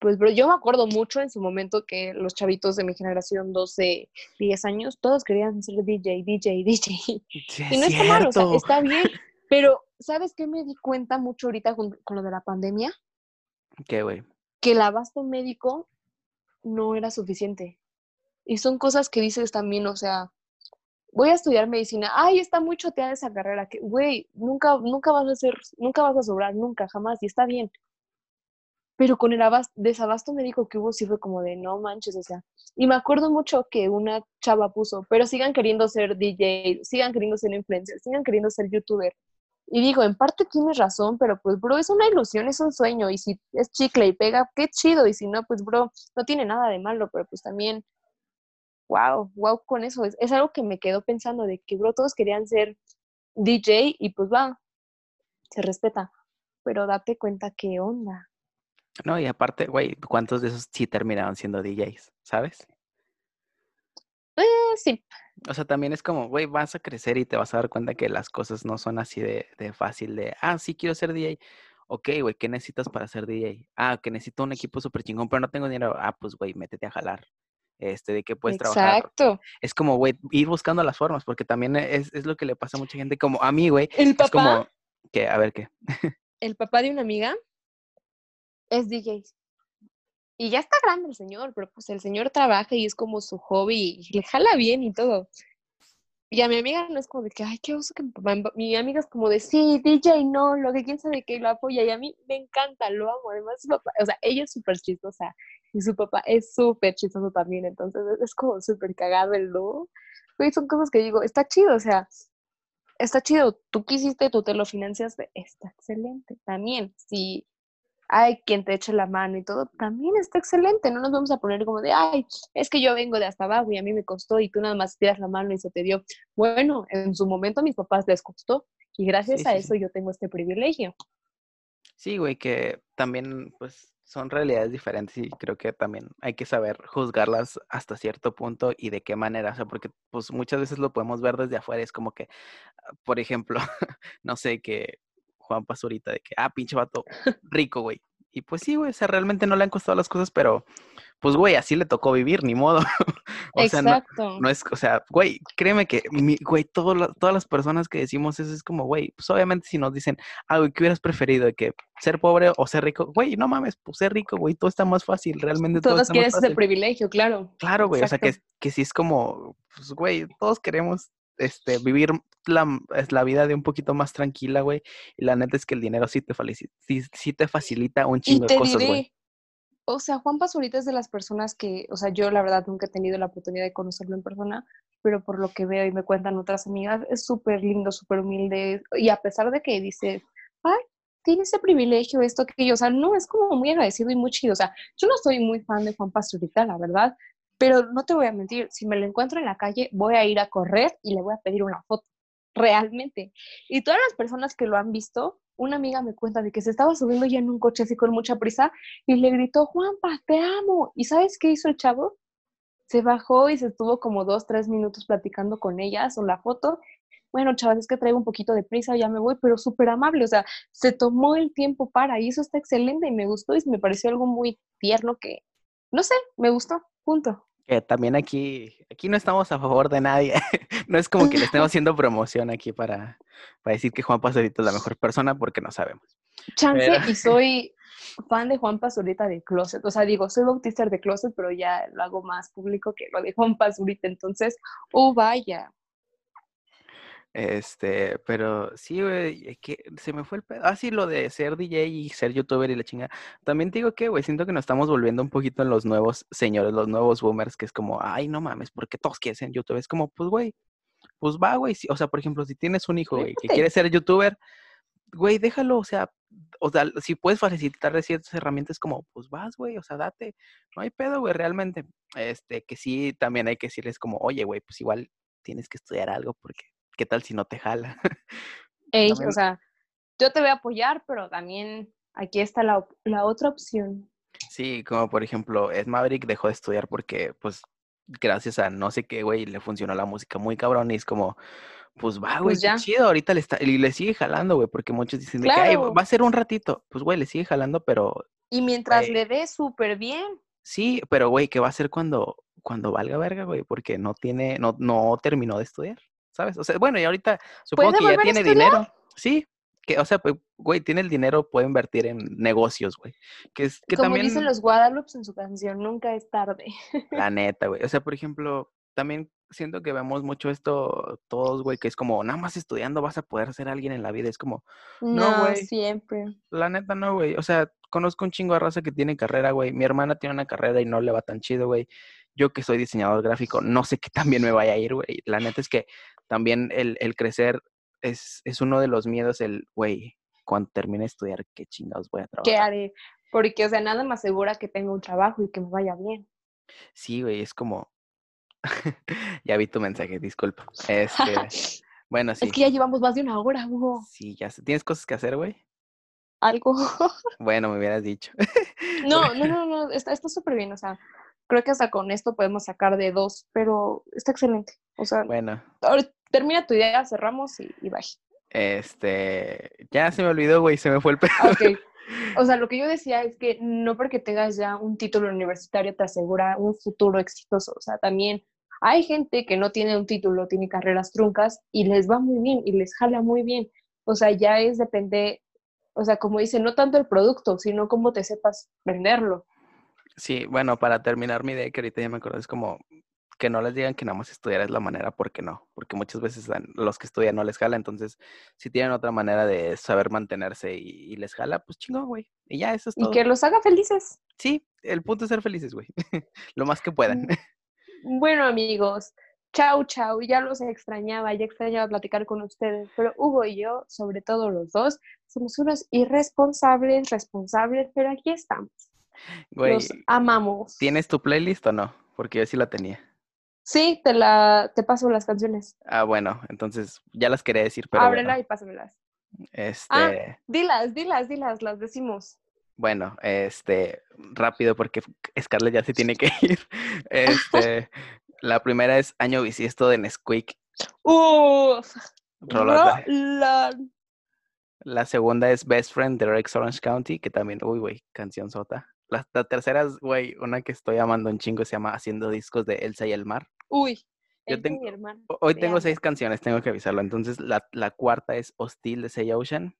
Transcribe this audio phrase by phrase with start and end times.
[0.00, 3.52] pues, bro, yo me acuerdo mucho en su momento que los chavitos de mi generación,
[3.52, 7.22] 12, 10 años, todos querían ser DJ, DJ, DJ.
[7.48, 9.04] Sí, Y no es está mal, o sea, está bien.
[9.50, 12.92] Pero, ¿sabes qué me di cuenta mucho ahorita con, con lo de la pandemia?
[13.86, 14.22] ¿Qué, güey?
[14.60, 15.88] Que el abasto médico
[16.62, 17.78] no era suficiente.
[18.44, 20.32] Y son cosas que dices también, o sea,
[21.12, 22.10] voy a estudiar medicina.
[22.14, 23.66] Ay, está muy choteada esa carrera.
[23.68, 27.22] Que, güey, nunca, nunca vas a ser, nunca vas a sobrar, nunca, jamás.
[27.22, 27.70] Y está bien.
[28.96, 32.22] Pero con el abas- desabasto médico que hubo, sí fue como de no manches, o
[32.22, 32.42] sea.
[32.76, 37.36] Y me acuerdo mucho que una chava puso, pero sigan queriendo ser DJ, sigan queriendo
[37.38, 39.14] ser influencer, sigan queriendo ser youtuber.
[39.68, 43.10] Y digo, en parte tienes razón, pero pues, bro, es una ilusión, es un sueño.
[43.10, 45.06] Y si es chicle y pega, qué chido.
[45.06, 47.84] Y si no, pues, bro, no tiene nada de malo, pero pues también,
[48.90, 50.04] wow, wow con eso.
[50.04, 52.76] Es, es algo que me quedó pensando de que, bro, todos querían ser
[53.36, 54.60] DJ y pues va,
[55.50, 56.12] se respeta.
[56.64, 58.28] Pero date cuenta qué onda.
[59.04, 62.12] No, y aparte, güey, ¿cuántos de esos sí terminaron siendo DJs?
[62.22, 62.66] ¿Sabes?
[64.36, 64.44] Eh,
[64.76, 65.04] sí,
[65.48, 67.94] O sea, también es como, güey, vas a crecer y te vas a dar cuenta
[67.94, 71.38] que las cosas no son así de, de fácil, de, ah, sí quiero ser DJ.
[71.86, 73.68] Ok, güey, ¿qué necesitas para ser DJ?
[73.76, 75.94] Ah, que necesito un equipo súper chingón, pero no tengo dinero.
[75.98, 77.26] Ah, pues, güey, métete a jalar.
[77.80, 78.98] Este, de que puedes trabajar.
[78.98, 79.40] exacto.
[79.62, 82.76] Es como, güey, ir buscando las formas, porque también es, es lo que le pasa
[82.76, 84.68] a mucha gente, como a mí, güey, El es papá, como,
[85.10, 85.68] que, a ver, ¿qué?
[86.40, 87.34] el papá de una amiga
[88.68, 89.24] es DJ.
[90.36, 93.38] Y ya está grande el señor, pero pues el señor trabaja y es como su
[93.38, 95.28] hobby y le jala bien y todo.
[96.30, 98.36] Y a mi amiga no es como de que, ay, qué oso que mi papá.
[98.54, 101.82] Mi amiga es como de, sí, DJ, no, lo que quién sabe que lo apoya.
[101.82, 103.30] Y a mí me encanta, lo amo.
[103.32, 105.34] Además, su papá, o sea, ella es súper chistosa
[105.72, 107.64] y su papá es súper chistoso también.
[107.66, 109.52] Entonces es- como súper cagado el.
[110.38, 112.08] Güey, son cosas que digo, está chido, o sea,
[112.98, 113.58] está chido.
[113.70, 116.36] Tú quisiste, tú te lo financiaste, está excelente.
[116.44, 117.46] También, si
[118.08, 120.90] hay quien te eche la mano y todo, también está excelente.
[120.90, 123.70] No nos vamos a poner como de, ay, es que yo vengo de hasta abajo
[123.72, 125.82] y a mí me costó y tú nada más tiras la mano y se te
[125.82, 126.04] dio.
[126.36, 128.66] Bueno, en su momento a mis papás les costó
[128.96, 129.80] y gracias Sí, a sí, eso sí.
[129.80, 130.94] yo tengo este privilegio.
[131.96, 136.84] Sí, güey, que también, pues, son realidades diferentes y creo que también hay que saber
[136.84, 140.92] juzgarlas hasta cierto punto y de qué manera, o sea, porque, pues, muchas veces lo
[140.92, 142.28] podemos ver desde afuera, es como que,
[142.78, 143.60] ah, por ejemplo,
[144.24, 144.98] no sé, que
[145.38, 147.04] Juan pasó ahorita de que, ah, pinche vato
[147.44, 148.02] rico, güey.
[148.32, 150.64] Y pues sí, güey, o sea, realmente no le han costado las cosas, pero,
[151.18, 152.78] pues, güey, así le tocó vivir, ni modo.
[153.54, 154.40] o sea, no, Exacto.
[154.40, 157.98] no es, o sea, güey, créeme que, mi- güey, todo la- todas las personas que
[157.98, 160.16] decimos eso es como, güey, pues obviamente si nos dicen,
[160.48, 161.46] ah, güey, ¿qué hubieras preferido?
[161.46, 163.10] ¿De que ser pobre o ser rico?
[163.14, 166.14] Güey, no mames, pues ser rico, güey, todo está más fácil, realmente todo Todos está
[166.14, 167.52] más quieren ese privilegio, claro.
[167.58, 172.10] Claro, güey, o sea, que, que sí es como, pues, güey, todos queremos, este, vivir
[172.46, 174.82] la, es la vida de un poquito más tranquila, güey,
[175.16, 178.46] y la neta es que el dinero sí te, sí, sí te facilita un chingo
[178.46, 179.12] de cosas, güey.
[179.84, 182.86] o sea, Juan Pazurita es de las personas que, o sea, yo la verdad nunca
[182.86, 184.64] he tenido la oportunidad de conocerlo en persona,
[185.02, 188.82] pero por lo que veo y me cuentan otras amigas, es súper lindo, súper humilde,
[188.92, 190.22] y a pesar de que dice,
[190.62, 190.80] ay,
[191.22, 194.52] tiene ese privilegio, esto, aquello, o sea, no, es como muy agradecido y muy chido,
[194.52, 197.16] o sea, yo no soy muy fan de Juan Pazurita, la verdad,
[197.60, 200.24] pero no te voy a mentir, si me lo encuentro en la calle, voy a
[200.24, 202.06] ir a correr y le voy a pedir una foto,
[202.54, 203.34] realmente.
[203.68, 206.70] Y todas las personas que lo han visto, una amiga me cuenta de que se
[206.70, 208.72] estaba subiendo ya en un coche así con mucha prisa
[209.06, 210.92] y le gritó, Juanpa, te amo.
[210.94, 212.16] ¿Y sabes qué hizo el chavo?
[212.86, 216.80] Se bajó y se estuvo como dos, tres minutos platicando con ellas o la foto.
[217.30, 220.24] Bueno, chavas, es que traigo un poquito de prisa, ya me voy, pero súper amable,
[220.24, 223.62] o sea, se tomó el tiempo para y eso está excelente y me gustó y
[223.66, 225.40] me pareció algo muy tierno que,
[225.92, 227.49] no sé, me gustó, punto.
[227.70, 230.34] Que también aquí, aquí no estamos a favor de nadie.
[230.88, 233.16] no es como que le estemos haciendo promoción aquí para,
[233.62, 236.02] para decir que Juan Pazurito es la mejor persona porque no sabemos.
[236.56, 237.74] Chance Pero- y soy
[238.28, 239.84] fan de Juan Pazurita de Closet.
[239.84, 243.22] O sea, digo, soy bautista de Closet, pero ya lo hago más público que lo
[243.22, 244.08] de Juan Pazurita.
[244.08, 244.56] Entonces,
[244.92, 245.72] oh, vaya.
[247.32, 250.62] Este, pero sí, güey, que se me fue el pedo.
[250.64, 253.10] Ah, sí, lo de ser DJ y ser youtuber y la chingada.
[253.44, 256.26] También te digo que, güey, siento que nos estamos volviendo un poquito en los nuevos
[256.30, 259.78] señores, los nuevos boomers, que es como, ay, no mames, porque todos quieren ser youtuber.
[259.78, 260.54] Es como, pues, güey,
[261.18, 261.76] pues va, güey.
[261.88, 264.36] o sea, por ejemplo, si tienes un hijo, güey, que quiere ser youtuber,
[265.12, 266.10] güey, déjalo, o sea,
[266.60, 270.34] o sea, si puedes facilitarle ciertas herramientas como, pues vas, güey, o sea, date,
[270.76, 271.84] no hay pedo, güey, realmente.
[272.16, 275.10] Este, que sí, también hay que decirles como, oye, güey, pues igual
[275.42, 276.64] tienes que estudiar algo, porque,
[276.96, 277.96] ¿qué tal si no te jala?
[278.92, 279.60] Ey, o sea,
[280.18, 284.10] yo te voy a apoyar, pero también aquí está la, la otra opción.
[284.48, 287.62] Sí, como por ejemplo, Ed Maverick dejó de estudiar porque, pues,
[288.06, 291.36] gracias a no sé qué, güey, le funcionó la música muy cabrón y es como,
[291.94, 294.92] pues va, güey, Pues qué chido, ahorita le está, y le sigue jalando, güey, porque
[294.92, 298.24] muchos dicen que, "Ay, va a ser un ratito, pues, güey, le sigue jalando, pero
[298.50, 300.26] Y mientras le dé súper bien,
[300.62, 303.62] sí, pero, güey, ¿qué va a hacer cuando, cuando valga verga, güey?
[303.62, 305.98] Porque no tiene, no, no terminó de estudiar,
[306.40, 306.58] ¿sabes?
[306.58, 309.46] O sea, bueno, y ahorita supongo ¿Puede que ya tiene dinero, sí,
[309.86, 313.14] que, o sea, pues, güey, tiene el dinero, puede invertir en negocios, güey,
[313.54, 314.26] que es, que como también...
[314.26, 316.64] dicen los Guadalupe en su canción, nunca es tarde.
[317.10, 317.82] La neta, güey.
[317.82, 322.22] O sea, por ejemplo, también siento que vemos mucho esto todos, güey, que es como,
[322.22, 324.28] nada más estudiando vas a poder ser alguien en la vida.
[324.28, 324.64] Es como,
[325.00, 325.56] No, No, güey.
[325.56, 326.24] siempre.
[326.50, 327.34] la neta no, güey.
[327.36, 329.72] O sea, conozco un chingo de raza que tiene carrera, güey.
[329.72, 331.88] Mi hermana tiene una carrera y no le va tan chido, güey.
[332.34, 335.20] Yo que soy diseñador gráfico, no sé qué también me vaya a ir, güey.
[335.24, 335.86] La neta es que
[336.30, 337.60] también el, el crecer
[338.02, 342.22] es, es uno de los miedos, el, güey, cuando termine de estudiar, qué chingados voy
[342.22, 342.68] a ¿Qué trabajar.
[342.68, 342.92] haré?
[343.32, 346.28] Porque, o sea, nada me asegura que tenga un trabajo y que me vaya bien.
[346.94, 347.90] Sí, güey, es como...
[349.44, 350.66] ya vi tu mensaje, disculpa.
[350.86, 351.34] Este,
[352.08, 352.46] bueno, sí.
[352.46, 354.04] Es que ya llevamos más de una hora, Hugo.
[354.08, 354.62] Sí, ya sé.
[354.62, 355.56] ¿Tienes cosas que hacer, güey?
[356.40, 356.74] Algo.
[357.40, 358.30] Bueno, me hubieras dicho.
[359.08, 360.70] No, no, no, no, está está súper bien.
[360.72, 360.98] O sea,
[361.48, 364.74] creo que hasta con esto podemos sacar de dos, pero está excelente.
[364.96, 365.62] O sea, Bueno,
[366.30, 368.00] termina tu idea, cerramos y, y bye.
[368.50, 371.30] este, ya se me olvidó, güey, se me fue el pedo.
[371.40, 371.62] Ah, Ok.
[372.36, 375.94] O sea, lo que yo decía es que no porque tengas ya un título universitario
[375.94, 377.72] te asegura un futuro exitoso.
[377.76, 378.42] O sea, también
[378.80, 382.62] hay gente que no tiene un título, tiene carreras truncas y les va muy bien
[382.64, 383.70] y les jala muy bien.
[384.02, 385.40] O sea, ya es depende,
[385.92, 389.46] o sea, como dice, no tanto el producto, sino cómo te sepas venderlo.
[390.16, 392.78] Sí, bueno, para terminar mi idea, que ahorita ya me acuerdo, es como
[393.40, 396.20] que no les digan que nada más estudiar es la manera, porque no, porque muchas
[396.20, 398.18] veces los que estudian no les jala, entonces
[398.56, 402.30] si tienen otra manera de saber mantenerse y, y les jala, pues chingón, güey.
[402.46, 404.20] Y ya, eso es Y que los haga felices.
[404.38, 405.86] Sí, el punto es ser felices, güey.
[406.54, 407.26] Lo más que puedan.
[408.02, 409.14] Bueno, amigos,
[409.54, 410.20] chau, chau.
[410.20, 414.70] Ya los extrañaba, ya extrañaba platicar con ustedes, pero Hugo y yo, sobre todo los
[414.72, 418.70] dos, somos unos irresponsables, responsables, pero aquí estamos.
[419.50, 420.76] Güey, Los amamos.
[420.76, 421.94] ¿tienes tu playlist o no?
[422.16, 423.09] Porque yo sí la tenía.
[423.72, 425.76] Sí, te la te paso las canciones.
[425.84, 428.96] Ah, bueno, entonces ya las quería decir, pero Ábrela bueno, y pásamelas.
[429.52, 432.36] este, Dilas, dilas, dilas, las decimos.
[432.76, 434.02] bueno, este,
[434.32, 435.02] rápido porque
[435.40, 436.58] Scarlett ya se tiene que ir.
[437.10, 437.88] Este,
[438.42, 440.56] la primera es Año Bisiesto de Nesquik.
[441.02, 441.94] Uf,
[442.40, 443.04] Rolota.
[443.06, 443.92] Roland.
[444.80, 448.88] La segunda es Best Friend de Rex Orange County, que también, uy, güey, canción sota.
[449.06, 452.66] La, la tercera es, güey, una que estoy amando un chingo, se llama Haciendo Discos
[452.66, 453.46] de Elsa y el Mar.
[453.70, 453.94] Uy,
[454.46, 454.80] Yo tengo-
[455.40, 457.00] Hoy te tengo seis canciones, tengo que avisarlo.
[457.00, 459.76] Entonces, la, la cuarta es Hostil de Say Ocean.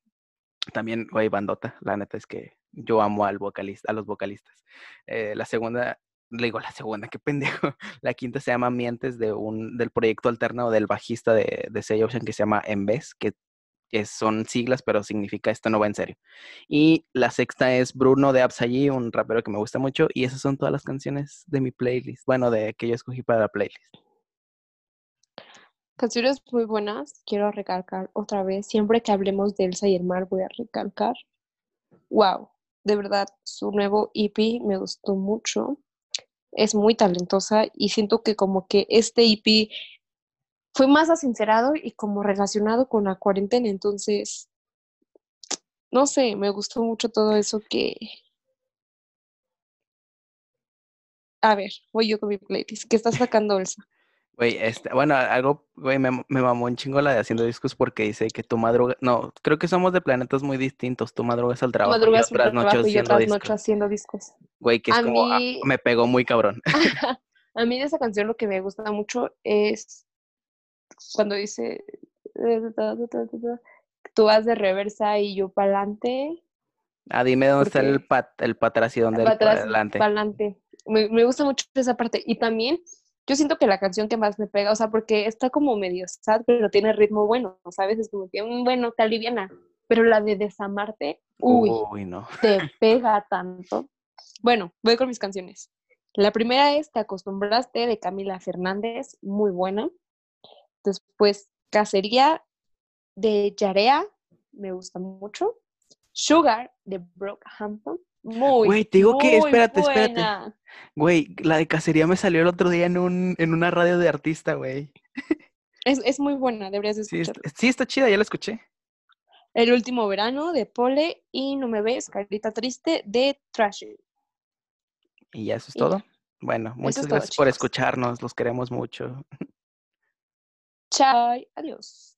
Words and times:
También, 0.72 1.06
güey, 1.10 1.28
bandota. 1.28 1.76
La 1.80 1.96
neta 1.96 2.16
es 2.16 2.26
que 2.26 2.52
yo 2.72 3.02
amo 3.02 3.24
al 3.24 3.38
vocalista, 3.38 3.90
a 3.90 3.94
los 3.94 4.06
vocalistas. 4.06 4.62
Eh, 5.06 5.32
la 5.34 5.44
segunda, 5.44 5.98
le 6.30 6.44
digo 6.44 6.60
la 6.60 6.70
segunda, 6.70 7.08
qué 7.08 7.18
pendejo. 7.18 7.74
La 8.02 8.14
quinta 8.14 8.38
se 8.40 8.52
llama 8.52 8.70
Mientes 8.70 9.18
de 9.18 9.32
un, 9.32 9.76
del 9.76 9.90
proyecto 9.90 10.28
alterno 10.28 10.70
del 10.70 10.86
bajista 10.86 11.34
de, 11.34 11.66
de 11.70 11.82
Say 11.82 12.02
Ocean 12.02 12.24
que 12.24 12.32
se 12.32 12.42
llama 12.44 12.62
En 12.64 12.86
Vez, 12.86 13.14
que 13.14 13.32
es- 13.92 14.10
son 14.10 14.46
siglas, 14.46 14.82
pero 14.82 15.02
significa 15.02 15.50
esto 15.50 15.70
no 15.70 15.80
va 15.80 15.86
en 15.86 15.94
serio. 15.94 16.16
Y 16.68 17.06
la 17.12 17.30
sexta 17.30 17.74
es 17.74 17.94
Bruno 17.94 18.32
de 18.32 18.42
Absayi, 18.42 18.90
un 18.90 19.12
rapero 19.12 19.42
que 19.42 19.50
me 19.50 19.58
gusta 19.58 19.78
mucho. 19.78 20.08
Y 20.14 20.24
esas 20.24 20.40
son 20.40 20.56
todas 20.56 20.72
las 20.72 20.84
canciones 20.84 21.44
de 21.46 21.60
mi 21.60 21.70
playlist. 21.70 22.24
Bueno, 22.26 22.50
de 22.50 22.74
que 22.74 22.88
yo 22.88 22.94
escogí 22.94 23.22
para 23.22 23.40
la 23.40 23.48
playlist. 23.48 23.82
Canciones 25.96 26.42
muy 26.50 26.64
buenas, 26.64 27.22
quiero 27.26 27.50
recalcar 27.50 28.10
otra 28.14 28.42
vez, 28.42 28.66
siempre 28.66 29.02
que 29.02 29.12
hablemos 29.12 29.54
de 29.56 29.66
Elsa 29.66 29.86
y 29.86 29.96
el 29.96 30.04
mar 30.04 30.26
voy 30.30 30.40
a 30.40 30.48
recalcar, 30.56 31.14
wow, 32.08 32.48
de 32.84 32.96
verdad, 32.96 33.28
su 33.44 33.70
nuevo 33.70 34.10
EP 34.14 34.60
me 34.64 34.78
gustó 34.78 35.14
mucho, 35.14 35.78
es 36.52 36.74
muy 36.74 36.94
talentosa 36.94 37.66
y 37.74 37.90
siento 37.90 38.22
que 38.22 38.34
como 38.34 38.66
que 38.66 38.86
este 38.88 39.30
EP 39.30 39.68
fue 40.74 40.86
más 40.86 41.10
asincerado 41.10 41.72
y 41.74 41.92
como 41.92 42.22
relacionado 42.22 42.88
con 42.88 43.04
la 43.04 43.16
cuarentena, 43.16 43.68
entonces, 43.68 44.48
no 45.90 46.06
sé, 46.06 46.36
me 46.36 46.50
gustó 46.50 46.82
mucho 46.82 47.08
todo 47.08 47.36
eso 47.36 47.60
que... 47.68 47.96
A 51.42 51.54
ver, 51.54 51.70
voy 51.92 52.08
yo 52.08 52.20
con 52.20 52.28
mi 52.28 52.38
playlist, 52.38 52.88
¿qué 52.88 52.96
está 52.96 53.12
sacando 53.12 53.58
Elsa? 53.58 53.82
Güey, 54.40 54.56
este, 54.56 54.88
bueno, 54.94 55.14
algo, 55.16 55.66
güey, 55.74 55.98
me, 55.98 56.24
me 56.28 56.40
mamó 56.40 56.64
un 56.64 56.74
chingo 56.74 57.02
la 57.02 57.12
de 57.12 57.18
haciendo 57.18 57.44
discos 57.44 57.74
porque 57.74 58.04
dice 58.04 58.26
que 58.28 58.42
tu 58.42 58.56
madruga, 58.56 58.96
no, 59.02 59.34
creo 59.42 59.58
que 59.58 59.68
somos 59.68 59.92
de 59.92 60.00
planetas 60.00 60.42
muy 60.42 60.56
distintos, 60.56 61.12
tu 61.12 61.24
madrugas 61.24 61.62
al 61.62 61.72
trabajo 61.72 61.98
Madrugas 61.98 62.30
y 62.30 62.34
otras 62.34 62.54
noches 62.54 62.80
haciendo 62.80 63.18
discos. 63.18 63.34
noches 63.34 63.50
haciendo 63.50 63.88
discos. 63.90 64.32
Güey, 64.58 64.80
que 64.80 64.92
es 64.92 64.96
A 64.96 65.02
como, 65.02 65.26
ah, 65.26 65.40
me 65.64 65.76
pegó 65.76 66.06
muy 66.06 66.24
cabrón. 66.24 66.62
A 67.54 67.66
mí 67.66 67.78
de 67.78 67.84
esa 67.84 67.98
canción 67.98 68.28
lo 68.28 68.36
que 68.38 68.46
me 68.46 68.62
gusta 68.62 68.90
mucho 68.90 69.30
es 69.44 70.06
cuando 71.14 71.34
dice 71.34 71.84
tú 74.14 74.24
vas 74.24 74.44
de 74.44 74.54
reversa 74.54 75.18
y 75.18 75.34
yo 75.34 75.48
para 75.48 75.78
adelante. 75.78 76.42
Ah, 77.08 77.24
dime 77.24 77.48
dónde 77.48 77.68
está 77.68 77.80
el 77.80 78.04
pat, 78.06 78.40
el 78.40 78.56
patracidón 78.56 79.14
del 79.14 79.24
para 79.24 79.38
por 79.38 79.48
atrás, 79.48 79.64
adelante. 79.64 79.98
para 79.98 80.06
adelante. 80.06 80.56
Me, 80.86 81.08
me 81.08 81.24
gusta 81.24 81.44
mucho 81.44 81.66
esa 81.74 81.96
parte. 81.96 82.22
Y 82.24 82.38
también, 82.38 82.80
yo 83.26 83.36
siento 83.36 83.58
que 83.58 83.66
la 83.66 83.78
canción 83.78 84.08
que 84.08 84.16
más 84.16 84.38
me 84.38 84.46
pega, 84.46 84.72
o 84.72 84.76
sea, 84.76 84.90
porque 84.90 85.26
está 85.26 85.50
como 85.50 85.76
medio 85.76 86.06
sad, 86.08 86.42
pero 86.46 86.70
tiene 86.70 86.92
ritmo 86.92 87.26
bueno, 87.26 87.58
¿sabes? 87.70 87.98
Es 87.98 88.10
como 88.10 88.28
que, 88.30 88.42
bueno, 88.42 88.92
te 88.92 89.02
aliviana. 89.02 89.50
Pero 89.88 90.04
la 90.04 90.20
de 90.20 90.36
Desamarte, 90.36 91.20
uy, 91.40 91.70
Uy, 91.90 92.04
no. 92.04 92.28
te 92.40 92.60
pega 92.78 93.26
tanto. 93.28 93.88
Bueno, 94.40 94.72
voy 94.82 94.96
con 94.96 95.08
mis 95.08 95.18
canciones. 95.18 95.70
La 96.14 96.30
primera 96.32 96.76
es 96.76 96.92
Te 96.92 97.00
acostumbraste 97.00 97.86
de 97.86 97.98
Camila 97.98 98.38
Fernández, 98.38 99.16
muy 99.20 99.50
buena. 99.50 99.88
Después, 100.84 101.50
Cacería 101.70 102.44
de 103.16 103.54
Yarea, 103.56 104.06
me 104.52 104.72
gusta 104.72 104.98
mucho. 104.98 105.56
Sugar 106.12 106.72
de 106.84 106.98
Brockhampton, 107.14 107.98
muy 108.22 108.66
Güey, 108.66 108.84
te 108.84 108.98
digo 108.98 109.16
que- 109.18 109.38
muy 109.38 109.48
espérate, 109.50 109.80
espérate. 109.80 110.12
buena. 110.14 110.56
Güey, 110.96 111.34
la 111.42 111.56
de 111.58 111.66
cacería 111.68 112.06
me 112.06 112.16
salió 112.16 112.42
el 112.42 112.46
otro 112.48 112.68
día 112.68 112.86
en 112.86 112.98
un, 112.98 113.34
en 113.38 113.52
una 113.54 113.70
radio 113.70 113.98
de 113.98 114.08
artista, 114.08 114.54
güey. 114.54 114.92
Es, 115.84 116.00
es 116.04 116.20
muy 116.20 116.34
buena, 116.34 116.70
deberías 116.70 116.96
Sí, 116.96 117.20
escucharla. 117.20 117.42
está, 117.44 117.60
sí, 117.60 117.68
está 117.68 117.86
chida, 117.86 118.08
ya 118.10 118.16
la 118.16 118.22
escuché. 118.22 118.60
El 119.54 119.72
último 119.72 120.06
verano 120.08 120.52
de 120.52 120.66
Pole 120.66 121.24
y 121.32 121.56
No 121.56 121.66
me 121.68 121.80
ves, 121.82 122.08
Carita 122.10 122.52
Triste 122.52 123.02
de 123.06 123.40
Trashy. 123.50 123.96
Y 125.32 125.46
ya 125.46 125.56
eso 125.56 125.66
es 125.70 125.76
Y 125.76 125.78
ya. 125.78 125.84
todo. 125.86 126.02
Bueno, 126.40 126.74
muchas 126.76 126.98
es 126.98 127.02
todo, 127.08 127.14
gracias 127.16 127.36
por 127.36 127.48
escucharnos, 127.48 128.20
los 128.22 128.34
queremos 128.34 128.70
mucho. 128.70 129.24
Chao, 130.90 131.40
adiós. 131.56 132.09